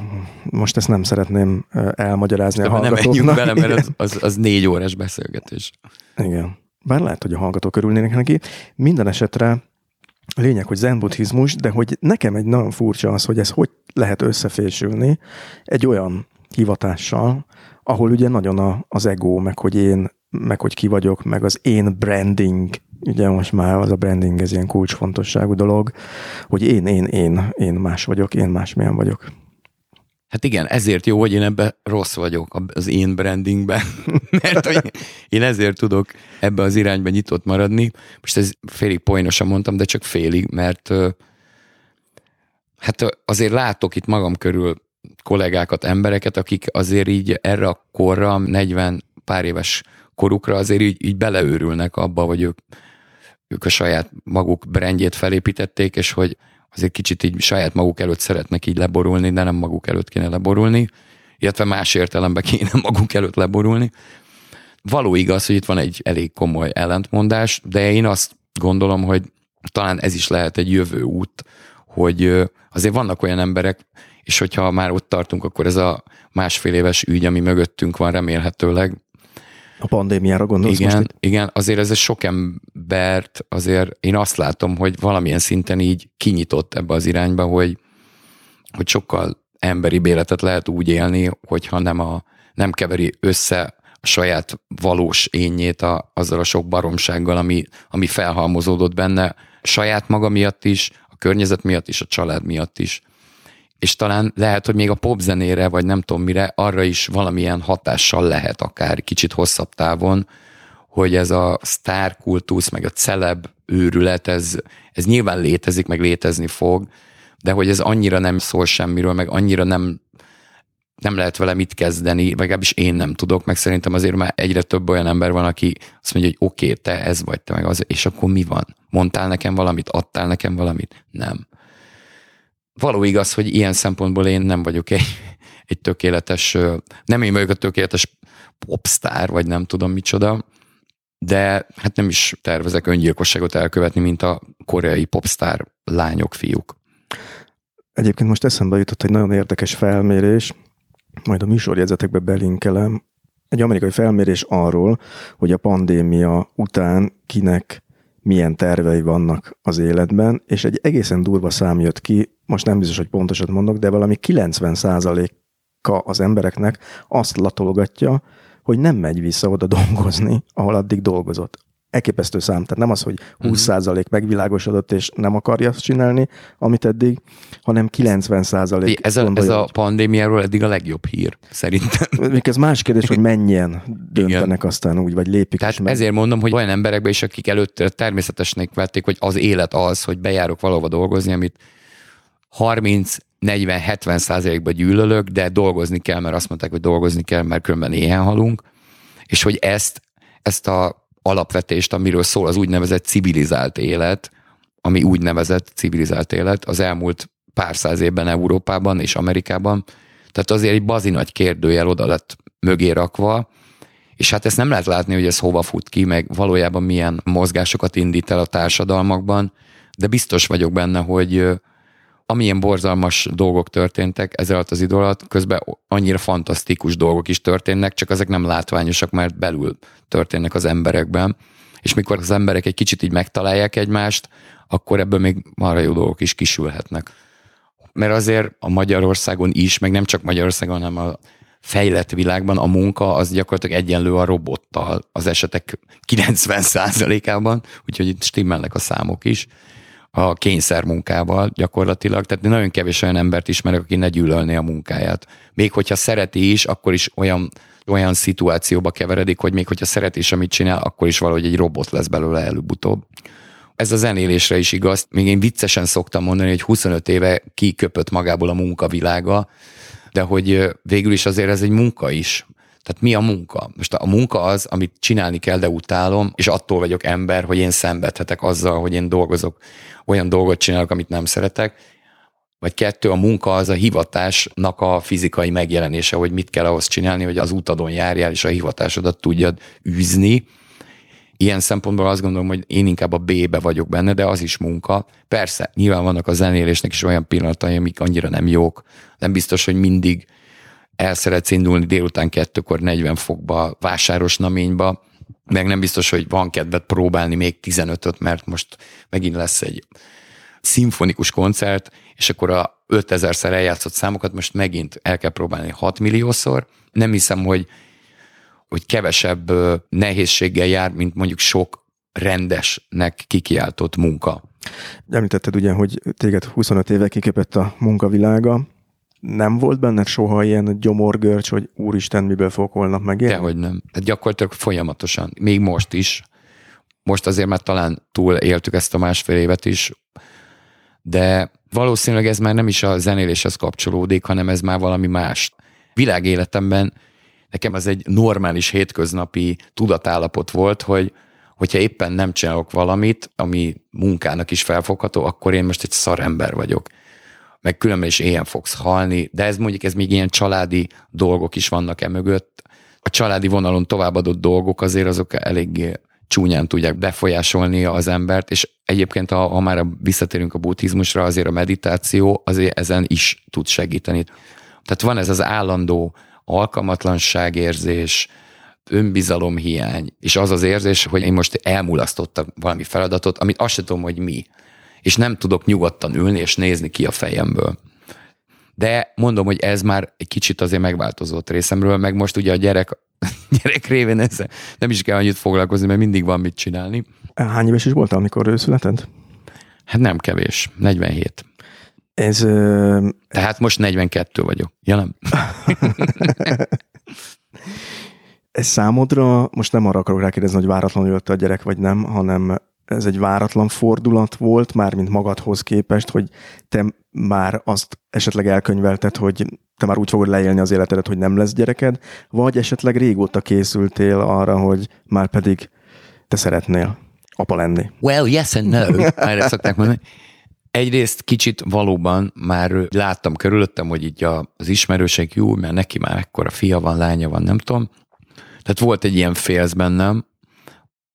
[0.44, 3.14] most ezt nem szeretném uh, elmagyarázni Aztán a hallgatóknak.
[3.14, 5.72] Nem menjünk bele, mert az, az, az négy órás beszélgetés.
[6.16, 6.56] Igen.
[6.84, 8.40] bár lehet, hogy a hallgatók örülnének neki.
[8.74, 9.62] Minden esetre
[10.36, 13.70] a lényeg, hogy zen buddhizmus, de hogy nekem egy nagyon furcsa az, hogy ez hogy
[13.94, 15.18] lehet összefésülni
[15.64, 17.46] egy olyan hivatással,
[17.82, 21.59] ahol ugye nagyon a, az ego, meg hogy én, meg hogy ki vagyok, meg az
[21.62, 25.90] én branding, ugye most már az a branding, ez ilyen kulcsfontosságú dolog,
[26.46, 29.32] hogy én, én, én, én más vagyok, én másmilyen vagyok.
[30.28, 33.80] Hát igen, ezért jó, hogy én ebben rossz vagyok az én brandingben,
[34.42, 34.90] mert hogy
[35.28, 36.10] én ezért tudok
[36.40, 37.90] ebbe az irányba nyitott maradni.
[38.20, 40.92] Most ez félig poénosan mondtam, de csak félig, mert
[42.78, 44.74] hát azért látok itt magam körül
[45.22, 49.82] kollégákat, embereket, akik azért így erre a korra, 40 pár éves
[50.14, 52.59] korukra azért így, így beleőrülnek abba, hogy ők,
[53.48, 56.36] ők a saját maguk brandjét felépítették, és hogy
[56.74, 60.89] azért kicsit így saját maguk előtt szeretnek így leborulni, de nem maguk előtt kéne leborulni,
[61.39, 63.90] illetve más értelemben kéne maguk előtt leborulni.
[64.82, 69.22] Való igaz, hogy itt van egy elég komoly ellentmondás, de én azt gondolom, hogy
[69.72, 71.44] talán ez is lehet egy jövő út,
[71.86, 73.86] hogy azért vannak olyan emberek,
[74.22, 76.02] és hogyha már ott tartunk, akkor ez a
[76.32, 78.97] másfél éves ügy, ami mögöttünk van remélhetőleg.
[79.82, 81.16] A pandémiára gondolsz igen, most itt?
[81.20, 86.94] Igen, azért ez sok embert, azért én azt látom, hogy valamilyen szinten így kinyitott ebbe
[86.94, 87.78] az irányba, hogy,
[88.76, 94.60] hogy sokkal emberi életet lehet úgy élni, hogyha nem, a, nem keveri össze a saját
[94.82, 100.90] valós énjét a, azzal a sok baromsággal, ami, ami felhalmozódott benne, saját maga miatt is,
[101.09, 103.02] a környezet miatt is, a család miatt is
[103.82, 108.22] és talán lehet, hogy még a popzenére, vagy nem tudom mire, arra is valamilyen hatással
[108.24, 110.28] lehet akár kicsit hosszabb távon,
[110.88, 114.56] hogy ez a sztárkultusz, meg a celeb őrület, ez,
[114.92, 116.88] ez nyilván létezik, meg létezni fog,
[117.42, 120.00] de hogy ez annyira nem szól semmiről, meg annyira nem,
[120.96, 124.62] nem lehet vele mit kezdeni, vagy legalábbis én nem tudok, meg szerintem azért már egyre
[124.62, 127.64] több olyan ember van, aki azt mondja, hogy oké, okay, te ez vagy, te meg
[127.64, 128.76] az, és akkor mi van?
[128.90, 131.04] Mondtál nekem valamit, adtál nekem valamit?
[131.10, 131.46] Nem
[132.81, 135.07] való igaz, hogy ilyen szempontból én nem vagyok egy,
[135.65, 136.57] egy tökéletes,
[137.05, 138.19] nem én vagyok a tökéletes
[138.59, 140.44] popstar, vagy nem tudom micsoda,
[141.19, 146.77] de hát nem is tervezek öngyilkosságot elkövetni, mint a koreai popstar lányok, fiúk.
[147.93, 150.53] Egyébként most eszembe jutott egy nagyon érdekes felmérés,
[151.24, 153.03] majd a műsorjegyzetekbe belinkelem,
[153.49, 154.99] egy amerikai felmérés arról,
[155.36, 157.82] hogy a pandémia után kinek
[158.23, 162.97] milyen tervei vannak az életben, és egy egészen durva szám jött ki, most nem biztos,
[162.97, 166.78] hogy pontosat mondok, de valami 90%-a az embereknek
[167.09, 168.23] azt latolgatja,
[168.62, 172.64] hogy nem megy vissza oda dolgozni, ahol addig dolgozott elképesztő szám.
[172.64, 174.01] Tehát nem az, hogy 20% mhm.
[174.10, 176.28] megvilágosodott, és nem akarja azt csinálni,
[176.59, 177.19] amit eddig,
[177.62, 182.06] hanem 90% ez a, ez a pandémiáról eddig a legjobb hír, szerintem.
[182.32, 183.82] Még ez más kérdés, hogy mennyien
[184.12, 184.59] döntenek Igen.
[184.60, 185.93] aztán úgy, vagy lépik Tehát meg.
[185.93, 190.19] ezért mondom, hogy olyan emberekbe is, akik előtt természetesnek vették, hogy az élet az, hogy
[190.19, 191.56] bejárok valahova dolgozni, amit
[192.48, 193.16] 30
[193.47, 198.23] 40-70 százalékban gyűlölök, de dolgozni kell, mert azt mondták, hogy dolgozni kell, mert különben éhen
[198.23, 198.62] halunk,
[199.27, 200.02] és hogy ezt,
[200.43, 204.31] ezt a alapvetést, amiről szól az úgynevezett civilizált élet,
[204.81, 209.85] ami úgynevezett civilizált élet az elmúlt pár száz évben Európában és Amerikában.
[210.32, 213.49] Tehát azért egy bazi nagy kérdőjel oda lett mögé rakva,
[214.16, 217.97] és hát ezt nem lehet látni, hogy ez hova fut ki, meg valójában milyen mozgásokat
[217.97, 219.53] indít el a társadalmakban,
[219.99, 221.51] de biztos vagyok benne, hogy
[222.32, 227.94] amilyen borzalmas dolgok történtek ez alatt az idő alatt, közben annyira fantasztikus dolgok is történnek,
[227.94, 229.78] csak ezek nem látványosak, mert belül
[230.09, 231.36] történnek az emberekben.
[231.82, 234.28] És mikor az emberek egy kicsit így megtalálják egymást,
[234.68, 237.10] akkor ebből még marha jó dolgok is kisülhetnek.
[237.92, 241.16] Mert azért a Magyarországon is, meg nem csak Magyarországon, hanem a
[241.60, 245.78] fejlett világban a munka az gyakorlatilag egyenlő a robottal az esetek
[246.12, 249.46] 90%-ában, úgyhogy itt stimmelnek a számok is
[250.14, 255.26] a kényszer munkával gyakorlatilag, tehát nagyon kevés olyan embert ismerek, aki ne gyűlölné a munkáját.
[255.55, 257.51] Még hogyha szereti is, akkor is olyan,
[257.86, 261.90] olyan szituációba keveredik, hogy még hogyha szereti is, amit csinál, akkor is valahogy egy robot
[261.90, 263.02] lesz belőle előbb-utóbb.
[263.76, 265.06] Ez a zenélésre is igaz.
[265.10, 269.48] Még én viccesen szoktam mondani, hogy 25 éve kiköpött magából a munkavilága,
[270.12, 272.47] de hogy végül is azért ez egy munka is.
[272.82, 273.70] Tehát mi a munka?
[273.76, 277.70] Most a munka az, amit csinálni kell, de utálom, és attól vagyok ember, hogy én
[277.70, 279.56] szenvedhetek azzal, hogy én dolgozok,
[280.06, 281.74] olyan dolgot csinálok, amit nem szeretek.
[282.59, 287.24] Vagy kettő, a munka az a hivatásnak a fizikai megjelenése, hogy mit kell ahhoz csinálni,
[287.24, 290.46] hogy az utadon járjál, és a hivatásodat tudjad űzni.
[291.36, 295.06] Ilyen szempontból azt gondolom, hogy én inkább a B-be vagyok benne, de az is munka.
[295.28, 298.82] Persze, nyilván vannak a zenélésnek is olyan pillanatai, amik annyira nem jók.
[299.18, 300.26] Nem biztos, hogy mindig
[300.97, 305.02] el szeretsz indulni délután kettőkor 40 fokba, vásáros naményba,
[305.44, 308.77] meg nem biztos, hogy van kedved próbálni még 15-öt, mert most
[309.10, 309.85] megint lesz egy
[310.60, 316.66] szimfonikus koncert, és akkor a 5000-szer eljátszott számokat most megint el kell próbálni 6 milliószor.
[316.93, 317.66] Nem hiszem, hogy,
[318.69, 319.52] hogy kevesebb
[319.89, 324.43] nehézséggel jár, mint mondjuk sok rendesnek kikiáltott munka.
[325.10, 328.66] Említetted ugye, hogy téged 25 éve kiképett a munkavilága.
[329.23, 333.35] Nem volt benned soha ilyen gyomorgörcs, hogy úristen, miből fogok holnap megélni?
[333.35, 333.82] Dehogy nem.
[333.93, 335.31] Tehát gyakorlatilag folyamatosan.
[335.40, 336.23] Még most is.
[337.03, 339.93] Most azért már talán túl éltük ezt a másfél évet is,
[341.03, 345.55] de valószínűleg ez már nem is a zenéléshez kapcsolódik, hanem ez már valami más.
[345.94, 346.93] Világéletemben
[347.51, 351.12] nekem az egy normális hétköznapi tudatállapot volt, hogy
[351.57, 356.86] hogyha éppen nem csinálok valamit, ami munkának is felfogható, akkor én most egy szarember vagyok.
[357.62, 361.68] Meg különben is éjjel fogsz halni, de ez mondjuk ez még ilyen családi dolgok is
[361.68, 362.62] vannak e mögött.
[363.01, 365.93] A családi vonalon továbbadott dolgok azért azok eléggé
[366.26, 371.51] csúnyán tudják befolyásolni az embert, és egyébként, ha, ha már visszatérünk a buddhizmusra, azért a
[371.51, 374.24] meditáció azért ezen is tud segíteni.
[374.84, 376.14] Tehát van ez az állandó
[376.44, 378.28] alkalmatlanságérzés,
[378.90, 384.02] önbizalomhiány, és az az érzés, hogy én most elmulasztottam valami feladatot, amit azt sem tudom,
[384.02, 384.44] hogy mi.
[385.02, 387.78] És nem tudok nyugodtan ülni és nézni ki a fejemből.
[388.74, 392.98] De mondom, hogy ez már egy kicsit azért megváltozott részemről, meg most ugye a gyerek,
[393.62, 394.48] gyerek révén ezzel
[394.78, 397.04] nem is kell annyit foglalkozni, mert mindig van mit csinálni.
[397.34, 399.08] Hány éves is voltál, amikor ő született?
[399.84, 401.44] Hát nem kevés, 47.
[402.14, 402.42] Ez...
[402.42, 403.08] Ö...
[403.28, 404.72] Tehát most 42 vagyok.
[404.82, 405.14] Ja nem?
[408.52, 412.58] ez számodra, most nem arra akarok rákérdezni, hogy váratlanul jött a gyerek, vagy nem, hanem
[412.84, 416.28] ez egy váratlan fordulat volt, már mint magadhoz képest, hogy
[416.68, 419.44] te már azt esetleg elkönyvelted, hogy
[419.76, 421.98] te már úgy fogod leélni az életedet, hogy nem lesz gyereked,
[422.30, 425.70] vagy esetleg régóta készültél arra, hogy már pedig
[426.28, 426.98] te szeretnél
[427.36, 427.90] apa lenni?
[428.00, 430.00] Well, yes and no, erre szokták mondani.
[430.70, 434.24] Egyrészt kicsit valóban már láttam körülöttem, hogy így
[434.56, 437.90] az ismerőség jó, mert neki már ekkora fia van, lánya van, nem tudom.
[438.62, 440.24] Tehát volt egy ilyen félsz bennem.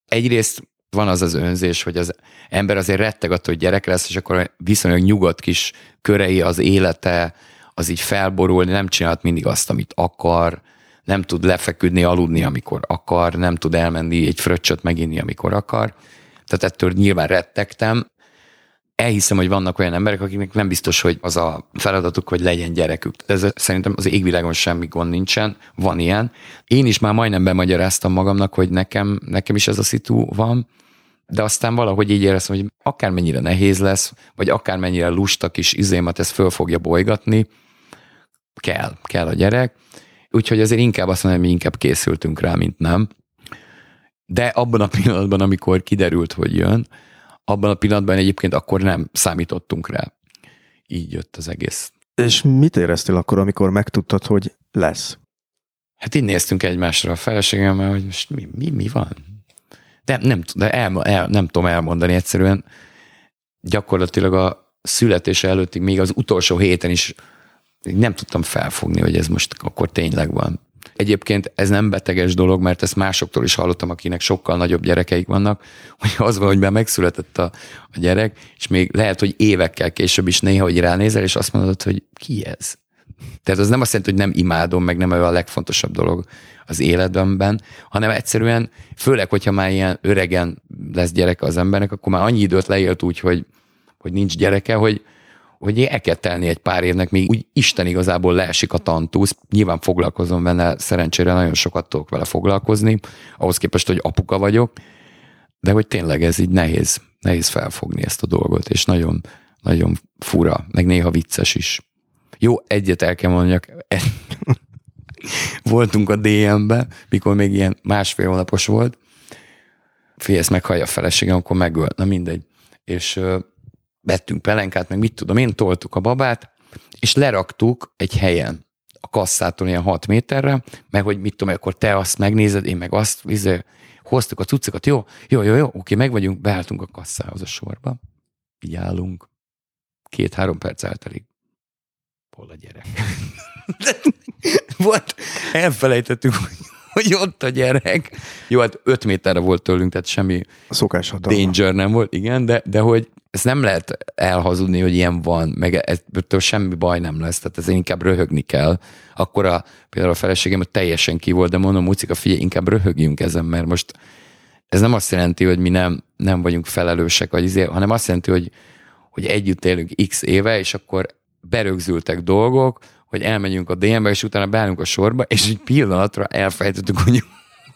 [0.06, 2.14] Egyrészt van az az önzés, hogy az
[2.50, 7.34] ember azért retteg attól, hogy gyerek lesz, és akkor viszonylag nyugodt kis körei, az élete,
[7.74, 10.62] az így felborul, nem csinálhat mindig azt, amit akar,
[11.04, 15.94] nem tud lefeküdni, aludni, amikor akar, nem tud elmenni egy fröccsöt meginni, amikor akar.
[16.46, 18.08] Tehát ettől nyilván rettegtem,
[18.98, 23.14] elhiszem, hogy vannak olyan emberek, akiknek nem biztos, hogy az a feladatuk, hogy legyen gyerekük.
[23.26, 26.32] Ez szerintem az égvilágon semmi gond nincsen, van ilyen.
[26.66, 30.68] Én is már majdnem bemagyaráztam magamnak, hogy nekem, nekem is ez a szitu van,
[31.28, 36.30] de aztán valahogy így éreztem, hogy akármennyire nehéz lesz, vagy akármennyire lusta kis izémat ez
[36.30, 37.48] föl fogja bolygatni,
[38.62, 39.76] kell, kell a gyerek.
[40.30, 43.08] Úgyhogy azért inkább azt mondom, hogy mi inkább készültünk rá, mint nem.
[44.26, 46.88] De abban a pillanatban, amikor kiderült, hogy jön,
[47.50, 50.14] abban a pillanatban egyébként akkor nem számítottunk rá.
[50.88, 51.92] Így jött az egész.
[52.16, 55.18] És mit éreztél akkor, amikor megtudtad, hogy lesz?
[55.96, 59.16] Hát így néztünk egymásra a feleségemmel, hogy most mi, mi, mi van?
[60.04, 62.66] De nem, de el, el, nem tudom elmondani egyszerűen.
[63.62, 67.16] Gyakorlatilag a születése előttig, még az utolsó héten is
[67.82, 70.67] nem tudtam felfogni, hogy ez most akkor tényleg van.
[70.98, 75.64] Egyébként ez nem beteges dolog, mert ezt másoktól is hallottam, akinek sokkal nagyobb gyerekeik vannak,
[76.00, 77.52] hogy az van, hogy már megszületett a,
[77.82, 81.84] a gyerek, és még lehet, hogy évekkel később is néha, hogy ránézel, és azt mondod,
[81.84, 82.76] hogy ki ez?
[83.44, 86.26] Tehát az nem azt jelenti, hogy nem imádom, meg nem a legfontosabb dolog
[86.66, 90.62] az életemben, hanem egyszerűen, főleg, hogyha már ilyen öregen
[90.94, 93.46] lesz gyereke az embernek, akkor már annyi időt leélt úgy, hogy,
[93.98, 95.02] hogy nincs gyereke, hogy,
[95.58, 99.36] hogy el kell telni egy pár évnek, még úgy Isten igazából leesik a tantusz.
[99.50, 103.00] Nyilván foglalkozom vele, szerencsére nagyon sokat tudok vele foglalkozni,
[103.38, 104.74] ahhoz képest, hogy apuka vagyok,
[105.60, 109.22] de hogy tényleg ez így nehéz, nehéz felfogni ezt a dolgot, és nagyon,
[109.62, 111.82] nagyon fura, meg néha vicces is.
[112.38, 113.68] Jó, egyet el kell mondjak,
[115.64, 118.98] voltunk a DM-be, mikor még ilyen másfél hónapos volt,
[120.18, 122.46] Figyelj, ezt meghallja a feleségem, akkor megöl, na mindegy.
[122.84, 123.20] És
[124.08, 126.52] vettünk pelenkát, meg mit tudom én, toltuk a babát,
[127.00, 128.66] és leraktuk egy helyen
[129.00, 132.94] a kasszától ilyen 6 méterre, meg hogy mit tudom, akkor te azt megnézed, én meg
[132.94, 133.64] azt, vizé,
[134.04, 138.00] hoztuk a cuccokat, jó, jó, jó, jó, oké, meg vagyunk, beálltunk a kasszához a sorba,
[138.60, 139.30] így állunk,
[140.10, 141.26] két-három perc eltelik.
[142.36, 142.86] Hol a gyerek?
[144.78, 145.16] Volt,
[145.54, 146.58] elfelejtettük, hogy
[146.92, 148.12] hogy ott a gyerek.
[148.48, 152.80] Jó, hát öt méterre volt tőlünk, tehát semmi Szokás danger nem volt, igen, de, de
[152.80, 157.58] hogy ez nem lehet elhazudni, hogy ilyen van, meg ettől semmi baj nem lesz, tehát
[157.58, 158.80] ez inkább röhögni kell.
[159.16, 163.46] Akkor a, például a feleségem teljesen ki volt, de mondom, Mucika, figyelj, inkább röhögjünk ezen,
[163.46, 163.94] mert most
[164.70, 168.32] ez nem azt jelenti, hogy mi nem, nem vagyunk felelősek, vagy izé, hanem azt jelenti,
[168.32, 168.52] hogy,
[169.10, 171.06] hogy együtt élünk x éve, és akkor
[171.42, 177.00] berögzültek dolgok, hogy elmegyünk a DM-be, és utána beállunk a sorba, és egy pillanatra elfejtettük,
[177.00, 177.24] hogy,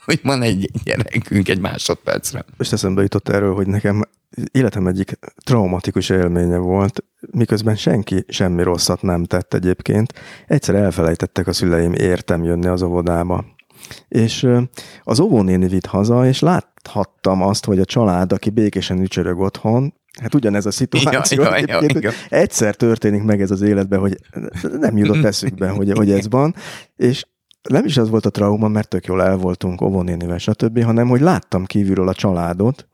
[0.05, 2.45] hogy van egy gyerekünk egy másodpercre.
[2.57, 4.01] És eszembe jutott erről, hogy nekem
[4.51, 10.13] életem egyik traumatikus élménye volt, miközben senki semmi rosszat nem tett egyébként.
[10.47, 13.45] Egyszer elfelejtettek a szüleim értem jönni az óvodába.
[14.07, 14.47] És
[15.03, 20.35] az óvónéni vitt haza, és láthattam azt, hogy a család, aki békésen ücsörög otthon, Hát
[20.35, 21.43] ugyanez a szituáció.
[21.43, 22.11] Ja, ja, ja, ja.
[22.29, 24.17] Egyszer történik meg ez az életben, hogy
[24.79, 26.55] nem jutott eszükbe, hogy, hogy ez van,
[26.95, 27.25] és
[27.69, 31.21] nem is az volt a trauma, mert tök jól el voltunk óvónénivel, stb., hanem hogy
[31.21, 32.87] láttam kívülről a családot,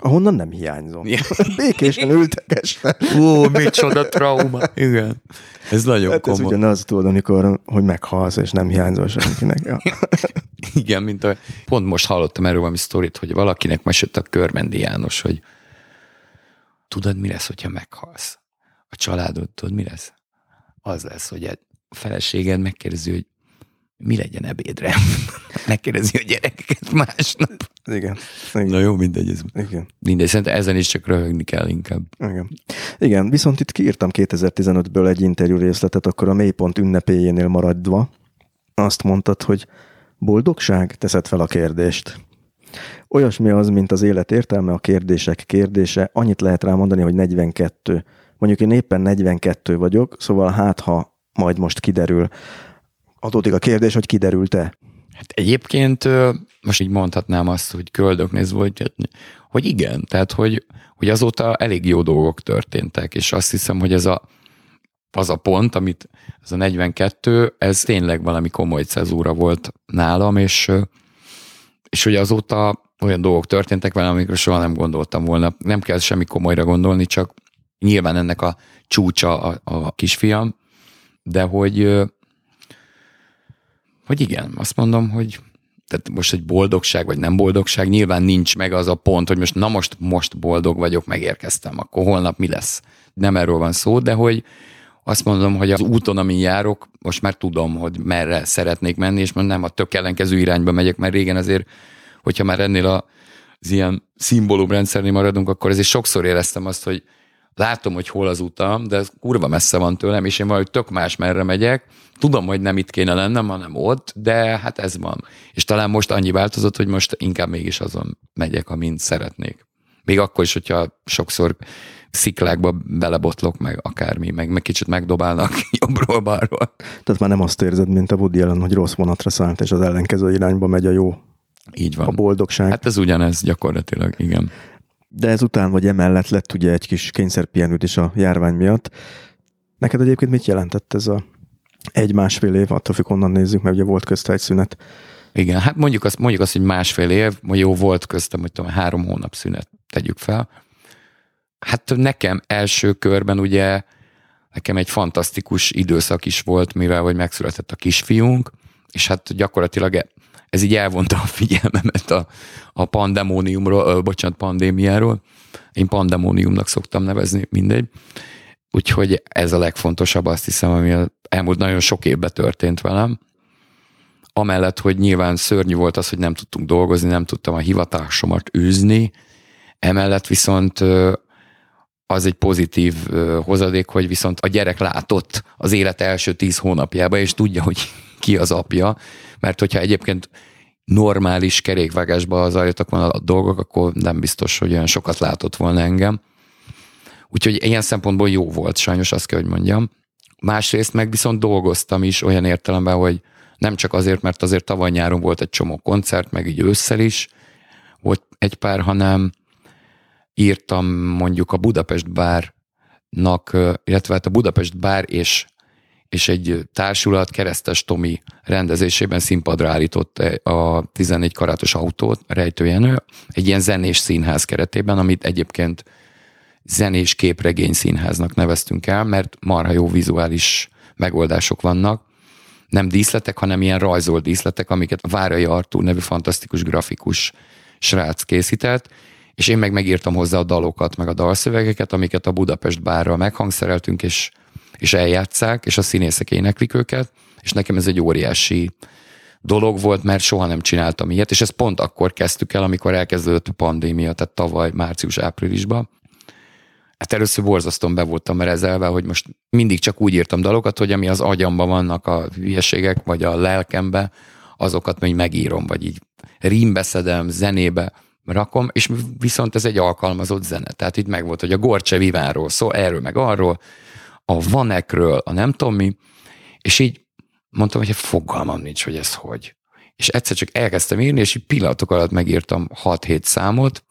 [0.00, 1.06] ahonnan nem hiányzom.
[1.06, 1.20] Ja.
[1.56, 2.96] Békésen ültek este.
[3.18, 4.60] Ó, micsoda trauma.
[4.74, 5.22] Igen.
[5.70, 6.40] Ez nagyon hát komoly.
[6.40, 9.58] Ez ugyanaz, tudod, amikor, hogy meghalsz, és nem hiányzol senkinek.
[9.64, 9.78] Ja.
[10.74, 15.20] Igen, mint a, pont most hallottam erről valami sztorit, hogy valakinek mesélt a Körmendi János,
[15.20, 15.40] hogy
[16.88, 18.38] tudod, mi lesz, hogyha meghalsz?
[18.88, 20.12] A családod, tudod, mi lesz?
[20.80, 21.52] Az lesz, hogy a
[21.90, 23.26] feleséged megkérdezi, hogy
[23.98, 24.94] mi legyen ebédre.
[25.66, 27.70] Megkérdezi a gyerekeket másnap.
[27.84, 28.16] Igen.
[28.54, 28.66] Igen.
[28.66, 29.30] Na jó, mindegy.
[29.30, 29.86] Ez Igen.
[29.98, 32.02] Mindegy, szerintem ezen is csak röhögni kell inkább.
[32.18, 32.48] Igen.
[32.98, 38.10] Igen, viszont itt kiírtam 2015-ből egy interjú részletet, akkor a mélypont ünnepéjénél maradva.
[38.74, 39.66] Azt mondtad, hogy
[40.18, 40.94] boldogság?
[40.94, 42.26] Teszed fel a kérdést.
[43.08, 46.10] Olyasmi az, mint az élet értelme, a kérdések kérdése.
[46.12, 48.04] Annyit lehet rá mondani, hogy 42.
[48.38, 52.28] Mondjuk én éppen 42 vagyok, szóval hát ha majd most kiderül,
[53.20, 54.72] adódik a kérdés, hogy kiderült-e?
[55.12, 56.08] Hát egyébként
[56.62, 58.92] most így mondhatnám azt, hogy köldöknézve, hogy,
[59.50, 64.06] hogy igen, tehát hogy, hogy azóta elég jó dolgok történtek, és azt hiszem, hogy ez
[64.06, 64.22] a,
[65.10, 66.08] az a pont, amit
[66.42, 70.70] ez a 42, ez tényleg valami komoly cezúra volt nálam, és,
[71.88, 75.54] és hogy azóta olyan dolgok történtek velem, amikről soha nem gondoltam volna.
[75.58, 77.34] Nem kell semmi komolyra gondolni, csak
[77.78, 80.56] nyilván ennek a csúcsa a, a kisfiam,
[81.22, 82.02] de hogy
[84.08, 85.40] hogy igen, azt mondom, hogy
[85.86, 89.54] tehát most egy boldogság, vagy nem boldogság, nyilván nincs meg az a pont, hogy most
[89.54, 92.82] na most, most boldog vagyok, megérkeztem, akkor holnap mi lesz.
[93.14, 94.44] Nem erről van szó, de hogy
[95.04, 99.32] azt mondom, hogy az úton, amin járok, most már tudom, hogy merre szeretnék menni, és
[99.32, 101.68] nem a tök ellenkező irányba megyek, mert régen azért,
[102.22, 103.04] hogyha már ennél a,
[103.60, 107.02] az ilyen szimbólumrendszernél maradunk, akkor azért sokszor éreztem azt, hogy
[107.58, 110.90] látom, hogy hol az utam, de ez kurva messze van tőlem, és én valahogy tök
[110.90, 111.84] más merre megyek.
[112.18, 115.24] Tudom, hogy nem itt kéne lennem, hanem ott, de hát ez van.
[115.52, 119.66] És talán most annyi változott, hogy most inkább mégis azon megyek, amint szeretnék.
[120.04, 121.56] Még akkor is, hogyha sokszor
[122.10, 126.74] sziklákba belebotlok, meg akármi, meg, meg kicsit megdobálnak jobbról balról.
[126.78, 129.80] Tehát már nem azt érzed, mint a Woody Allen, hogy rossz vonatra szállt, és az
[129.80, 131.14] ellenkező irányba megy a jó.
[131.74, 132.06] Így van.
[132.06, 132.70] A boldogság.
[132.70, 134.50] Hát ez ugyanez gyakorlatilag, igen
[135.08, 138.90] de ezután vagy emellett lett ugye egy kis kényszerpihenőt is a járvány miatt.
[139.78, 141.24] Neked egyébként mit jelentett ez a
[141.92, 144.76] egy-másfél év, attól függ onnan nézzük, mert ugye volt közt egy szünet.
[145.32, 149.04] Igen, hát mondjuk azt, mondjuk azt, hogy másfél év, jó volt köztem, hogy tudom, három
[149.04, 150.48] hónap szünet, tegyük fel.
[151.58, 153.82] Hát nekem első körben ugye
[154.52, 158.50] nekem egy fantasztikus időszak is volt, mivel hogy megszületett a kisfiunk,
[158.90, 160.06] és hát gyakorlatilag
[160.50, 162.26] ez így elvonta a figyelmemet a,
[162.72, 165.22] a pandemóniumról, bocsánat, pandémiáról.
[165.72, 167.84] Én pandemóniumnak szoktam nevezni, mindegy.
[168.70, 170.94] Úgyhogy ez a legfontosabb, azt hiszem, ami
[171.28, 173.18] elmúlt nagyon sok évben történt velem.
[174.32, 179.10] Amellett, hogy nyilván szörnyű volt az, hogy nem tudtunk dolgozni, nem tudtam a hivatásomat űzni,
[179.78, 180.84] emellett viszont
[182.06, 182.94] az egy pozitív
[183.44, 187.78] hozadék, hogy viszont a gyerek látott az élet első tíz hónapjába, és tudja, hogy
[188.18, 188.96] ki az apja,
[189.40, 190.30] mert hogyha egyébként
[190.84, 196.20] normális kerékvágásba zajlottak volna a dolgok, akkor nem biztos, hogy olyan sokat látott volna engem.
[197.28, 199.90] Úgyhogy ilyen szempontból jó volt, sajnos azt kell, hogy mondjam.
[200.42, 203.20] Másrészt meg viszont dolgoztam is olyan értelemben, hogy
[203.58, 207.28] nem csak azért, mert azért tavaly nyáron volt egy csomó koncert, meg így ősszel is
[208.00, 209.30] volt egy pár, hanem
[210.34, 215.46] írtam mondjuk a Budapest Bárnak, illetve hát a Budapest Bár és
[216.08, 223.60] és egy társulat Keresztes Tomi rendezésében színpadra állított a 14 karátos autót, rejtőjenő, egy ilyen
[223.60, 225.84] zenés színház keretében, amit egyébként
[226.64, 232.02] zenés képregény színháznak neveztünk el, mert marha jó vizuális megoldások vannak,
[232.68, 237.32] nem díszletek, hanem ilyen rajzolt díszletek, amiket Várai Artúr nevű fantasztikus grafikus
[237.78, 238.88] srác készített,
[239.34, 244.02] és én meg megírtam hozzá a dalokat, meg a dalszövegeket, amiket a Budapest bárral meghangszereltünk,
[244.02, 244.30] és
[244.78, 248.70] és eljátszák, és a színészek éneklik őket, és nekem ez egy óriási
[249.40, 253.48] dolog volt, mert soha nem csináltam ilyet, és ezt pont akkor kezdtük el, amikor elkezdődött
[253.48, 255.88] a pandémia, tehát tavaly március-áprilisban.
[256.98, 261.08] Hát először borzasztóan be voltam rezelve, hogy most mindig csak úgy írtam dalokat, hogy ami
[261.08, 264.10] az agyamban vannak a hülyeségek, vagy a lelkembe,
[264.56, 265.98] azokat még megírom, vagy így
[266.38, 267.92] rímbe szedem, zenébe
[268.24, 268.88] rakom, és
[269.18, 270.70] viszont ez egy alkalmazott zene.
[270.70, 273.60] Tehát itt meg volt, hogy a Gorcse Vivánról szól, erről meg arról,
[274.30, 275.96] a Vanekről, a nem tudom mi,
[276.60, 277.00] és így
[277.48, 279.56] mondtam, hogy fogalmam nincs, hogy ez hogy.
[279.96, 283.84] És egyszer csak elkezdtem írni, és így pillanatok alatt megírtam 6-7 számot,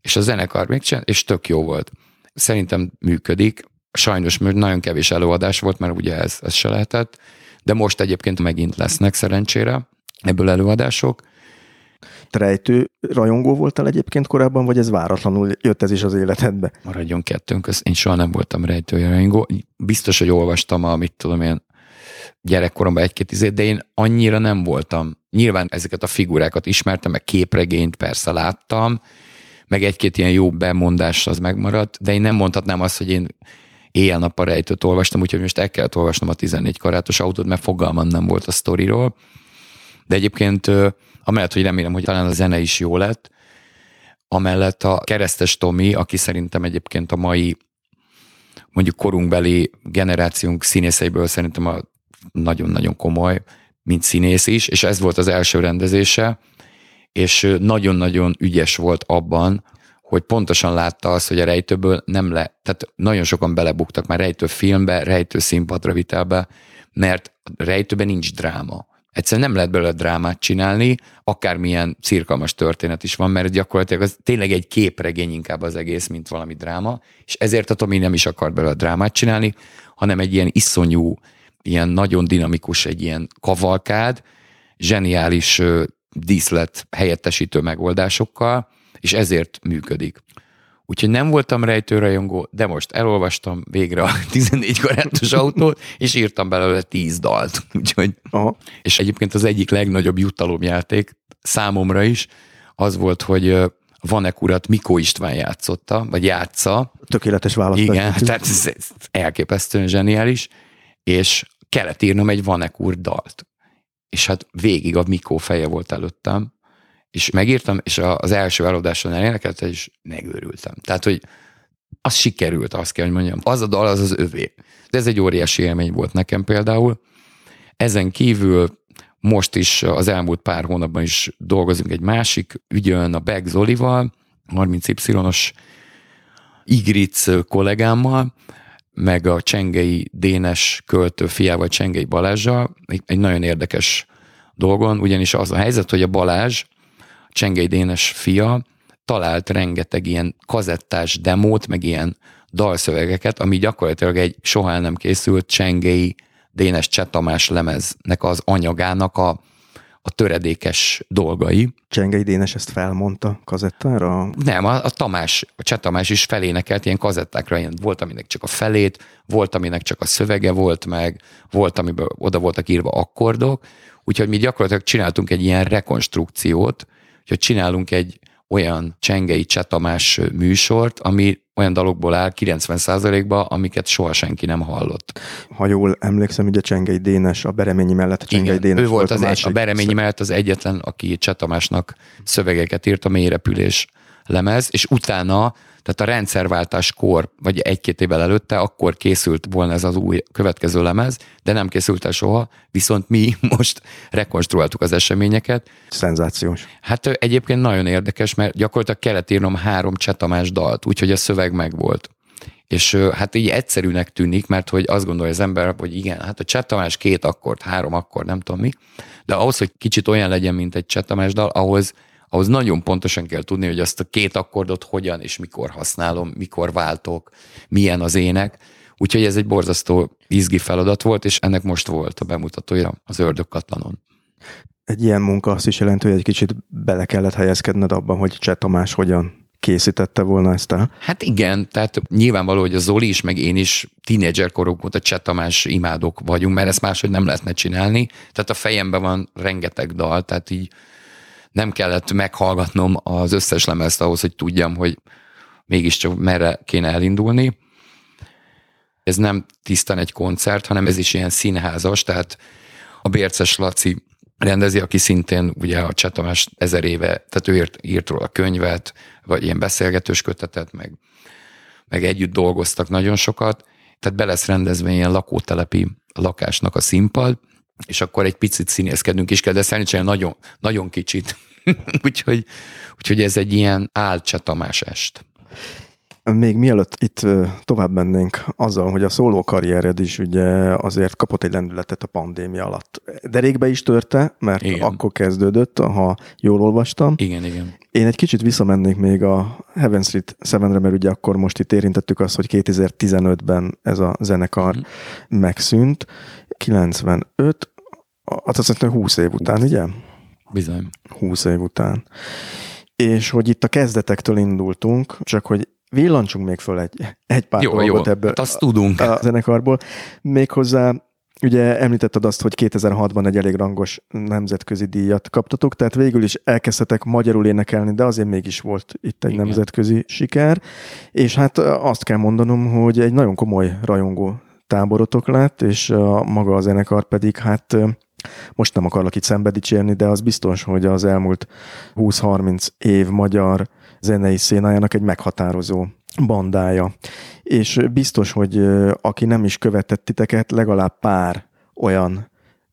[0.00, 1.90] és a zenekar még csinál, és tök jó volt.
[2.34, 3.62] Szerintem működik.
[3.92, 7.18] Sajnos mert nagyon kevés előadás volt, mert ugye ez, ez se lehetett,
[7.62, 9.88] de most egyébként megint lesznek szerencsére
[10.20, 11.22] ebből előadások.
[12.30, 16.72] Rejtő rajongó voltál egyébként korábban, vagy ez váratlanul jött ez is az életedbe?
[16.84, 19.48] Maradjon kettőnk, én soha nem voltam rejtő rajongó.
[19.76, 21.62] Biztos, hogy olvastam a, mit tudom én,
[22.42, 25.18] gyerekkoromban egy-két izét, de én annyira nem voltam.
[25.30, 29.00] Nyilván ezeket a figurákat ismertem, meg képregényt persze láttam,
[29.66, 33.26] meg egy-két ilyen jó bemondás az megmaradt, de én nem mondhatnám azt, hogy én
[33.90, 38.26] éjjel-nappal rejtőt olvastam, úgyhogy most el kellett olvasnom a 14 karátos autót, mert fogalmam nem
[38.26, 39.14] volt a sztoriról.
[40.06, 40.70] De egyébként
[41.30, 43.30] amellett, hogy remélem, hogy talán a zene is jó lett,
[44.28, 47.56] amellett a keresztes Tomi, aki szerintem egyébként a mai
[48.70, 51.80] mondjuk korunkbeli generációnk színészeiből szerintem a
[52.32, 53.42] nagyon-nagyon komoly,
[53.82, 56.38] mint színész is, és ez volt az első rendezése,
[57.12, 59.64] és nagyon-nagyon ügyes volt abban,
[60.02, 64.46] hogy pontosan látta azt, hogy a rejtőből nem le, tehát nagyon sokan belebuktak már rejtő
[64.46, 66.48] filmbe, rejtő színpadra vitelbe,
[66.92, 68.86] mert rejtőben nincs dráma.
[69.12, 74.52] Egyszerűen nem lehet belőle drámát csinálni, akármilyen cirkalmas történet is van, mert gyakorlatilag az tényleg
[74.52, 78.52] egy képregény inkább az egész, mint valami dráma, és ezért a Tomi nem is akar
[78.52, 79.54] belőle drámát csinálni,
[79.94, 81.14] hanem egy ilyen iszonyú,
[81.62, 84.22] ilyen nagyon dinamikus, egy ilyen kavalkád,
[84.78, 85.62] zseniális
[86.12, 88.68] díszlet helyettesítő megoldásokkal,
[89.00, 90.22] és ezért működik.
[90.90, 96.82] Úgyhogy nem voltam rejtőrajongó, de most elolvastam végre a 14 karátos autót, és írtam belőle
[96.82, 97.62] 10 dalt.
[97.78, 98.56] Úgyhogy, Aha.
[98.82, 102.26] És egyébként az egyik legnagyobb jutalomjáték számomra is
[102.74, 103.58] az volt, hogy
[104.00, 106.92] Vanek urat Mikó István játszotta, vagy játsza.
[107.06, 107.86] Tökéletes választás.
[107.86, 108.72] Igen, tehát ez
[109.10, 110.48] elképesztően zseniális,
[111.02, 113.46] és kellett írnom egy Vanek úr dalt.
[114.08, 116.52] És hát végig a Mikó feje volt előttem,
[117.10, 120.74] és megírtam, és az első előadáson elénekelte, és megőrültem.
[120.80, 121.22] Tehát, hogy
[122.00, 123.38] az sikerült, azt kell, hogy mondjam.
[123.42, 124.54] Az a dal, az az övé.
[124.90, 127.00] De ez egy óriási élmény volt nekem például.
[127.76, 128.78] Ezen kívül
[129.18, 134.12] most is az elmúlt pár hónapban is dolgozunk egy másik ügyön, a Beg Zolival,
[134.54, 135.52] 30Y-os
[136.64, 138.34] Igric kollégámmal,
[138.92, 142.74] meg a Csengei Dénes költő fiával, Csengei Balázsjal,
[143.06, 144.06] egy nagyon érdekes
[144.54, 146.64] dolgon, ugyanis az a helyzet, hogy a Balázs
[147.32, 148.62] Csengei Dénes fia
[149.04, 152.16] talált rengeteg ilyen kazettás demót, meg ilyen
[152.52, 156.14] dalszövegeket, ami gyakorlatilag egy soha el nem készült Csengei
[156.52, 159.40] Dénes Csetamás lemeznek az anyagának a,
[160.02, 161.68] a töredékes dolgai.
[161.88, 164.30] Csengei Dénes ezt felmondta kazettára?
[164.44, 168.42] Nem, a, a Tamás, a Cseh Tamás is felénekelt ilyen kazettákra, ilyen volt, aminek csak
[168.42, 171.20] a felét, volt, aminek csak a szövege volt meg,
[171.50, 173.64] volt, amiben oda voltak írva akkordok,
[174.04, 176.86] úgyhogy mi gyakorlatilag csináltunk egy ilyen rekonstrukciót,
[177.30, 184.46] hogy csinálunk egy olyan csengei csetamás műsort, ami olyan dalokból áll 90%-ba, amiket soha senki
[184.46, 185.20] nem hallott.
[185.56, 189.10] Ha jól emlékszem, ugye Csengei Dénes, a Bereményi mellett a Csengei Igen, Dénes ő volt,
[189.10, 191.94] az a, egy, a Bereményi mellett az egyetlen, aki Csetamásnak
[192.24, 193.86] szövegeket írt a mélyrepülés
[194.26, 199.96] lemez, és utána tehát a rendszerváltáskor, vagy egy-két évvel előtte, akkor készült volna ez az
[199.96, 205.70] új következő lemez, de nem készült el soha, viszont mi most rekonstruáltuk az eseményeket.
[205.90, 206.66] Szenzációs.
[206.80, 212.10] Hát egyébként nagyon érdekes, mert gyakorlatilag kellett írnom három csetamás dalt, úgyhogy a szöveg megvolt.
[212.66, 216.44] És hát így egyszerűnek tűnik, mert hogy azt gondolja az ember, hogy igen, hát a
[216.44, 218.70] csetamás két akkord, három akkord, nem tudom mi,
[219.24, 221.92] de ahhoz, hogy kicsit olyan legyen, mint egy csetamás dal, ahhoz
[222.30, 226.72] ahhoz nagyon pontosan kell tudni, hogy azt a két akkordot hogyan és mikor használom, mikor
[226.72, 227.30] váltok,
[227.68, 228.58] milyen az ének.
[228.96, 234.02] Úgyhogy ez egy borzasztó izgi feladat volt, és ennek most volt a bemutatója az ördögkatlanon.
[234.84, 238.54] Egy ilyen munka azt is jelenti, hogy egy kicsit bele kellett helyezkedned abban, hogy Cseh
[238.54, 240.90] Tamás hogyan készítette volna ezt el?
[241.00, 245.18] Hát igen, tehát nyilvánvaló, hogy a Zoli is, meg én is tínédzser korok óta Cseh
[245.18, 248.06] Tamás imádok vagyunk, mert ezt máshogy nem lehetne csinálni.
[248.06, 250.70] Tehát a fejemben van rengeteg dal, tehát így
[251.52, 254.98] nem kellett meghallgatnom az összes lemezt ahhoz, hogy tudjam, hogy
[255.66, 257.58] mégiscsak merre kéne elindulni.
[259.02, 262.38] Ez nem tisztán egy koncert, hanem ez is ilyen színházas, tehát
[263.02, 264.04] a Bérces Laci
[264.38, 268.94] rendezi, aki szintén ugye a Csetamás ezer éve, tehát ő írt, írt róla könyvet,
[269.24, 270.92] vagy ilyen beszélgetős kötetet, meg,
[271.88, 273.64] meg együtt dolgoztak nagyon sokat,
[273.98, 277.38] tehát be lesz rendezve ilyen lakótelepi lakásnak a színpad,
[277.86, 281.36] és akkor egy picit színészkedünk is kell, de szerintem nagyon, nagyon kicsit.
[282.04, 282.44] úgyhogy,
[282.96, 285.24] úgyhogy ez egy ilyen álcsatamás est.
[286.24, 287.26] Még mielőtt itt
[287.64, 290.44] tovább mennénk azzal, hogy a szóló karriered is ugye
[290.76, 293.02] azért kapott egy lendületet a pandémia alatt.
[293.22, 294.80] Derékbe is törte, mert igen.
[294.80, 297.14] akkor kezdődött, ha jól olvastam.
[297.16, 297.74] Igen, igen.
[297.90, 302.20] Én egy kicsit visszamennék még a Heaven Street 7-re, mert ugye akkor most itt érintettük
[302.20, 305.38] azt, hogy 2015-ben ez a zenekar mm.
[305.38, 306.06] megszűnt.
[306.56, 307.69] 95,
[308.44, 309.84] azt hiszem 20 év után, ugye?
[310.52, 310.88] Bizony.
[311.18, 312.04] 20 év után.
[312.96, 317.70] És hogy itt a kezdetektől indultunk, csak hogy villancsunk még föl egy, egy pár jó,
[317.70, 318.12] dolgot jó.
[318.12, 319.00] ebből hát azt tudunk.
[319.00, 319.78] a zenekarból.
[320.22, 320.92] Méghozzá
[321.42, 327.04] Ugye említetted azt, hogy 2006-ban egy elég rangos nemzetközi díjat kaptatok, tehát végül is elkezdhetek
[327.04, 329.44] magyarul énekelni, de azért mégis volt itt egy Igen.
[329.44, 330.60] nemzetközi siker,
[331.10, 336.54] és hát azt kell mondanom, hogy egy nagyon komoly rajongó táborotok lett, és a maga
[336.54, 337.76] a zenekar pedig hát
[338.54, 341.46] most nem akarok itt szembe dicsérni, de az biztos, hogy az elmúlt
[341.94, 343.68] 20-30 év magyar
[344.00, 345.86] zenei szénájának egy meghatározó
[346.26, 346.94] bandája.
[347.42, 348.66] És biztos, hogy
[349.00, 351.44] aki nem is követett titeket, legalább pár
[351.74, 352.30] olyan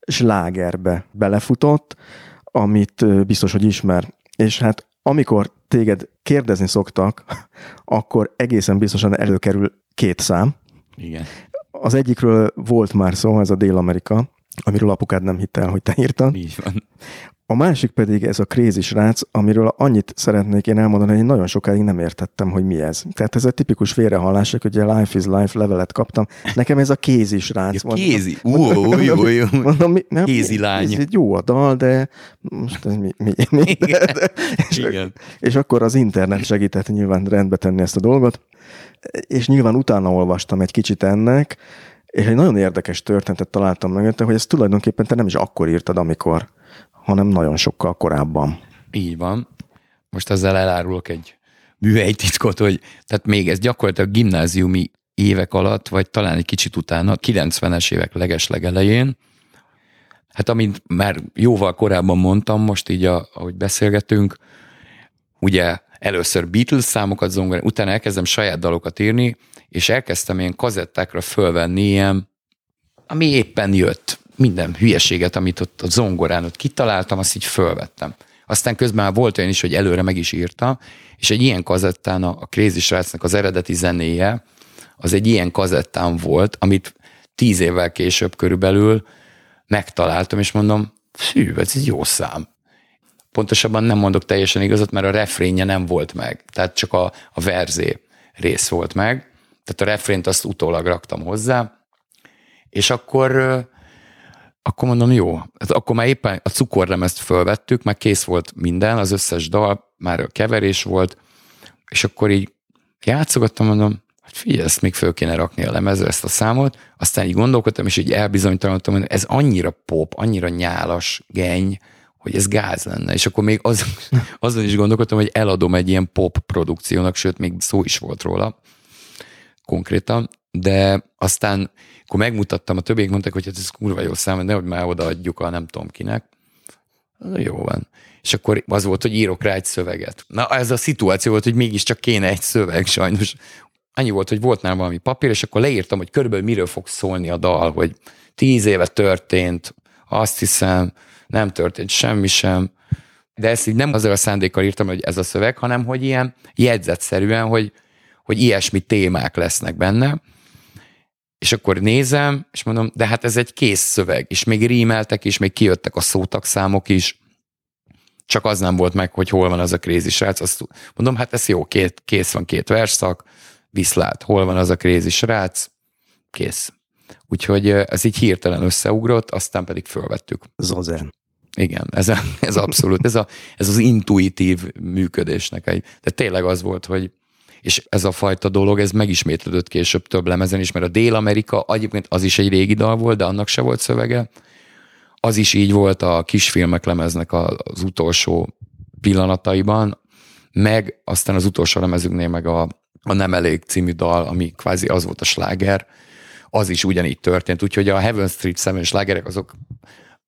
[0.07, 1.95] slágerbe belefutott,
[2.43, 4.13] amit biztos, hogy ismer.
[4.35, 7.23] És hát amikor téged kérdezni szoktak,
[7.99, 10.55] akkor egészen biztosan előkerül két szám.
[10.95, 11.23] Igen.
[11.71, 14.29] Az egyikről volt már szó, ez a Dél-Amerika,
[14.63, 16.35] amiről apukád nem hitte el, hogy te írtad.
[16.35, 16.83] Így van.
[17.49, 21.81] A másik pedig ez a Crazy srác, amiről annyit szeretnék én elmondani, hogy nagyon sokáig
[21.81, 23.03] nem értettem, hogy mi ez.
[23.11, 26.25] Tehát ez egy tipikus félrehallás, hogy ugye Life is Life levelet kaptam.
[26.55, 27.83] Nekem ez a kézi srác.
[27.83, 28.37] Ja, kézi?
[28.43, 28.51] Ú,
[29.63, 30.93] mondom, mi, nem, kézi lány.
[30.93, 32.09] Ez egy jó a dal, de
[32.41, 33.11] most ez mi?
[33.17, 34.31] mi, mi de, de,
[34.69, 35.13] és, Igen.
[35.39, 38.39] és akkor az internet segített nyilván rendbe tenni ezt a dolgot,
[39.27, 41.57] és nyilván utána olvastam egy kicsit ennek,
[42.17, 45.97] és egy nagyon érdekes történetet találtam meg, hogy ezt tulajdonképpen te nem is akkor írtad,
[45.97, 46.49] amikor,
[46.91, 48.59] hanem nagyon sokkal korábban.
[48.91, 49.47] Így van.
[50.09, 51.37] Most ezzel elárulok egy
[51.77, 57.93] műhelytitkot, hogy tehát még ez gyakorlatilag gimnáziumi évek alatt, vagy talán egy kicsit utána, 90-es
[57.93, 59.17] évek legeslegelején,
[60.27, 64.35] hát amint már jóval korábban mondtam, most így, a, ahogy beszélgetünk,
[65.39, 69.35] ugye először Beatles számokat zongorán, utána elkezdem saját dalokat írni,
[69.69, 72.29] és elkezdtem ilyen kazettákra fölvenni ilyen,
[73.07, 74.19] ami éppen jött.
[74.35, 78.15] Minden hülyeséget, amit ott a zongorán ott kitaláltam, azt így fölvettem.
[78.45, 80.79] Aztán közben már volt olyan is, hogy előre meg is írta,
[81.17, 84.43] és egy ilyen kazettán a, a Crazy Srácnak az eredeti zenéje,
[84.95, 86.95] az egy ilyen kazettán volt, amit
[87.35, 89.07] tíz évvel később körülbelül
[89.67, 92.47] megtaláltam, és mondom, fű, ez egy jó szám.
[93.31, 97.41] Pontosabban nem mondok teljesen igazat, mert a refrénje nem volt meg, tehát csak a, a
[97.41, 98.01] verzé
[98.33, 99.31] rész volt meg,
[99.67, 101.77] tehát a refrént azt utólag raktam hozzá,
[102.69, 103.35] és akkor,
[104.61, 109.11] akkor mondom, jó, hát akkor már éppen a cukorlemezt fölvettük, már kész volt minden, az
[109.11, 111.17] összes dal, már a keverés volt,
[111.89, 112.53] és akkor így
[113.05, 117.25] játszogattam, mondom, hogy figyelj, ezt még föl kéne rakni a lemezre, ezt a számot, aztán
[117.25, 121.77] így gondolkodtam, és így elbizonytalanodtam, hogy ez annyira pop, annyira nyálas, geny,
[122.17, 123.13] hogy ez gáz lenne.
[123.13, 123.85] És akkor még az,
[124.39, 128.59] azon is gondolkodtam, hogy eladom egy ilyen pop produkciónak, sőt, még szó is volt róla
[129.67, 131.71] konkrétan, de aztán
[132.05, 135.49] akkor megmutattam, a többiek mondták, hogy hát ez kurva jó szám, nehogy már odaadjuk a
[135.49, 136.23] nem tudom kinek.
[137.35, 137.87] Jó van.
[138.21, 140.25] És akkor az volt, hogy írok rá egy szöveget.
[140.27, 143.35] Na, ez a szituáció volt, hogy mégiscsak kéne egy szöveg, sajnos.
[143.93, 147.29] Annyi volt, hogy volt nálam valami papír, és akkor leírtam, hogy körülbelül miről fog szólni
[147.29, 147.95] a dal, hogy
[148.35, 149.75] tíz éve történt,
[150.09, 150.93] azt hiszem,
[151.27, 152.71] nem történt semmi sem,
[153.35, 156.35] de ezt így nem azzal a szándékkal írtam, hogy ez a szöveg, hanem hogy ilyen
[156.55, 157.71] jegyzetszerűen, hogy,
[158.27, 160.21] hogy ilyesmi témák lesznek benne,
[161.37, 165.37] és akkor nézem, és mondom, de hát ez egy kész szöveg, és még rímeltek is,
[165.37, 167.19] még kijöttek a szótagszámok is,
[168.25, 170.39] csak az nem volt meg, hogy hol van az a krézi srác.
[170.39, 170.63] Azt
[170.95, 173.23] mondom, hát ez jó, két, kész van két verszak,
[173.69, 175.67] viszlát, hol van az a krézi srác,
[176.29, 176.73] kész.
[177.27, 180.43] Úgyhogy ez így hirtelen összeugrott, aztán pedig fölvettük.
[180.57, 181.13] Zazen.
[181.57, 183.27] Igen, ez, a, ez abszolút, ez, a,
[183.57, 185.83] ez az intuitív működésnek egy.
[186.01, 187.11] De tényleg az volt, hogy
[187.67, 192.05] és ez a fajta dolog, ez megismétlődött később több lemezen is, mert a Dél-Amerika egyébként
[192.09, 194.29] az is egy régi dal volt, de annak se volt szövege.
[195.15, 198.49] Az is így volt a kisfilmek lemeznek az utolsó
[199.01, 200.01] pillanataiban,
[200.51, 202.61] meg aztán az utolsó lemezünknél meg a,
[203.01, 205.87] a Nem elég című dal, ami kvázi az volt a sláger,
[206.49, 209.53] az is ugyanígy történt, úgyhogy a Heaven Street 7 slágerek azok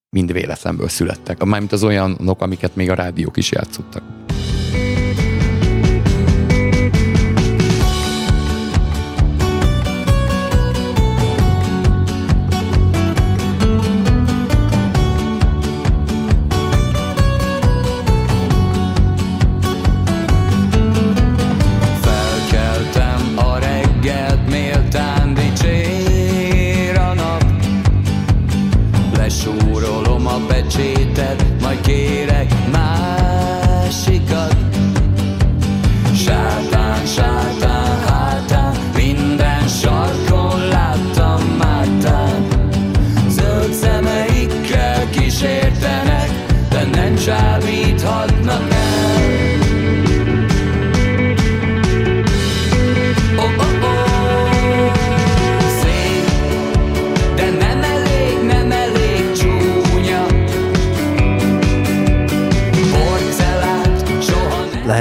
[0.09, 1.43] mind véletlenből születtek.
[1.43, 4.28] Mármint az olyanok, amiket még a rádiók is játszottak.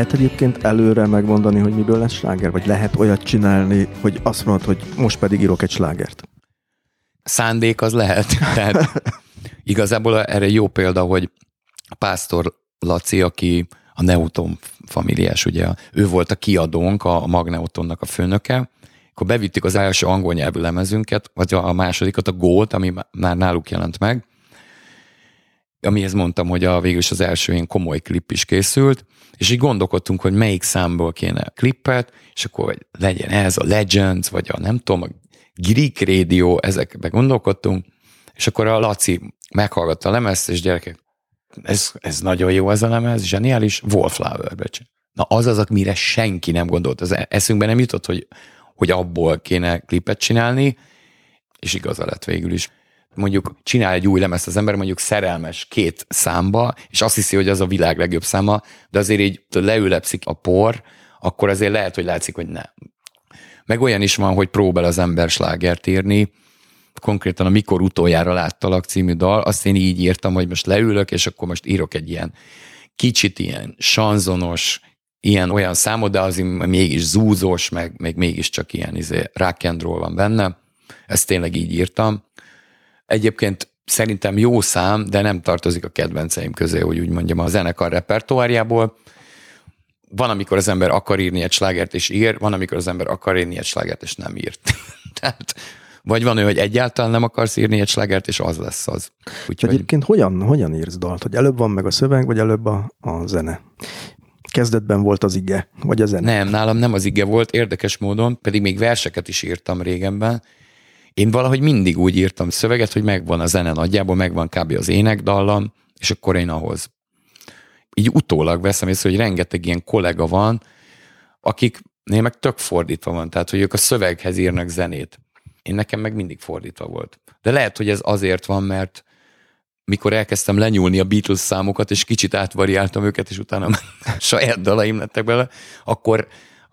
[0.09, 2.51] Lehet egyébként előre megmondani, hogy miből lesz sláger?
[2.51, 6.29] Vagy lehet olyat csinálni, hogy azt mondod, hogy most pedig írok egy slágert?
[7.23, 8.27] Szándék az lehet.
[8.55, 9.03] Tehát
[9.65, 11.31] igazából erre jó példa, hogy
[11.99, 18.71] Pásztor Laci, aki a Neuton familiás, ugye, ő volt a kiadónk, a Magneutonnak a főnöke,
[19.11, 23.71] akkor bevittük az első angol nyelvű lemezünket, vagy a másodikat, a Gold, ami már náluk
[23.71, 24.25] jelent meg,
[25.81, 29.05] amihez mondtam, hogy a végül is az első ilyen komoly klip is készült,
[29.37, 34.29] és így gondolkodtunk, hogy melyik számból kéne klippet, és akkor vagy legyen ez a Legends,
[34.29, 35.09] vagy a nem tudom, a
[35.55, 37.85] Greek Radio, ezekbe gondolkodtunk,
[38.35, 39.21] és akkor a Laci
[39.55, 40.99] meghallgatta a lemezt, és gyerekek,
[41.63, 44.85] ez, ez nagyon jó ez a lemez, zseniális, Wallflower becső.
[45.13, 47.01] Na az az, amire senki nem gondolt.
[47.01, 48.27] Az eszünkbe nem jutott, hogy,
[48.75, 50.77] hogy abból kéne klipet csinálni,
[51.59, 52.71] és igaza lett végül is
[53.19, 57.49] mondjuk csinál egy új lemezt az ember, mondjuk szerelmes két számba, és azt hiszi, hogy
[57.49, 60.83] az a világ legjobb száma, de azért így leülepszik a por,
[61.21, 62.73] akkor azért lehet, hogy látszik, hogy nem.
[63.65, 66.33] Meg olyan is van, hogy próbál az ember slágert írni,
[67.01, 71.27] konkrétan a Mikor utoljára láttalak című dal, azt én így írtam, hogy most leülök, és
[71.27, 72.33] akkor most írok egy ilyen
[72.97, 74.81] kicsit ilyen sanzonos,
[75.21, 76.37] ilyen olyan számot, de az
[76.67, 80.59] mégis zúzós, meg, meg mégiscsak ilyen izé, rock and roll van benne.
[81.07, 82.25] Ezt tényleg így írtam.
[83.09, 87.93] Egyébként szerintem jó szám, de nem tartozik a kedvenceim közé, hogy úgy mondjam, a zenekar
[87.93, 88.97] repertoárjából.
[90.09, 93.37] Van, amikor az ember akar írni egy slágert és ír, van, amikor az ember akar
[93.37, 94.61] írni egy slágert és nem írt.
[95.21, 95.55] Tehát
[96.03, 99.11] vagy van ő, hogy egyáltalán nem akarsz írni egy slágert, és az lesz az.
[99.49, 99.71] Úgyhogy...
[99.71, 101.23] Egyébként hogyan, hogyan írsz dalt?
[101.23, 103.61] Hogy előbb van meg a szöveg, vagy előbb a, a zene?
[104.53, 106.37] Kezdetben volt az ige, vagy a zene?
[106.37, 110.43] Nem, nálam nem az ige volt, érdekes módon, pedig még verseket is írtam régenben,
[111.15, 114.73] én valahogy mindig úgy írtam szöveget, hogy megvan a zene nagyjából, megvan kb.
[114.73, 116.91] az énekdallam, és akkor én ahhoz.
[117.95, 120.63] Így utólag veszem észre, hogy rengeteg ilyen kollega van,
[121.41, 121.81] akik
[122.11, 125.19] én meg tök fordítva van, tehát hogy ők a szöveghez írnak zenét.
[125.63, 127.21] Én nekem meg mindig fordítva volt.
[127.43, 129.05] De lehet, hogy ez azért van, mert
[129.85, 133.69] mikor elkezdtem lenyúlni a Beatles számokat, és kicsit átvariáltam őket, és utána
[134.19, 135.49] saját dalaim lettek bele,
[135.85, 136.29] akkor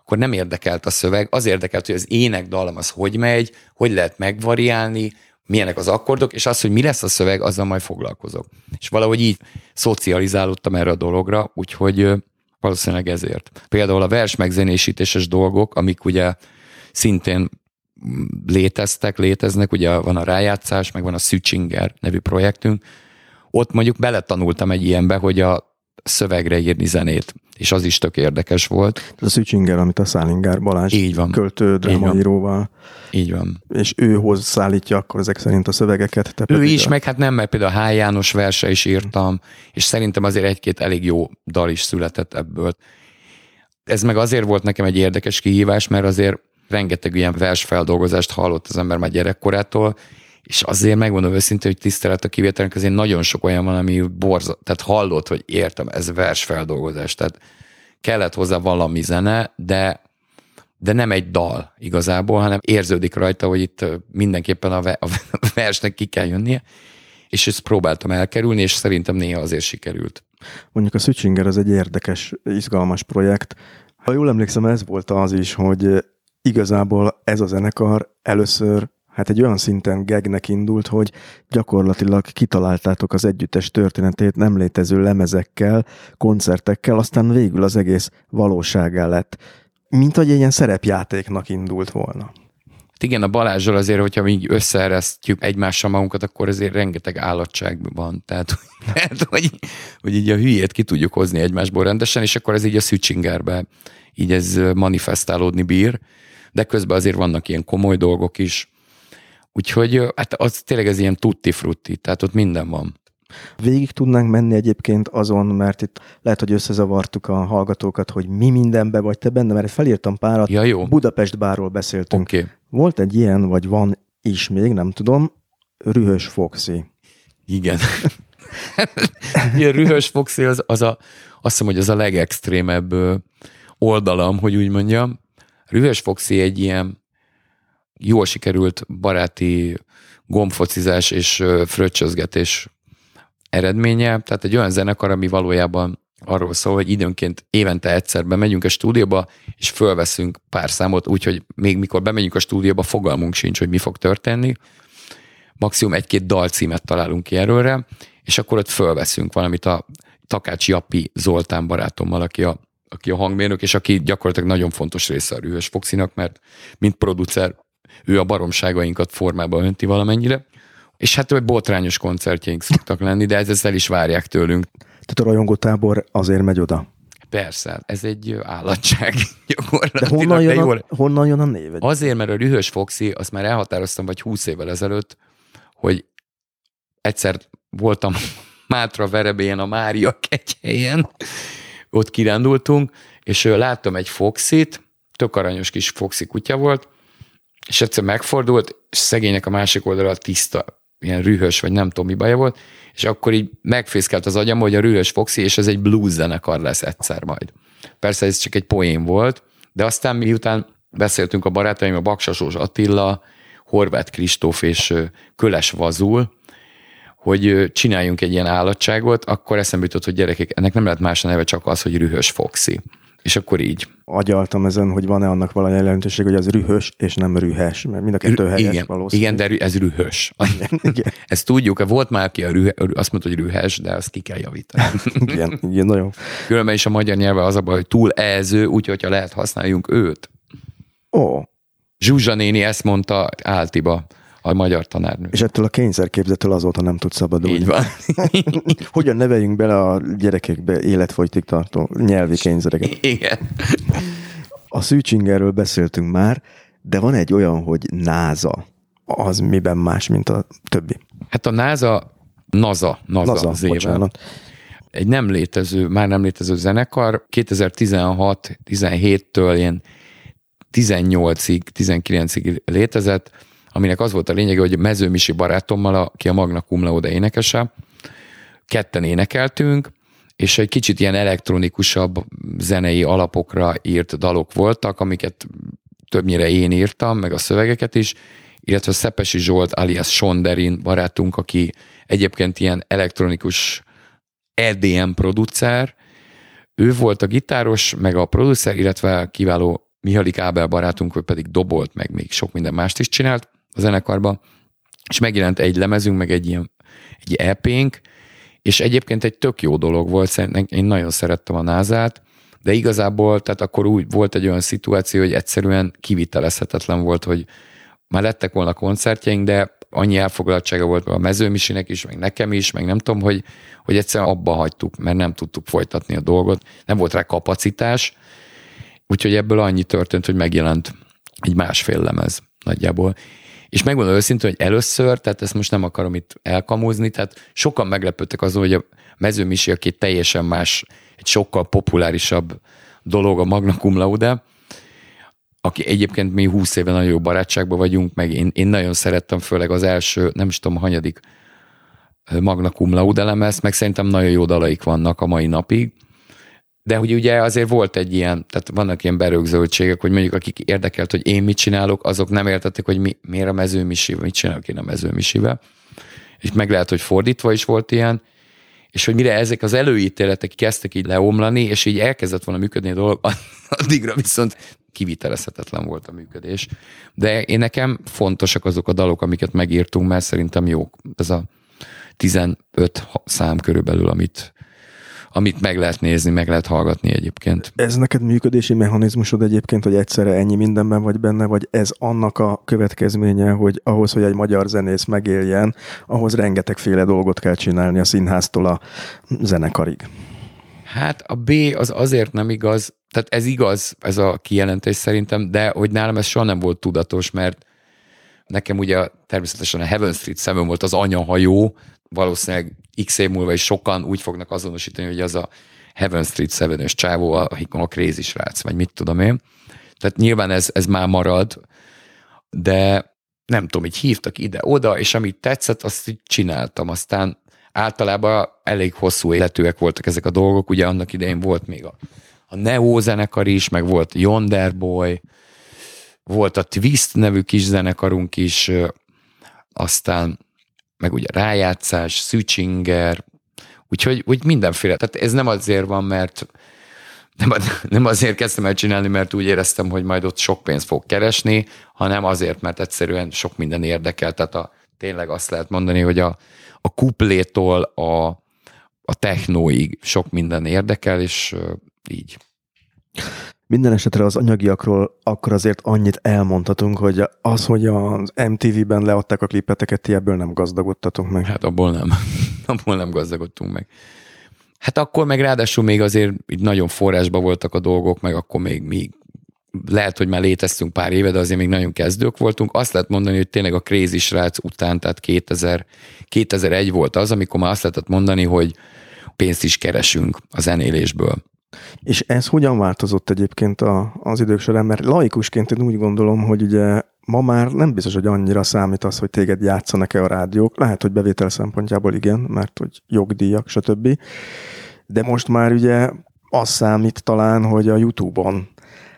[0.06, 3.92] akkor nem érdekelt a szöveg, az érdekelt, hogy az ének dalam az hogy megy, hogy
[3.92, 5.12] lehet megvariálni,
[5.46, 8.46] milyenek az akkordok, és az, hogy mi lesz a szöveg, azzal majd foglalkozok.
[8.78, 9.38] És valahogy így
[9.74, 12.12] szocializálódtam erre a dologra, úgyhogy
[12.60, 13.66] valószínűleg ezért.
[13.68, 16.34] Például a vers megzenésítéses dolgok, amik ugye
[16.92, 17.48] szintén
[18.46, 22.84] léteztek, léteznek, ugye van a rájátszás, meg van a Szücsinger nevű projektünk,
[23.50, 28.66] ott mondjuk beletanultam egy ilyenbe, hogy a szövegre írni zenét, és az is tök érdekes
[28.66, 29.14] volt.
[29.16, 31.30] Ez a Szücsinger, amit a Szálingár Balázs Így van.
[31.30, 32.70] költő drámaíróval.
[33.10, 33.62] Így van.
[33.68, 36.34] És ő hoz szállítja akkor ezek szerint a szövegeket.
[36.34, 36.88] Te ő is, a...
[36.88, 37.94] meg hát nem, mert például a H.
[37.94, 39.40] János verse is írtam,
[39.72, 42.76] és szerintem azért egy-két elég jó dal is született ebből.
[43.84, 48.76] Ez meg azért volt nekem egy érdekes kihívás, mert azért rengeteg ilyen versfeldolgozást hallott az
[48.76, 49.96] ember már gyerekkorától,
[50.46, 54.58] és azért megmondom őszintén, hogy tisztelet a kivételnek, azért nagyon sok olyan van, ami borza,
[54.62, 57.38] tehát hallott, hogy értem, ez versfeldolgozás, tehát
[58.00, 60.04] kellett hozzá valami zene, de
[60.78, 65.08] de nem egy dal igazából, hanem érződik rajta, hogy itt mindenképpen a, a
[65.54, 66.62] versnek ki kell jönnie,
[67.28, 70.24] és ezt próbáltam elkerülni, és szerintem néha azért sikerült.
[70.72, 73.56] Mondjuk a Switchinger az egy érdekes, izgalmas projekt.
[73.96, 76.04] Ha jól emlékszem, ez volt az is, hogy
[76.42, 81.12] igazából ez a zenekar először hát egy olyan szinten gegnek indult, hogy
[81.48, 85.84] gyakorlatilag kitaláltátok az együttes történetét nem létező lemezekkel,
[86.16, 89.38] koncertekkel, aztán végül az egész valóságá lett.
[89.88, 92.30] Mint hogy egy ilyen szerepjátéknak indult volna.
[92.64, 98.22] Hát igen, a Balázsral azért, hogyha mi összeeresztjük egymással magunkat, akkor azért rengeteg állatság van.
[98.26, 98.58] Tehát,
[98.92, 99.50] tehát hogy,
[100.00, 103.64] hogy így a hülyét ki tudjuk hozni egymásból rendesen, és akkor ez így a szücsingerbe
[104.14, 105.98] így ez manifestálódni bír,
[106.52, 108.70] de közben azért vannak ilyen komoly dolgok is.
[109.56, 113.00] Úgyhogy hát az tényleg ez ilyen tutti frutti, tehát ott minden van.
[113.62, 119.00] Végig tudnánk menni egyébként azon, mert itt lehet, hogy összezavartuk a hallgatókat, hogy mi mindenbe
[119.00, 120.48] vagy te benne, mert felírtam párat.
[120.48, 120.86] Ja, jó.
[120.86, 122.22] Budapest bárról beszéltünk.
[122.22, 122.44] Okay.
[122.68, 125.32] Volt egy ilyen, vagy van is még, nem tudom,
[125.76, 126.84] Rühös Foxy.
[127.46, 127.78] Igen.
[129.56, 130.98] Ilyen Rühös Foxy az, az a,
[131.42, 132.94] azt hiszem, hogy az a legextrémebb
[133.78, 135.20] oldalam, hogy úgy mondjam.
[135.66, 137.04] Rühös Foxy egy ilyen
[137.98, 139.76] jól sikerült baráti
[140.26, 142.68] gombfocizás és fröccsözgetés
[143.50, 148.68] eredménye, tehát egy olyan zenekar, ami valójában arról szól, hogy időnként évente egyszer bemegyünk a
[148.68, 153.78] stúdióba, és fölveszünk pár számot, úgyhogy még mikor bemegyünk a stúdióba, fogalmunk sincs, hogy mi
[153.78, 154.54] fog történni.
[155.58, 157.86] Maximum egy-két dalcímet találunk ki erőre,
[158.22, 159.86] és akkor ott fölveszünk valamit a
[160.26, 165.34] Takács Jappi Zoltán barátommal, aki a, aki a hangmérnök, és aki gyakorlatilag nagyon fontos része
[165.34, 166.40] a Rühös Foxinak, mert
[166.78, 167.56] mint producer
[168.06, 170.46] ő a baromságainkat formába önti valamennyire.
[170.96, 174.64] És hát hogy botrányos koncertjeink szoktak lenni, de ez el is várják tőlünk.
[174.78, 176.86] Tehát a rajongótábor azért megy oda.
[177.28, 179.14] Persze, ez egy állatság
[179.92, 181.72] De honnan jön, a, honnan jön a név?
[181.78, 185.16] Azért, mert a Rühös Foxy, azt már elhatároztam vagy húsz évvel ezelőtt,
[185.74, 186.04] hogy
[187.00, 187.38] egyszer
[187.70, 188.14] voltam
[188.66, 191.10] Mátra Verebélyen a Mária kegyhelyen,
[191.90, 192.90] ott kirándultunk,
[193.22, 194.82] és láttam egy Foxit,
[195.16, 196.88] tök aranyos kis Foxy kutya volt,
[197.66, 200.64] és egyszer megfordult, és szegénynek a másik oldalra tiszta
[200.98, 202.58] ilyen rühös, vagy nem tudom mi baja volt,
[202.94, 206.60] és akkor így megfészkelt az agyam, hogy a rühös Foxy, és ez egy blues zenekar
[206.60, 207.52] lesz egyszer majd.
[207.98, 213.22] Persze ez csak egy poén volt, de aztán miután beszéltünk a barátaim, a Baksasós Attila,
[213.64, 214.94] Horváth Kristóf és
[215.36, 216.32] Köles Vazul,
[217.16, 221.28] hogy csináljunk egy ilyen állatságot, akkor eszembe jutott, hogy gyerekek, ennek nem lehet más a
[221.28, 222.80] neve, csak az, hogy Rühös Foxy.
[223.26, 223.88] És akkor így.
[224.04, 228.14] Agyaltam ezen, hogy van-e annak valami jelentőség, hogy az rühös és nem rühes, mert mind
[228.14, 229.22] a kettő helyes igen, valószínű.
[229.22, 230.32] Igen, de ez rühös.
[230.54, 231.12] Igen, igen.
[231.26, 234.38] Ezt tudjuk, volt már, aki a rühe, azt mondta, hogy rühes, de azt ki kell
[234.38, 234.84] javítani.
[235.32, 236.12] igen, igen, nagyon.
[236.46, 239.90] Különben is a magyar nyelve az a baj, hogy túl elző, úgyhogy ha lehet használjunk
[239.90, 240.30] őt.
[241.12, 241.42] Ó.
[241.98, 244.06] Zsuzsa néni ezt mondta Áltiba
[244.46, 245.28] a magyar tanárnő.
[245.30, 247.56] És ettől a kényszerképzettől azóta nem tud szabadulni.
[247.56, 247.82] Így van.
[248.92, 252.98] Hogyan neveljünk bele a gyerekekbe életfolytig tartó nyelvi kényszereket?
[253.00, 253.38] Igen.
[254.68, 256.42] A Szűcsingerről beszéltünk már,
[256.82, 258.66] de van egy olyan, hogy náza.
[259.04, 260.96] Az miben más, mint a többi?
[261.28, 262.14] Hát a náza,
[262.50, 264.18] NASA, NASA, NASA az bocsánat.
[264.90, 267.26] Egy nem létező, már nem létező zenekar.
[267.36, 269.82] 2016-17-től ilyen
[270.72, 273.30] 18-ig, 19-ig létezett
[273.76, 277.72] aminek az volt a lényege, hogy Mező Misi barátommal, aki a Magna Cum Laude énekese,
[278.66, 279.88] ketten énekeltünk,
[280.36, 282.24] és egy kicsit ilyen elektronikusabb
[282.58, 285.46] zenei alapokra írt dalok voltak, amiket
[286.08, 288.14] többnyire én írtam, meg a szövegeket is,
[288.60, 291.72] illetve Szepesi Zsolt alias Sonderin barátunk, aki
[292.06, 293.82] egyébként ilyen elektronikus
[294.54, 295.94] EDM producer,
[296.74, 301.94] ő volt a gitáros, meg a producer, illetve kiváló Mihalik Ábel barátunk, ő pedig dobolt,
[301.94, 304.40] meg még sok minden mást is csinált a zenekarban,
[305.10, 306.70] és megjelent egy lemezünk, meg egy ilyen
[307.24, 308.00] egy EP-nk,
[308.62, 312.22] és egyébként egy tök jó dolog volt, szerintem én nagyon szerettem a názát,
[312.62, 317.44] de igazából, tehát akkor úgy volt egy olyan szituáció, hogy egyszerűen kivitelezhetetlen volt, hogy
[318.08, 322.84] már lettek volna koncertjeink, de annyi elfoglaltsága volt a mezőmisinek is, meg nekem is, meg
[322.84, 323.44] nem tudom, hogy,
[323.84, 328.16] hogy egyszerűen abba hagytuk, mert nem tudtuk folytatni a dolgot, nem volt rá kapacitás,
[329.06, 330.94] úgyhogy ebből annyi történt, hogy megjelent
[331.40, 333.14] egy másfél lemez nagyjából.
[333.68, 338.42] És megmondom őszintén, hogy először, tehát ezt most nem akarom itt elkamúzni, tehát sokan meglepődtek
[338.42, 338.84] azon, hogy a
[339.18, 340.84] mezőmisi, aki teljesen más,
[341.16, 342.60] egy sokkal populárisabb
[343.02, 344.42] dolog a Magna Cum Laude,
[345.60, 349.70] aki egyébként mi 20 éve nagyon jó barátságban vagyunk, meg én, én nagyon szerettem, főleg
[349.70, 351.20] az első, nem is tudom, hanyadik
[352.40, 355.92] Magna Cum Laude lemez, meg szerintem nagyon jó dalaik vannak a mai napig,
[356.86, 361.10] de hogy ugye azért volt egy ilyen, tehát vannak ilyen berögzöltségek, hogy mondjuk akik érdekelt,
[361.10, 364.78] hogy én mit csinálok, azok nem értették, hogy mi, miért a mezőmisivel, mit csinálok én
[364.78, 365.60] a mezőmisivel.
[366.38, 368.22] És meg lehet, hogy fordítva is volt ilyen,
[368.90, 372.94] és hogy mire ezek az előítéletek kezdtek így leomlani, és így elkezdett volna működni a
[372.94, 373.20] dolog,
[373.68, 374.56] addigra viszont
[374.92, 376.68] kivitelezhetetlen volt a működés.
[377.14, 380.96] De én nekem fontosak azok a dalok, amiket megírtunk, mert szerintem jók.
[381.16, 381.42] Ez a
[382.16, 382.56] 15
[383.24, 384.54] szám körülbelül, amit
[385.36, 387.72] amit meg lehet nézni, meg lehet hallgatni egyébként.
[387.74, 392.62] Ez neked működési mechanizmusod egyébként, hogy egyszerre ennyi mindenben vagy benne, vagy ez annak a
[392.64, 395.74] következménye, hogy ahhoz, hogy egy magyar zenész megéljen,
[396.06, 398.80] ahhoz rengetegféle dolgot kell csinálni a színháztól a
[399.40, 400.08] zenekarig?
[400.84, 405.68] Hát a B az azért nem igaz, tehát ez igaz, ez a kijelentés szerintem, de
[405.68, 407.66] hogy nálam ez soha nem volt tudatos, mert
[408.46, 411.76] nekem ugye természetesen a Heaven Street 7 volt az anyahajó,
[412.08, 412.72] valószínűleg
[413.04, 415.48] x év múlva is sokan úgy fognak azonosítani, hogy az a
[415.94, 419.40] Heaven Street 7-ös csávó, a, a crazy srác, vagy mit tudom én.
[419.98, 421.60] Tehát nyilván ez, ez már marad,
[422.50, 423.14] de
[423.46, 426.88] nem tudom, így hívtak ide-oda, és amit tetszett, azt így csináltam.
[426.88, 427.38] Aztán
[427.72, 431.96] általában elég hosszú életűek voltak ezek a dolgok, ugye annak idején volt még a,
[432.46, 435.20] a Neo zenekar is, meg volt Yonder Boy,
[436.22, 438.70] volt a Twist nevű kis zenekarunk is,
[439.72, 440.38] aztán
[440.98, 443.24] meg ugye rájátszás, Szücsinger,
[443.88, 444.96] úgyhogy úgy mindenféle.
[444.96, 446.46] Tehát ez nem azért van, mert
[447.36, 447.52] nem,
[447.88, 451.66] nem azért kezdtem el csinálni, mert úgy éreztem, hogy majd ott sok pénzt fog keresni,
[451.94, 454.32] hanem azért, mert egyszerűen sok minden érdekel.
[454.32, 456.38] Tehát a, tényleg azt lehet mondani, hogy a,
[456.80, 458.26] a kuplétól a,
[459.04, 461.54] a technóig sok minden érdekel, és
[462.10, 462.36] így.
[463.68, 469.46] Minden esetre az anyagiakról akkor azért annyit elmondhatunk, hogy az, hogy az MTV-ben leadták a
[469.46, 471.44] klipeteket, ti ebből nem gazdagodtatunk meg.
[471.44, 472.08] Hát abból nem.
[472.66, 473.86] abból nem gazdagodtunk meg.
[474.78, 478.82] Hát akkor meg ráadásul még azért így nagyon forrásba voltak a dolgok, meg akkor még,
[478.82, 479.10] még
[479.88, 482.70] lehet, hogy már léteztünk pár éve, de azért még nagyon kezdők voltunk.
[482.72, 485.86] Azt lehet mondani, hogy tényleg a Crazy srác után, tehát 2000,
[486.28, 488.74] 2001 volt az, amikor már azt lehetett mondani, hogy
[489.36, 491.34] pénzt is keresünk a zenélésből.
[492.02, 494.86] És ez hogyan változott egyébként a, az idők során?
[494.86, 499.18] Mert laikusként én úgy gondolom, hogy ugye ma már nem biztos, hogy annyira számít az,
[499.18, 500.78] hogy téged játszanak-e a rádiók.
[500.78, 504.18] Lehet, hogy bevétel szempontjából igen, mert hogy jogdíjak, stb.
[505.06, 506.10] De most már ugye
[506.48, 508.68] az számít talán, hogy a YouTube-on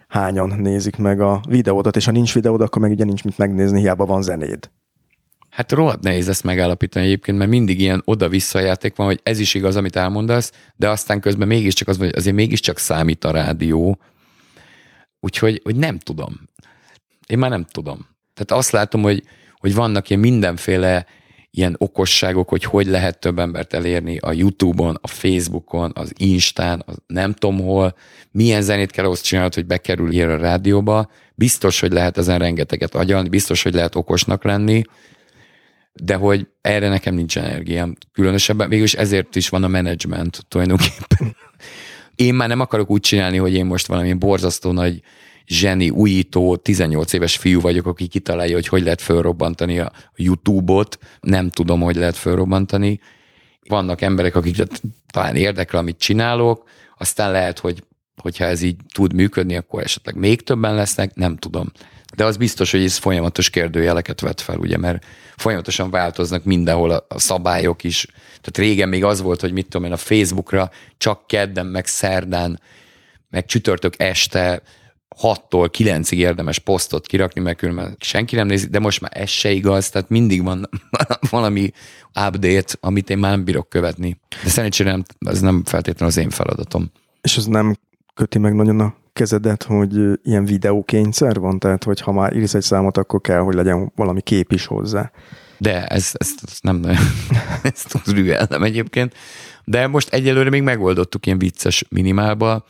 [0.09, 3.80] hányan nézik meg a videódat, és ha nincs videód, akkor meg ugye nincs mit megnézni,
[3.80, 4.70] hiába van zenéd.
[5.59, 9.55] Hát rohadt nehéz ezt megállapítani egyébként, mert mindig ilyen oda-vissza játék van, hogy ez is
[9.55, 13.98] igaz, amit elmondasz, de aztán közben mégiscsak az, hogy azért mégiscsak számít a rádió.
[15.20, 16.40] Úgyhogy hogy nem tudom.
[17.26, 18.09] Én már nem tudom.
[18.35, 19.22] Tehát azt látom, hogy,
[19.55, 21.06] hogy vannak ilyen mindenféle
[21.51, 26.97] ilyen okosságok, hogy hogy lehet több embert elérni a YouTube-on, a Facebookon, az Instán, az
[27.06, 27.94] nem tudom hol,
[28.30, 31.10] milyen zenét kell ahhoz csinálni, hogy bekerül ilyen a rádióba.
[31.35, 34.82] Biztos, hogy lehet ezen rengeteget agyalni, biztos, hogy lehet okosnak lenni,
[36.03, 41.37] de hogy erre nekem nincs energiám különösebben, végülis ezért is van a menedzsment tulajdonképpen.
[42.15, 45.03] Én már nem akarok úgy csinálni, hogy én most valami borzasztó nagy
[45.47, 50.99] zseni, újító, 18 éves fiú vagyok, aki kitalálja, hogy hogy lehet fölrobbantani a YouTube-ot.
[51.20, 53.01] Nem tudom, hogy lehet fölrobbantani.
[53.69, 54.57] Vannak emberek, akik
[55.12, 56.69] talán érdekel, amit csinálok,
[56.99, 57.83] aztán lehet, hogy
[58.23, 61.73] hogyha ez így tud működni, akkor esetleg még többen lesznek, nem tudom.
[62.16, 65.05] De az biztos, hogy ez folyamatos kérdőjeleket vet fel, ugye, mert
[65.39, 68.06] folyamatosan változnak mindenhol a, a szabályok is.
[68.27, 72.60] Tehát régen még az volt, hogy mit tudom én, a Facebookra csak kedden, meg szerdán,
[73.31, 74.62] meg csütörtök este
[75.23, 79.51] 6-tól 9-ig érdemes posztot kirakni, mert különben senki nem nézi, de most már ez se
[79.51, 80.69] igaz, tehát mindig van
[81.31, 81.70] valami
[82.27, 84.20] update, amit én már nem bírok követni.
[84.43, 86.90] De szerencsére nem, ez nem feltétlenül az én feladatom.
[87.20, 87.77] És ez nem
[88.19, 91.59] köti meg nagyon a kezedet, hogy ilyen videókényszer van?
[91.59, 95.11] Tehát, hogy ha már írsz egy számot, akkor kell, hogy legyen valami kép is hozzá.
[95.59, 96.82] De ez, ez, ez nem
[97.62, 99.15] ezt rügelnem egyébként.
[99.65, 102.65] De most egyelőre még megoldottuk ilyen vicces minimálba,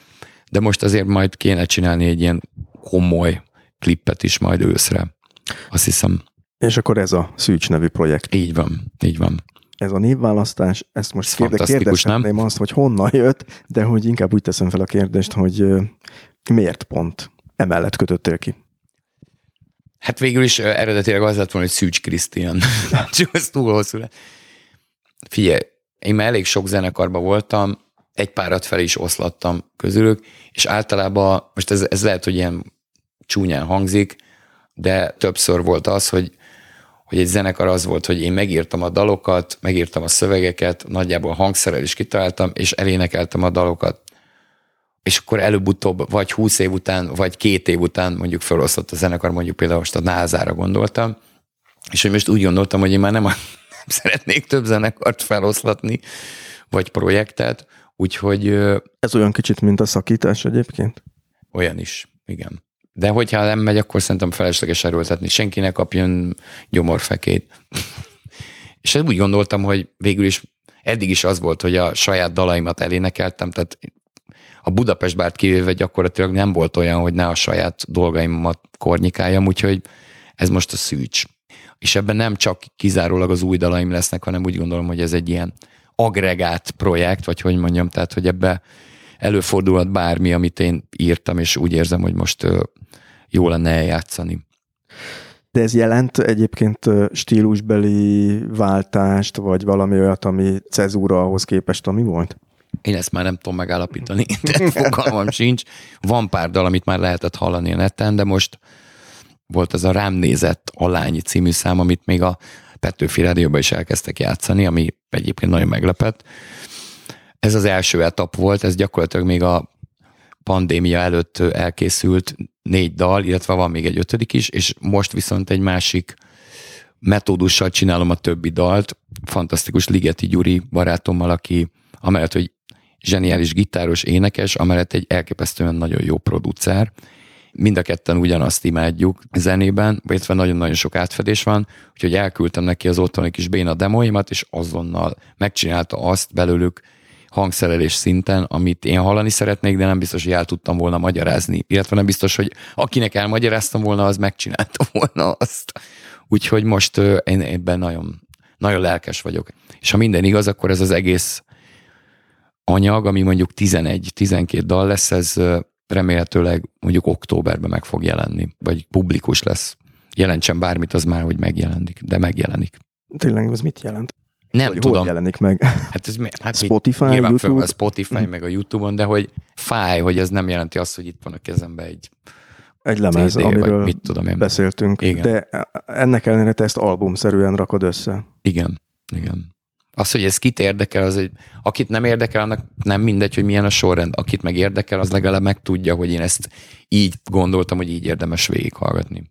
[0.51, 2.43] de most azért majd kéne csinálni egy ilyen
[2.81, 3.43] komoly
[3.79, 5.17] klippet is majd őszre.
[5.71, 6.23] Azt hiszem.
[6.59, 8.35] És akkor ez a Szűcs nevű projekt.
[8.35, 9.43] Így van, így van.
[9.79, 14.43] Ez a névválasztás, ezt most kérde, kérdezhetném azt, hogy honnan jött, de hogy inkább úgy
[14.43, 15.65] teszem fel a kérdést, hogy
[16.51, 18.55] miért pont emellett kötöttél ki?
[19.99, 22.61] Hát végül is eredetileg az lett volna, hogy Szűcs Krisztián.
[23.11, 23.99] Csak az túl hosszú
[25.31, 25.61] Figyelj,
[25.99, 27.79] én már elég sok zenekarban voltam,
[28.15, 32.73] egy párat fel is oszlattam közülük, és általában, most ez, ez lehet, hogy ilyen
[33.27, 34.17] csúnyán hangzik,
[34.75, 36.33] de többször volt az, hogy,
[37.09, 41.83] hogy egy zenekar az volt, hogy én megírtam a dalokat, megírtam a szövegeket, nagyjából hangszerrel
[41.83, 44.01] is kitaláltam, és elénekeltem a dalokat.
[45.03, 49.31] És akkor előbb-utóbb, vagy húsz év után, vagy két év után mondjuk felosztott a zenekar,
[49.31, 51.17] mondjuk például most a názára gondoltam,
[51.93, 53.29] és hogy most úgy gondoltam, hogy én már nem, a,
[53.79, 56.01] nem szeretnék több zenekart feloszlatni,
[56.71, 57.67] vagy projektet,
[58.01, 58.49] Úgyhogy...
[58.99, 61.03] Ez olyan kicsit, mint a szakítás egyébként?
[61.53, 62.63] Olyan is, igen.
[62.99, 65.29] De hogyha nem megy, akkor szerintem felesleges erőltetni.
[65.29, 66.35] Senki ne kapjon
[66.71, 67.53] gyomorfekét.
[68.81, 70.43] és úgy gondoltam, hogy végül is
[70.83, 73.79] eddig is az volt, hogy a saját dalaimat elénekeltem, tehát
[74.63, 79.83] a Budapest bárt kivéve gyakorlatilag nem volt olyan, hogy ne a saját dolgaimat kornyikáljam, úgyhogy
[80.35, 81.25] ez most a szűcs.
[81.79, 85.29] És ebben nem csak kizárólag az új dalaim lesznek, hanem úgy gondolom, hogy ez egy
[85.29, 85.53] ilyen
[85.95, 88.63] agregát projekt, vagy hogy mondjam, tehát hogy ebbe
[89.19, 92.47] előfordulhat bármi, amit én írtam, és úgy érzem, hogy most
[93.29, 94.47] jó lenne eljátszani.
[95.51, 96.79] De ez jelent egyébként
[97.13, 102.37] stílusbeli váltást, vagy valami olyat, ami cezúra ahhoz képest, ami volt?
[102.83, 105.63] Én ezt már nem tudom megállapítani, de fogalmam sincs.
[106.01, 108.59] Van pár dal, amit már lehetett hallani a neten, de most
[109.47, 112.39] volt ez a Rám nézett Alányi című szám, amit még a
[112.81, 116.25] Petőfi Rádióban is elkezdtek játszani, ami egyébként nagyon meglepett.
[117.39, 119.71] Ez az első etap volt, ez gyakorlatilag még a
[120.43, 125.61] pandémia előtt elkészült négy dal, illetve van még egy ötödik is, és most viszont egy
[125.61, 126.15] másik
[126.99, 128.97] metódussal csinálom a többi dalt.
[129.25, 131.71] Fantasztikus Ligeti Gyuri barátommal, aki
[132.01, 132.53] amellett, hogy
[133.01, 136.93] zseniális gitáros, énekes, amellett egy elképesztően nagyon jó producer.
[137.53, 142.99] Mind a ketten ugyanazt imádjuk zenében, illetve nagyon-nagyon sok átfedés van, úgyhogy elküldtem neki az
[142.99, 146.81] otthoni kis béna demoimat, és azonnal megcsinálta azt belőlük
[147.31, 151.65] hangszerelés szinten, amit én hallani szeretnék, de nem biztos, hogy el tudtam volna magyarázni.
[151.67, 155.81] Illetve nem biztos, hogy akinek elmagyaráztam volna, az megcsinálta volna azt.
[156.29, 158.21] Úgyhogy most én ebben nagyon,
[158.59, 159.49] nagyon lelkes vagyok.
[159.81, 161.43] És ha minden igaz, akkor ez az egész
[162.65, 165.35] anyag, ami mondjuk 11-12 dal lesz, ez
[165.87, 169.77] remélhetőleg mondjuk októberben meg fog jelenni, vagy publikus lesz.
[170.17, 172.77] Jelentsen bármit, az már, hogy megjelenik, de megjelenik.
[173.17, 174.15] Tényleg, ez mit jelent?
[174.51, 174.99] Nem hogy tudom.
[174.99, 175.63] Hol jelenik meg?
[175.63, 177.63] Hát ez hát Spotify, YouTube?
[177.63, 181.21] A Spotify, meg a YouTube-on, de hogy fáj, hogy ez nem jelenti azt, hogy itt
[181.23, 182.11] van a kezembe egy
[182.83, 184.39] egy lemez, CD, amiről mit tudom én.
[184.39, 185.03] beszéltünk.
[185.03, 185.23] Igen.
[185.23, 185.49] De
[185.87, 188.25] ennek ellenére te ezt albumszerűen rakod össze.
[188.43, 188.81] Igen,
[189.15, 189.57] igen.
[189.93, 191.31] Az, hogy ez kit érdekel, az egy,
[191.63, 194.15] akit nem érdekel, annak nem mindegy, hogy milyen a sorrend.
[194.17, 196.49] Akit meg érdekel, az legalább meg tudja, hogy én ezt
[196.89, 199.31] így gondoltam, hogy így érdemes végighallgatni.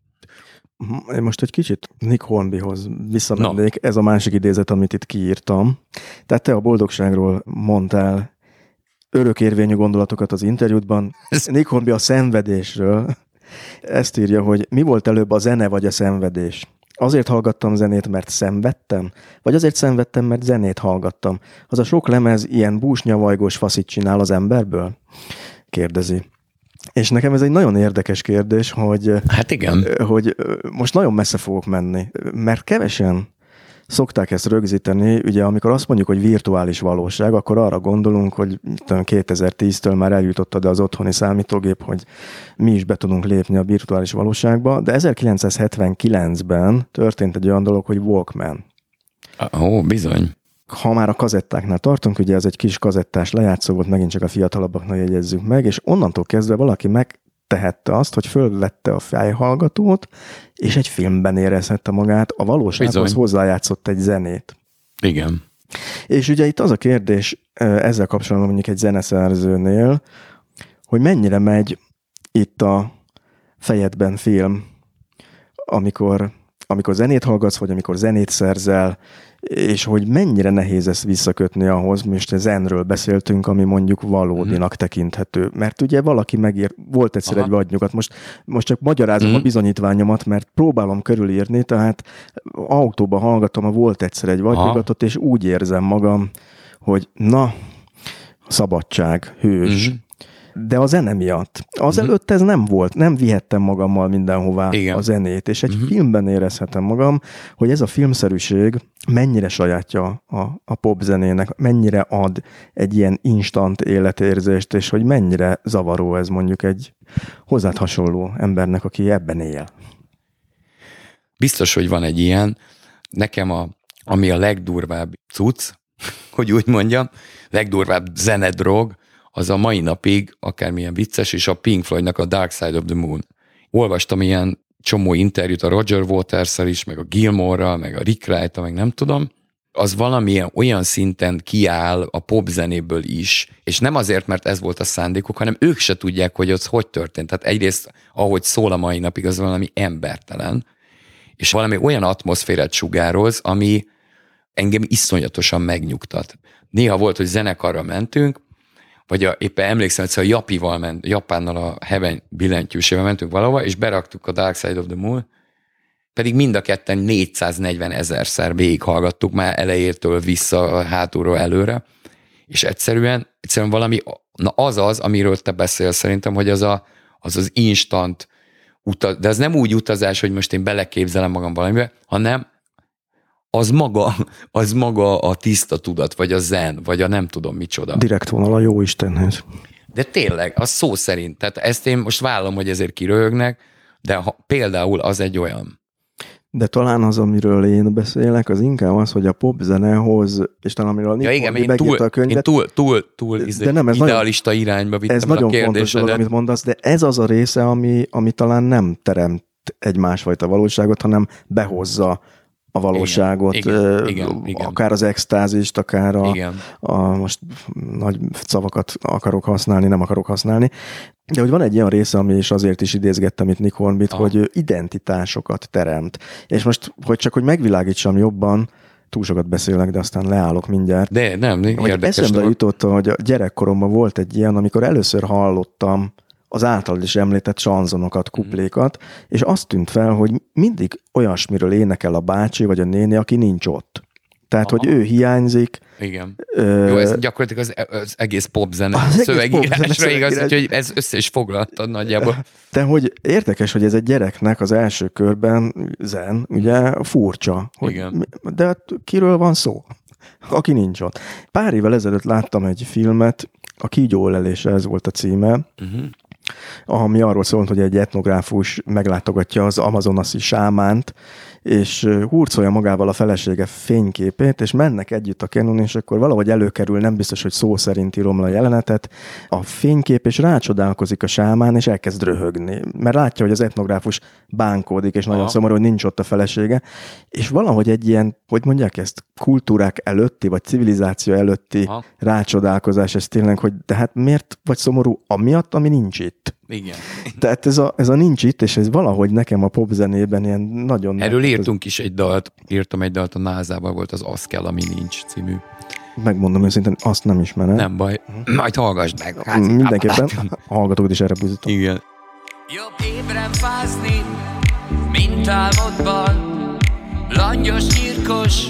[1.14, 3.82] Én most egy kicsit Nick Hornbyhoz visszamennék.
[3.82, 3.90] No.
[3.90, 5.80] Ez a másik idézet, amit itt kiírtam.
[6.26, 8.32] Tehát te a boldogságról mondtál
[9.10, 11.16] örökérvényű gondolatokat az interjútban.
[11.46, 13.16] Nick Hornby a szenvedésről
[13.82, 16.68] ezt írja, hogy mi volt előbb a zene vagy a szenvedés?
[17.00, 19.12] Azért hallgattam zenét, mert szenvedtem?
[19.42, 21.40] Vagy azért szenvedtem, mert zenét hallgattam?
[21.68, 24.98] Az a sok lemez ilyen búsnyavajgós faszit csinál az emberből?
[25.70, 26.24] Kérdezi.
[26.94, 29.86] És nekem ez egy nagyon érdekes kérdés, hogy, hát igen.
[30.06, 30.36] hogy
[30.72, 33.28] most nagyon messze fogok menni, mert kevesen
[33.88, 39.96] szokták ezt rögzíteni, ugye amikor azt mondjuk, hogy virtuális valóság, akkor arra gondolunk, hogy 2010-től
[39.96, 42.06] már eljutottad az otthoni számítógép, hogy
[42.56, 47.98] mi is be tudunk lépni a virtuális valóságba, de 1979-ben történt egy olyan dolog, hogy
[47.98, 48.66] Walkman.
[49.60, 50.37] Ó, bizony.
[50.68, 54.28] Ha már a kazettáknál tartunk, ugye ez egy kis kazettás lejátszó volt, megint csak a
[54.28, 60.08] fiatalabbaknak jegyezzük meg, és onnantól kezdve valaki meg tehette azt, hogy fölvette a fejhallgatót,
[60.56, 63.18] és egy filmben érezhette magát, a valósághoz Bizony.
[63.18, 64.56] hozzájátszott egy zenét.
[65.02, 65.44] Igen.
[66.08, 70.02] És ugye itt az a kérdés ezzel kapcsolatban mondjuk egy zeneszerzőnél,
[70.84, 71.78] hogy mennyire megy
[72.32, 72.92] itt a
[73.58, 74.66] fejedben film,
[75.66, 76.32] amikor,
[76.66, 78.98] amikor zenét hallgatsz, vagy amikor zenét szerzel,
[79.48, 84.78] és hogy mennyire nehéz ezt visszakötni ahhoz, most zenről beszéltünk, ami mondjuk valódinak hmm.
[84.78, 85.52] tekinthető.
[85.54, 87.46] Mert ugye valaki megír, volt egyszer Aha.
[87.46, 88.14] egy vadnyugat, most,
[88.46, 89.38] most csak magyarázom hmm.
[89.38, 92.04] a bizonyítványomat, mert próbálom körülírni, tehát
[92.54, 96.30] autóban hallgatom a volt egyszer egy vadnyugatot, és úgy érzem magam,
[96.80, 97.54] hogy na,
[98.48, 100.06] szabadság, hős, hmm
[100.66, 101.66] de a zene miatt.
[101.70, 102.10] Az uh-huh.
[102.10, 104.98] előtt ez nem volt, nem vihettem magammal mindenhová Igen.
[104.98, 105.88] a zenét, és egy uh-huh.
[105.88, 107.20] filmben érezhetem magam,
[107.56, 108.76] hogy ez a filmszerűség
[109.12, 112.42] mennyire sajátja a, a pop zenének, mennyire ad
[112.74, 116.94] egy ilyen instant életérzést, és hogy mennyire zavaró ez mondjuk egy
[117.46, 119.66] hozzád hasonló embernek, aki ebben él.
[121.40, 122.58] Biztos, hogy van egy ilyen.
[123.10, 123.68] Nekem a,
[124.04, 125.72] ami a legdurvább cucc,
[126.36, 127.10] hogy úgy mondjam,
[127.50, 128.96] legdurvább zenedrog,
[129.38, 132.96] az a mai napig akármilyen vicces, és a Pink Floydnak a Dark Side of the
[132.96, 133.26] Moon.
[133.70, 138.62] Olvastam ilyen csomó interjút a Roger waters is, meg a Gilmore-ral, meg a Rick wright
[138.62, 139.30] meg nem tudom,
[139.72, 144.84] az valamilyen olyan szinten kiáll a popzenéből is, és nem azért, mert ez volt a
[144.84, 147.28] szándékuk, hanem ők se tudják, hogy az hogy történt.
[147.28, 150.66] Tehát egyrészt, ahogy szól a mai napig, az valami embertelen,
[151.36, 153.86] és valami olyan atmoszférát sugároz, ami
[154.54, 156.38] engem iszonyatosan megnyugtat.
[156.70, 158.46] Néha volt, hogy zenekarra mentünk,
[159.08, 163.76] vagy a, éppen emlékszem, hogy a Japival ment, Japánnal a Heaven billentyűsével mentünk valahova, és
[163.76, 165.28] beraktuk a Dark Side of the Moon,
[166.14, 171.84] pedig mind a ketten 440 ezerszer végighallgattuk már elejétől vissza, hátulról előre,
[172.46, 174.00] és egyszerűen, egyszerűen valami,
[174.34, 176.86] na az az, amiről te beszélsz szerintem, hogy az a,
[177.20, 178.28] az, az instant
[178.84, 182.48] utaz, de az nem úgy utazás, hogy most én beleképzelem magam valamibe, hanem
[183.50, 184.16] az maga,
[184.52, 187.96] az maga a tiszta tudat, vagy a zen, vagy a nem tudom micsoda.
[187.96, 189.44] Direkt vonal a jó Istenhez.
[189.86, 191.38] De tényleg, az szó szerint.
[191.38, 193.60] Tehát ezt én most vállalom, hogy ezért kiröhögnek,
[194.02, 195.80] de ha, például az egy olyan.
[196.50, 201.22] De talán az, amiről én beszélek, az inkább az, hogy a popzenehoz, és talán amiről
[201.22, 204.50] ja, igen, én túl, a könyvet, én túl, túl, túl de izé nem, ez idealista
[204.50, 208.06] nagyon, irányba vittem Ez nagyon fontos dolog, amit mondasz, de ez az a része, ami,
[208.10, 209.46] ami talán nem teremt
[209.80, 212.22] egy másfajta valóságot, hanem behozza
[212.78, 216.60] a valóságot, igen, igen, igen, akár az extázist, akár a, igen.
[216.80, 217.40] a, most
[217.92, 220.72] nagy szavakat akarok használni, nem akarok használni,
[221.34, 224.20] de hogy van egy olyan része, ami is azért is idézgettem itt Nick Hornbit, ah.
[224.20, 226.20] hogy ő identitásokat teremt.
[226.48, 228.70] És most, hogy csak hogy megvilágítsam jobban,
[229.10, 231.12] túl sokat beszélek, de aztán leállok mindjárt.
[231.12, 232.18] De nem, nem érdekes.
[232.18, 236.14] Eszembe jutott, hogy a gyerekkoromban volt egy ilyen, amikor először hallottam
[236.48, 238.42] az általad is említett sanzonokat, mhm.
[238.42, 238.98] kuplékat,
[239.28, 243.68] és azt tűnt fel, hogy mindig olyasmiről énekel a bácsi vagy a néni, aki nincs
[243.68, 244.06] ott.
[244.48, 244.78] Tehát, Aha.
[244.78, 245.80] hogy ő hiányzik.
[246.00, 246.36] Igen.
[246.54, 246.88] Ö...
[246.88, 251.90] Jó, ez gyakorlatilag az, az egész popzene az szövegírásra igaz, hogy ez össze is foglaltad
[251.90, 252.46] nagyjából.
[252.72, 257.70] De hogy érdekes, hogy ez egy gyereknek az első körben zen, ugye furcsa.
[257.78, 258.28] Hogy, Igen.
[258.56, 259.86] De hát kiről van szó?
[260.50, 261.20] Aki nincs ott.
[261.52, 266.06] Pár évvel ezelőtt láttam egy filmet, a kígyó ez volt a címe, uh-huh
[266.86, 271.14] ami arról szólt, hogy egy etnográfus meglátogatja az amazonasi sámánt,
[271.68, 277.00] és hurcolja magával a felesége fényképét, és mennek együtt a kenun, és akkor valahogy előkerül,
[277.00, 279.10] nem biztos, hogy szó szerint írom le a jelenetet,
[279.50, 285.16] a fénykép, és rácsodálkozik a sámán, és elkezd röhögni, mert látja, hogy az etnográfus bánkódik,
[285.16, 285.50] és nagyon Aha.
[285.50, 286.82] szomorú, hogy nincs ott a felesége,
[287.30, 292.04] és valahogy egy ilyen, hogy mondják ezt, kultúrák előtti, vagy civilizáció előtti Aha.
[292.18, 296.37] rácsodálkozás, ez tényleg, hogy de hát miért vagy szomorú amiatt, ami nincs itt?
[296.68, 296.96] Igen.
[297.40, 301.22] Tehát ez a, ez a nincs itt, és ez valahogy nekem a popzenében ilyen nagyon...
[301.22, 304.82] Erről írtunk is egy dalt, írtam egy dalt a názával, volt az Az kell, ami
[304.96, 305.56] nincs című.
[306.24, 307.76] Megmondom őszintén, azt nem ismerem.
[307.76, 308.22] Nem baj,
[308.56, 309.44] majd hallgassd meg.
[309.44, 310.30] Hát, Mindenképpen
[310.68, 311.74] hallgatók is erre buzdítom.
[311.74, 312.02] Igen.
[312.76, 314.22] Jobb ébren fázni,
[315.12, 316.36] mint álmodban,
[317.30, 318.68] langyos, nyírkos,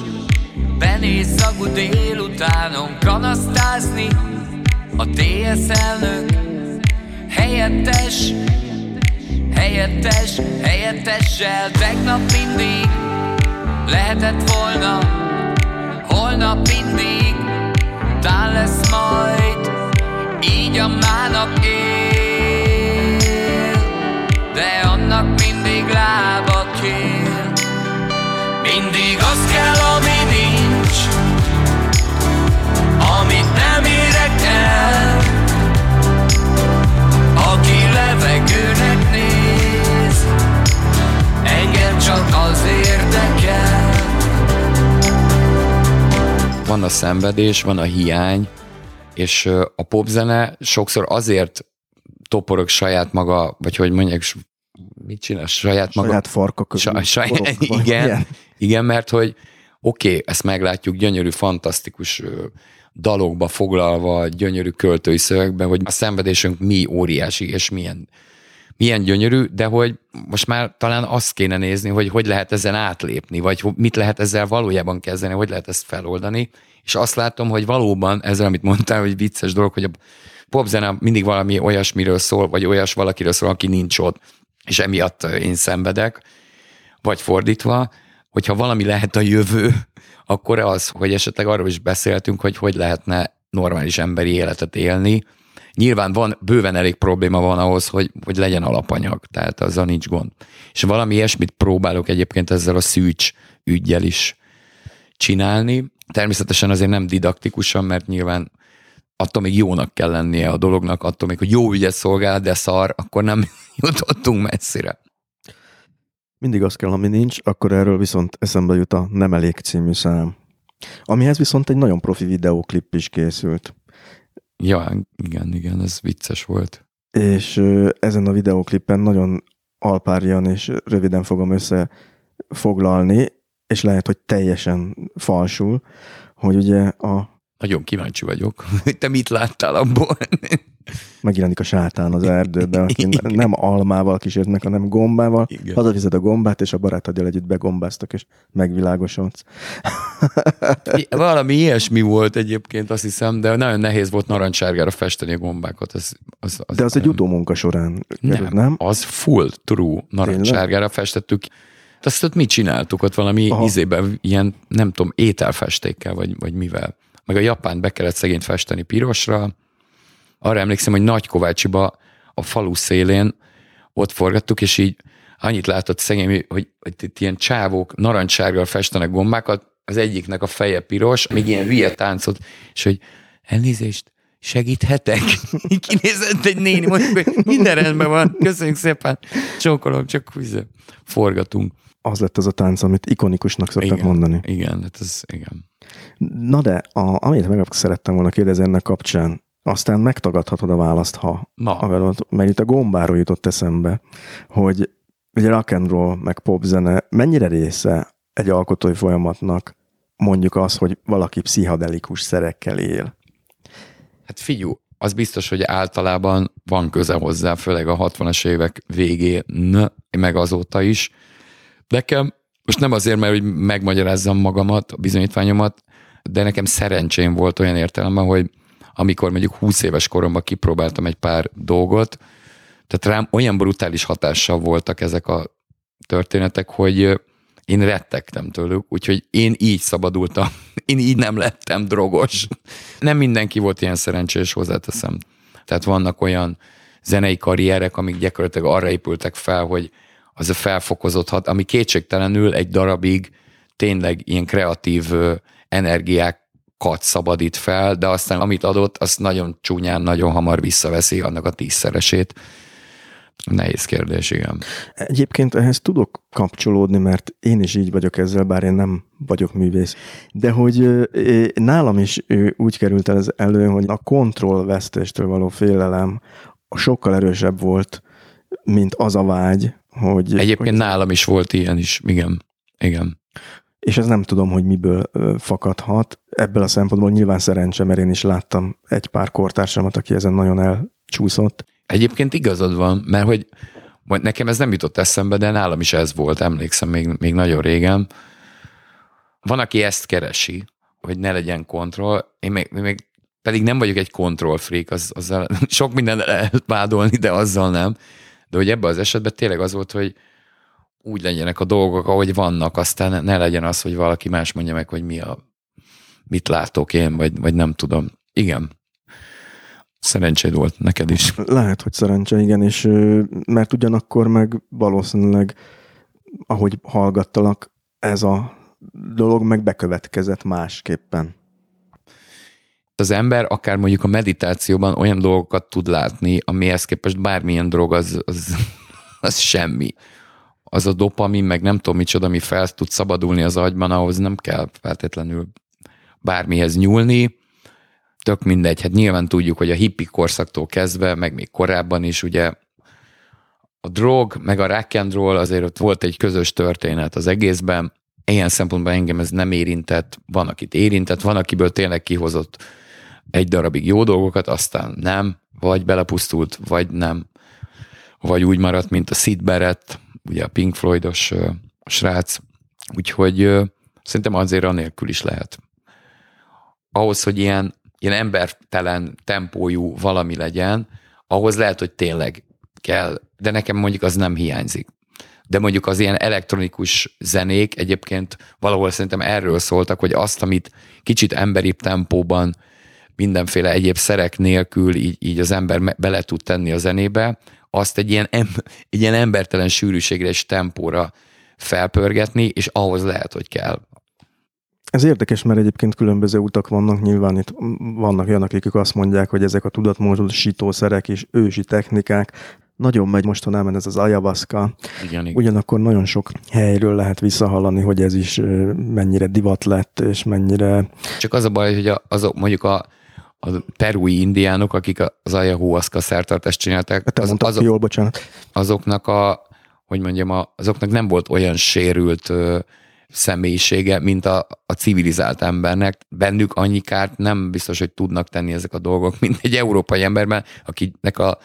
[0.80, 4.08] benéz szagú délutánon kanasztázni,
[4.98, 6.47] a TSZ elnök
[7.30, 8.32] Helyettes,
[9.56, 12.90] helyettes, helyettessel Tegnap mindig
[13.88, 15.00] lehetett volna.
[16.08, 17.36] Holnap mindig
[18.22, 19.72] tán lesz majd
[20.42, 23.18] Így a mánap él.
[24.54, 27.52] De annak mindig lába kér.
[28.62, 30.07] Mindig az kell, ami
[42.08, 43.92] csak az érdekel
[46.68, 48.48] Van a szenvedés, van a hiány,
[49.14, 51.66] és a popzene sokszor azért
[52.30, 54.24] toporog saját maga, vagy hogy mondják,
[55.06, 56.08] mit csinál, saját maga?
[56.08, 57.04] Saját farka közül.
[57.04, 58.28] Saj, saját, igen,
[58.58, 59.36] igen, mert hogy
[59.82, 62.24] oké, okay, ezt meglátjuk, gyönyörű, fantasztikus
[62.94, 68.10] dalokba foglalva, gyönyörű költői szövegbe, hogy a szenvedésünk mi óriási, és milyen,
[68.78, 69.96] milyen gyönyörű, de hogy
[70.28, 74.48] most már talán azt kéne nézni, hogy hogy lehet ezen átlépni, vagy mit lehet ezzel
[74.48, 76.50] valójában kezdeni, hogy lehet ezt feloldani,
[76.84, 79.90] és azt látom, hogy valóban ezzel, amit mondtál, hogy vicces dolog, hogy a
[80.50, 84.18] popzene mindig valami olyasmiről szól, vagy olyas valakiről szól, aki nincs ott,
[84.66, 86.22] és emiatt én szenvedek,
[87.02, 87.90] vagy fordítva,
[88.30, 89.76] hogyha valami lehet a jövő,
[90.26, 95.24] akkor az, hogy esetleg arról is beszéltünk, hogy hogy lehetne normális emberi életet élni.
[95.78, 100.32] Nyilván van, bőven elég probléma van ahhoz, hogy, hogy legyen alapanyag, tehát azzal nincs gond.
[100.74, 103.32] És valami ilyesmit próbálok egyébként ezzel a szűcs
[103.64, 104.38] ügyjel is
[105.18, 105.86] csinálni.
[106.14, 108.52] Természetesen azért nem didaktikusan, mert nyilván
[109.16, 112.94] attól még jónak kell lennie a dolognak, attól még, hogy jó ügyet szolgál, de szar,
[112.98, 113.44] akkor nem
[113.76, 115.00] jutottunk messzire
[116.38, 120.36] mindig az kell, ami nincs, akkor erről viszont eszembe jut a Nem elég című szám.
[121.04, 123.76] Amihez viszont egy nagyon profi videóklip is készült.
[124.64, 126.86] Ja, igen, igen, ez vicces volt.
[127.12, 127.58] És
[128.00, 129.44] ezen a videóklippen nagyon
[129.80, 133.28] alpárjan és röviden fogom összefoglalni,
[133.68, 135.82] és lehet, hogy teljesen falsul,
[136.36, 137.42] hogy ugye a...
[137.58, 140.18] Nagyon kíváncsi vagyok, hogy te mit láttál abból.
[141.22, 145.46] Megjelenik a sátán az erdőben, aki nem almával kísért meg, hanem gombával.
[145.50, 145.76] Igen.
[145.76, 149.44] Hazavized a gombát, és a barátoddal együtt begombáztak, és megvilágosodsz.
[151.10, 155.94] Valami ilyesmi volt egyébként, azt hiszem, de nagyon nehéz volt narancsárgára festeni a gombákat.
[155.94, 158.76] Az, az, az De az egy utómunka során nem, nem?
[158.78, 161.44] az full true narancsárgára festettük.
[162.04, 163.64] Azt ott mit csináltuk ott valami Aha.
[163.64, 166.96] izében, ilyen, nem tudom, ételfestékkel, vagy, vagy mivel.
[167.26, 169.56] Meg a japán be kellett szegényt festeni pirosra.
[170.40, 171.98] Arra emlékszem, hogy Nagykovácsiba
[172.34, 173.36] a falu szélén
[173.94, 174.96] ott forgattuk, és így
[175.38, 180.80] annyit látott szegény, hogy, hogy itt ilyen csávók narancsárgal festenek gombákat, az egyiknek a feje
[180.80, 182.38] piros, még ilyen hülye táncot,
[182.74, 183.00] és hogy
[183.42, 185.22] elnézést, segíthetek?
[185.88, 189.20] Kinézett egy néni, mondjuk, hogy minden rendben van, köszönjük szépen,
[189.60, 190.64] csókolom, csak ugye,
[191.04, 191.74] forgatunk.
[192.02, 194.40] Az lett az a tánc, amit ikonikusnak szoktak Igen, mondani.
[194.44, 195.70] Igen, hát ez, igen.
[196.40, 201.52] Na de, a, amit meg szerettem volna kérdezni ennek kapcsán, aztán megtagadhatod a választ, ha
[201.56, 201.80] Na.
[201.80, 204.02] akarod, mert itt a gombáról jutott eszembe,
[204.50, 204.90] hogy
[205.34, 209.76] ugye rock and roll, meg popzene mennyire része egy alkotói folyamatnak
[210.16, 213.18] mondjuk az, hogy valaki pszichadelikus szerekkel él.
[214.26, 219.44] Hát figyú, az biztos, hogy általában van köze hozzá, főleg a 60-as évek végén,
[220.18, 221.12] meg azóta is.
[221.88, 222.34] Nekem,
[222.64, 225.84] most nem azért, mert hogy megmagyarázzam magamat, a bizonyítványomat,
[226.24, 228.50] de nekem szerencsém volt olyan értelemben, hogy
[229.00, 232.18] amikor mondjuk 20 éves koromban kipróbáltam egy pár dolgot,
[232.88, 235.56] tehát rám olyan brutális hatással voltak ezek a
[236.08, 237.20] történetek, hogy
[237.66, 240.48] én rettegtem tőlük, úgyhogy én így szabadultam,
[240.86, 242.48] én így nem lettem drogos.
[243.00, 245.18] Nem mindenki volt ilyen szerencsés, hozzáteszem.
[245.66, 246.58] Tehát vannak olyan
[247.04, 249.92] zenei karrierek, amik gyakorlatilag arra épültek fel, hogy
[250.34, 253.32] az a felfokozott hat, ami kétségtelenül egy darabig
[253.76, 255.34] tényleg ilyen kreatív ö,
[256.78, 261.52] energiákat szabadít fel, de aztán amit adott, azt nagyon csúnyán, nagyon hamar visszaveszi annak a
[261.52, 262.34] tízszeresét.
[263.52, 264.62] Nehéz kérdés, igen.
[264.94, 269.96] Egyébként ehhez tudok kapcsolódni, mert én is így vagyok ezzel, bár én nem vagyok művész.
[270.34, 271.10] De hogy
[271.54, 272.20] nálam is
[272.58, 276.22] úgy került el ez elő, hogy a kontrollvesztéstől való félelem
[276.76, 278.02] sokkal erősebb volt,
[278.64, 280.38] mint az a vágy, hogy...
[280.38, 282.42] Egyébként hogy, nálam is volt ilyen is, igen.
[282.80, 283.20] Igen.
[283.80, 285.04] És ez nem tudom, hogy miből
[285.38, 286.20] fakadhat.
[286.30, 290.60] Ebből a szempontból nyilván szerencse, mert én is láttam egy pár kortársamat, aki ezen nagyon
[290.60, 291.66] elcsúszott.
[291.86, 293.48] Egyébként igazad van, mert hogy
[294.04, 297.62] majd nekem ez nem jutott eszembe, de nálam is ez volt, emlékszem még, még nagyon
[297.62, 298.08] régen.
[299.42, 300.64] Van, aki ezt keresi,
[301.02, 303.08] hogy ne legyen kontroll, én még, még
[303.42, 307.96] pedig nem vagyok egy control freak, az, azzal sok minden lehet vádolni, de azzal nem.
[308.50, 310.16] De hogy ebben az esetben tényleg az volt, hogy
[311.02, 314.90] úgy legyenek a dolgok, ahogy vannak, aztán ne legyen az, hogy valaki más mondja meg,
[314.90, 315.38] hogy mi a,
[316.24, 318.08] mit látok én, vagy, vagy nem tudom.
[318.34, 318.72] Igen.
[320.00, 321.34] Szerencséd volt neked is.
[321.36, 322.90] Lehet, hogy szerencse, igen, és
[323.48, 325.56] mert ugyanakkor meg valószínűleg,
[326.46, 328.58] ahogy hallgattalak, ez a
[329.16, 331.36] dolog meg bekövetkezett másképpen.
[332.96, 338.22] Az ember akár mondjuk a meditációban olyan dolgokat tud látni, amihez képest bármilyen drog az,
[338.26, 338.56] az,
[339.20, 339.94] az semmi.
[340.70, 344.36] Az a dopamin, meg nem tudom micsoda, ami fel tud szabadulni az agyban, ahhoz nem
[344.36, 345.48] kell feltétlenül
[346.20, 347.38] bármihez nyúlni.
[348.24, 352.52] Tök mindegy, hát nyilván tudjuk, hogy a hippi korszaktól kezdve, meg még korábban is ugye
[353.82, 357.94] a drog, meg a rock and roll azért ott volt egy közös történet az egészben.
[358.26, 362.64] Ilyen szempontból engem ez nem érintett, van, akit érintett, van, akiből tényleg kihozott
[363.32, 367.26] egy darabig jó dolgokat, aztán nem, vagy belepusztult, vagy nem,
[368.20, 370.00] vagy úgy maradt, mint a Sid Barrett,
[370.30, 371.34] ugye a Pink Floydos
[371.86, 372.38] srác,
[372.96, 373.38] úgyhogy
[374.04, 375.58] szerintem azért anélkül is lehet.
[376.92, 380.88] Ahhoz, hogy ilyen, ilyen embertelen tempójú valami legyen,
[381.28, 382.44] ahhoz lehet, hogy tényleg
[382.82, 384.88] kell, de nekem mondjuk az nem hiányzik.
[385.48, 390.72] De mondjuk az ilyen elektronikus zenék egyébként valahol szerintem erről szóltak, hogy azt, amit
[391.04, 392.56] kicsit emberi tempóban
[393.16, 397.38] mindenféle egyéb szerek nélkül így, így az ember bele tud tenni a zenébe,
[397.78, 398.48] azt egy ilyen, em,
[398.90, 401.14] egy ilyen embertelen sűrűségre és tempóra
[401.58, 403.80] felpörgetni, és ahhoz lehet, hogy kell.
[404.92, 409.44] Ez érdekes, mert egyébként különböző utak vannak, nyilván itt vannak olyanok, akik azt mondják, hogy
[409.44, 412.32] ezek a tudatmódosítószerek és ősi technikák,
[412.76, 415.36] nagyon megy mostanában ez az ayahuasca, Igen, igen.
[415.36, 418.42] ugyanakkor nagyon sok helyről lehet visszahallani, hogy ez is
[418.94, 420.90] mennyire divat lett, és mennyire
[421.20, 422.86] Csak az a baj, hogy a, azok mondjuk a,
[423.40, 428.20] a perui indiánok, akik az ayahuasca szertartást csinálták, Hát az, azok, jól, bocsánat.
[428.54, 429.48] azoknak a,
[429.86, 432.60] hogy mondjam, a, azoknak nem volt olyan sérült ö,
[433.10, 435.98] személyisége, mint a, a civilizált embernek.
[436.10, 440.44] Bennük annyi kárt nem biztos, hogy tudnak tenni ezek a dolgok, mint egy európai emberben,
[440.66, 441.38] akinek a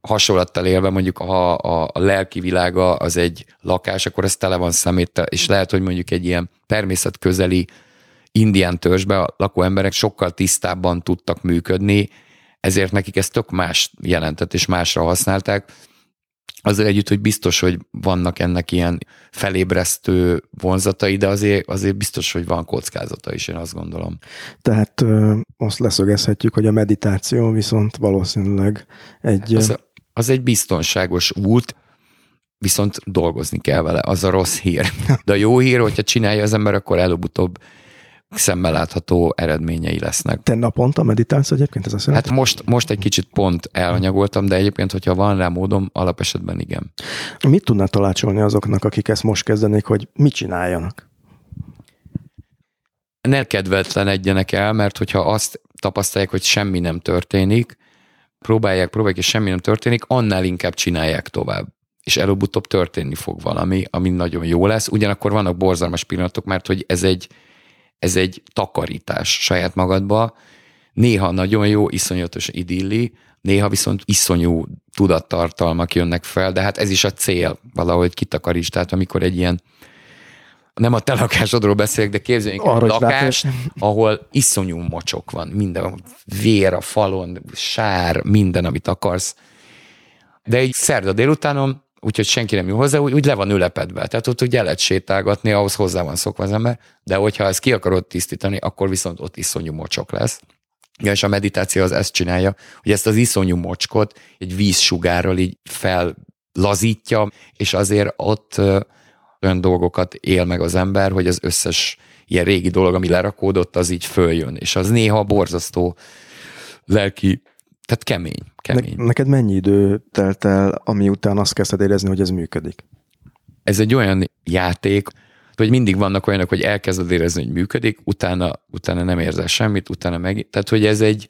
[0.00, 4.70] hasonlattal élve mondjuk ha a, a lelki világa az egy lakás, akkor ez tele van
[4.70, 7.66] szeméttel, és lehet, hogy mondjuk egy ilyen természetközeli
[8.32, 12.08] indián törzsbe a lakó emberek sokkal tisztábban tudtak működni,
[12.60, 15.72] ezért nekik ez tök más jelentett, és másra használták.
[16.62, 18.98] Azzal együtt, hogy biztos, hogy vannak ennek ilyen
[19.30, 24.18] felébresztő vonzatai, de azért, azért biztos, hogy van kockázata is, én azt gondolom.
[24.62, 28.86] Tehát ö, azt leszögezhetjük, hogy a meditáció viszont valószínűleg
[29.20, 29.54] egy...
[29.54, 29.76] Az,
[30.12, 31.74] az egy biztonságos út,
[32.58, 34.92] viszont dolgozni kell vele, az a rossz hír.
[35.24, 37.58] De a jó hír, hogyha csinálja az ember, akkor előbb-utóbb
[38.30, 40.42] szemmel látható eredményei lesznek.
[40.42, 42.12] Te naponta meditálsz egyébként ez a?
[42.12, 46.92] Hát most, most egy kicsit pont elhanyagoltam, de egyébként, hogyha van rá módom, alapesetben igen.
[47.48, 51.08] Mit tudnál talácsolni azoknak, akik ezt most kezdenék, hogy mit csináljanak?
[53.28, 57.76] Ne kedvetlenedjenek el, mert hogyha azt tapasztalják, hogy semmi nem történik,
[58.38, 61.66] próbálják, próbálják, és semmi nem történik, annál inkább csinálják tovább.
[62.02, 64.88] És előbb-utóbb történni fog valami, ami nagyon jó lesz.
[64.88, 67.28] Ugyanakkor vannak borzalmas pillanatok, mert hogy ez egy,
[68.00, 70.36] ez egy takarítás saját magadba.
[70.92, 74.64] Néha nagyon jó, iszonyatos idilli, néha viszont iszonyú
[74.94, 78.70] tudattartalmak jönnek fel, de hát ez is a cél, valahogy kitakaríts.
[78.70, 79.60] Tehát amikor egy ilyen
[80.74, 83.46] nem a te lakásodról beszélek, de képzeljünk egy lakást,
[83.78, 86.02] ahol iszonyú mocsok van, minden
[86.40, 89.36] vér a falon, sár, minden, amit akarsz.
[90.44, 94.06] De egy szerda délutánon, úgyhogy senki nem jön hozzá, úgy, úgy le van ülepedve.
[94.06, 97.60] Tehát ott úgy el lehet sétálgatni, ahhoz hozzá van szokva az ember, de hogyha ezt
[97.60, 100.40] ki akarod tisztítani, akkor viszont ott iszonyú mocsok lesz.
[101.02, 105.58] Ja, és a meditáció az ezt csinálja, hogy ezt az iszonyú mocskot egy vízsugárral így
[105.64, 108.60] fellazítja, és azért ott
[109.40, 111.96] olyan dolgokat él meg az ember, hogy az összes
[112.26, 115.96] ilyen régi dolog, ami lerakódott, az így följön, és az néha borzasztó
[116.84, 117.42] lelki,
[117.90, 118.52] tehát kemény.
[118.56, 118.94] kemény.
[118.96, 122.84] Ne, neked mennyi idő telt el, ami után azt kezdted érezni, hogy ez működik?
[123.62, 125.08] Ez egy olyan játék,
[125.54, 130.18] hogy mindig vannak olyanok, hogy elkezded érezni, hogy működik, utána, utána nem érzel semmit, utána
[130.18, 130.46] meg...
[130.50, 131.28] Tehát, hogy ez egy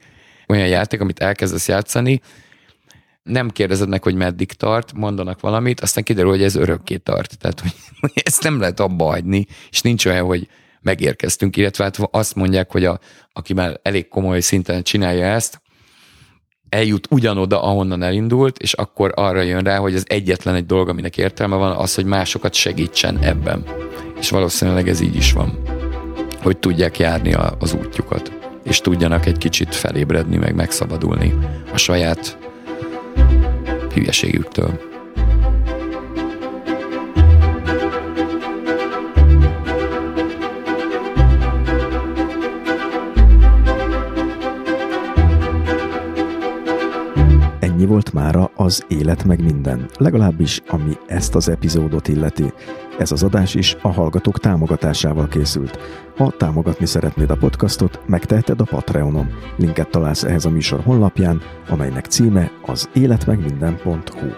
[0.49, 2.20] olyan játék, amit elkezdesz játszani,
[3.23, 7.39] nem kérdezed meg, hogy meddig tart, mondanak valamit, aztán kiderül, hogy ez örökké tart.
[7.39, 7.73] Tehát, hogy
[8.24, 10.49] ezt nem lehet abba hagyni, és nincs olyan, hogy
[10.81, 13.01] megérkeztünk, illetve hát azt mondják, hogy a,
[13.32, 15.61] aki már elég komoly szinten csinálja ezt,
[16.71, 21.17] eljut ugyanoda, ahonnan elindult, és akkor arra jön rá, hogy az egyetlen egy dolog, aminek
[21.17, 23.65] értelme van, az, hogy másokat segítsen ebben.
[24.21, 25.59] És valószínűleg ez így is van.
[26.43, 28.33] Hogy tudják járni a, az útjukat,
[28.65, 31.35] és tudjanak egy kicsit felébredni, meg megszabadulni
[31.73, 32.39] a saját
[33.95, 34.90] hülyeségüktől.
[47.81, 52.52] Ennyi volt mára az Élet meg minden, legalábbis ami ezt az epizódot illeti.
[52.98, 55.78] Ez az adás is a hallgatók támogatásával készült.
[56.16, 59.28] Ha támogatni szeretnéd a podcastot, megteheted a Patreonon.
[59.57, 64.28] Linket találsz ehhez a műsor honlapján, amelynek címe az életmegminden.hu.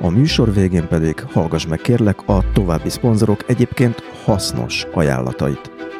[0.00, 5.91] A műsor végén pedig hallgass meg kérlek a további szponzorok egyébként hasznos ajánlatait.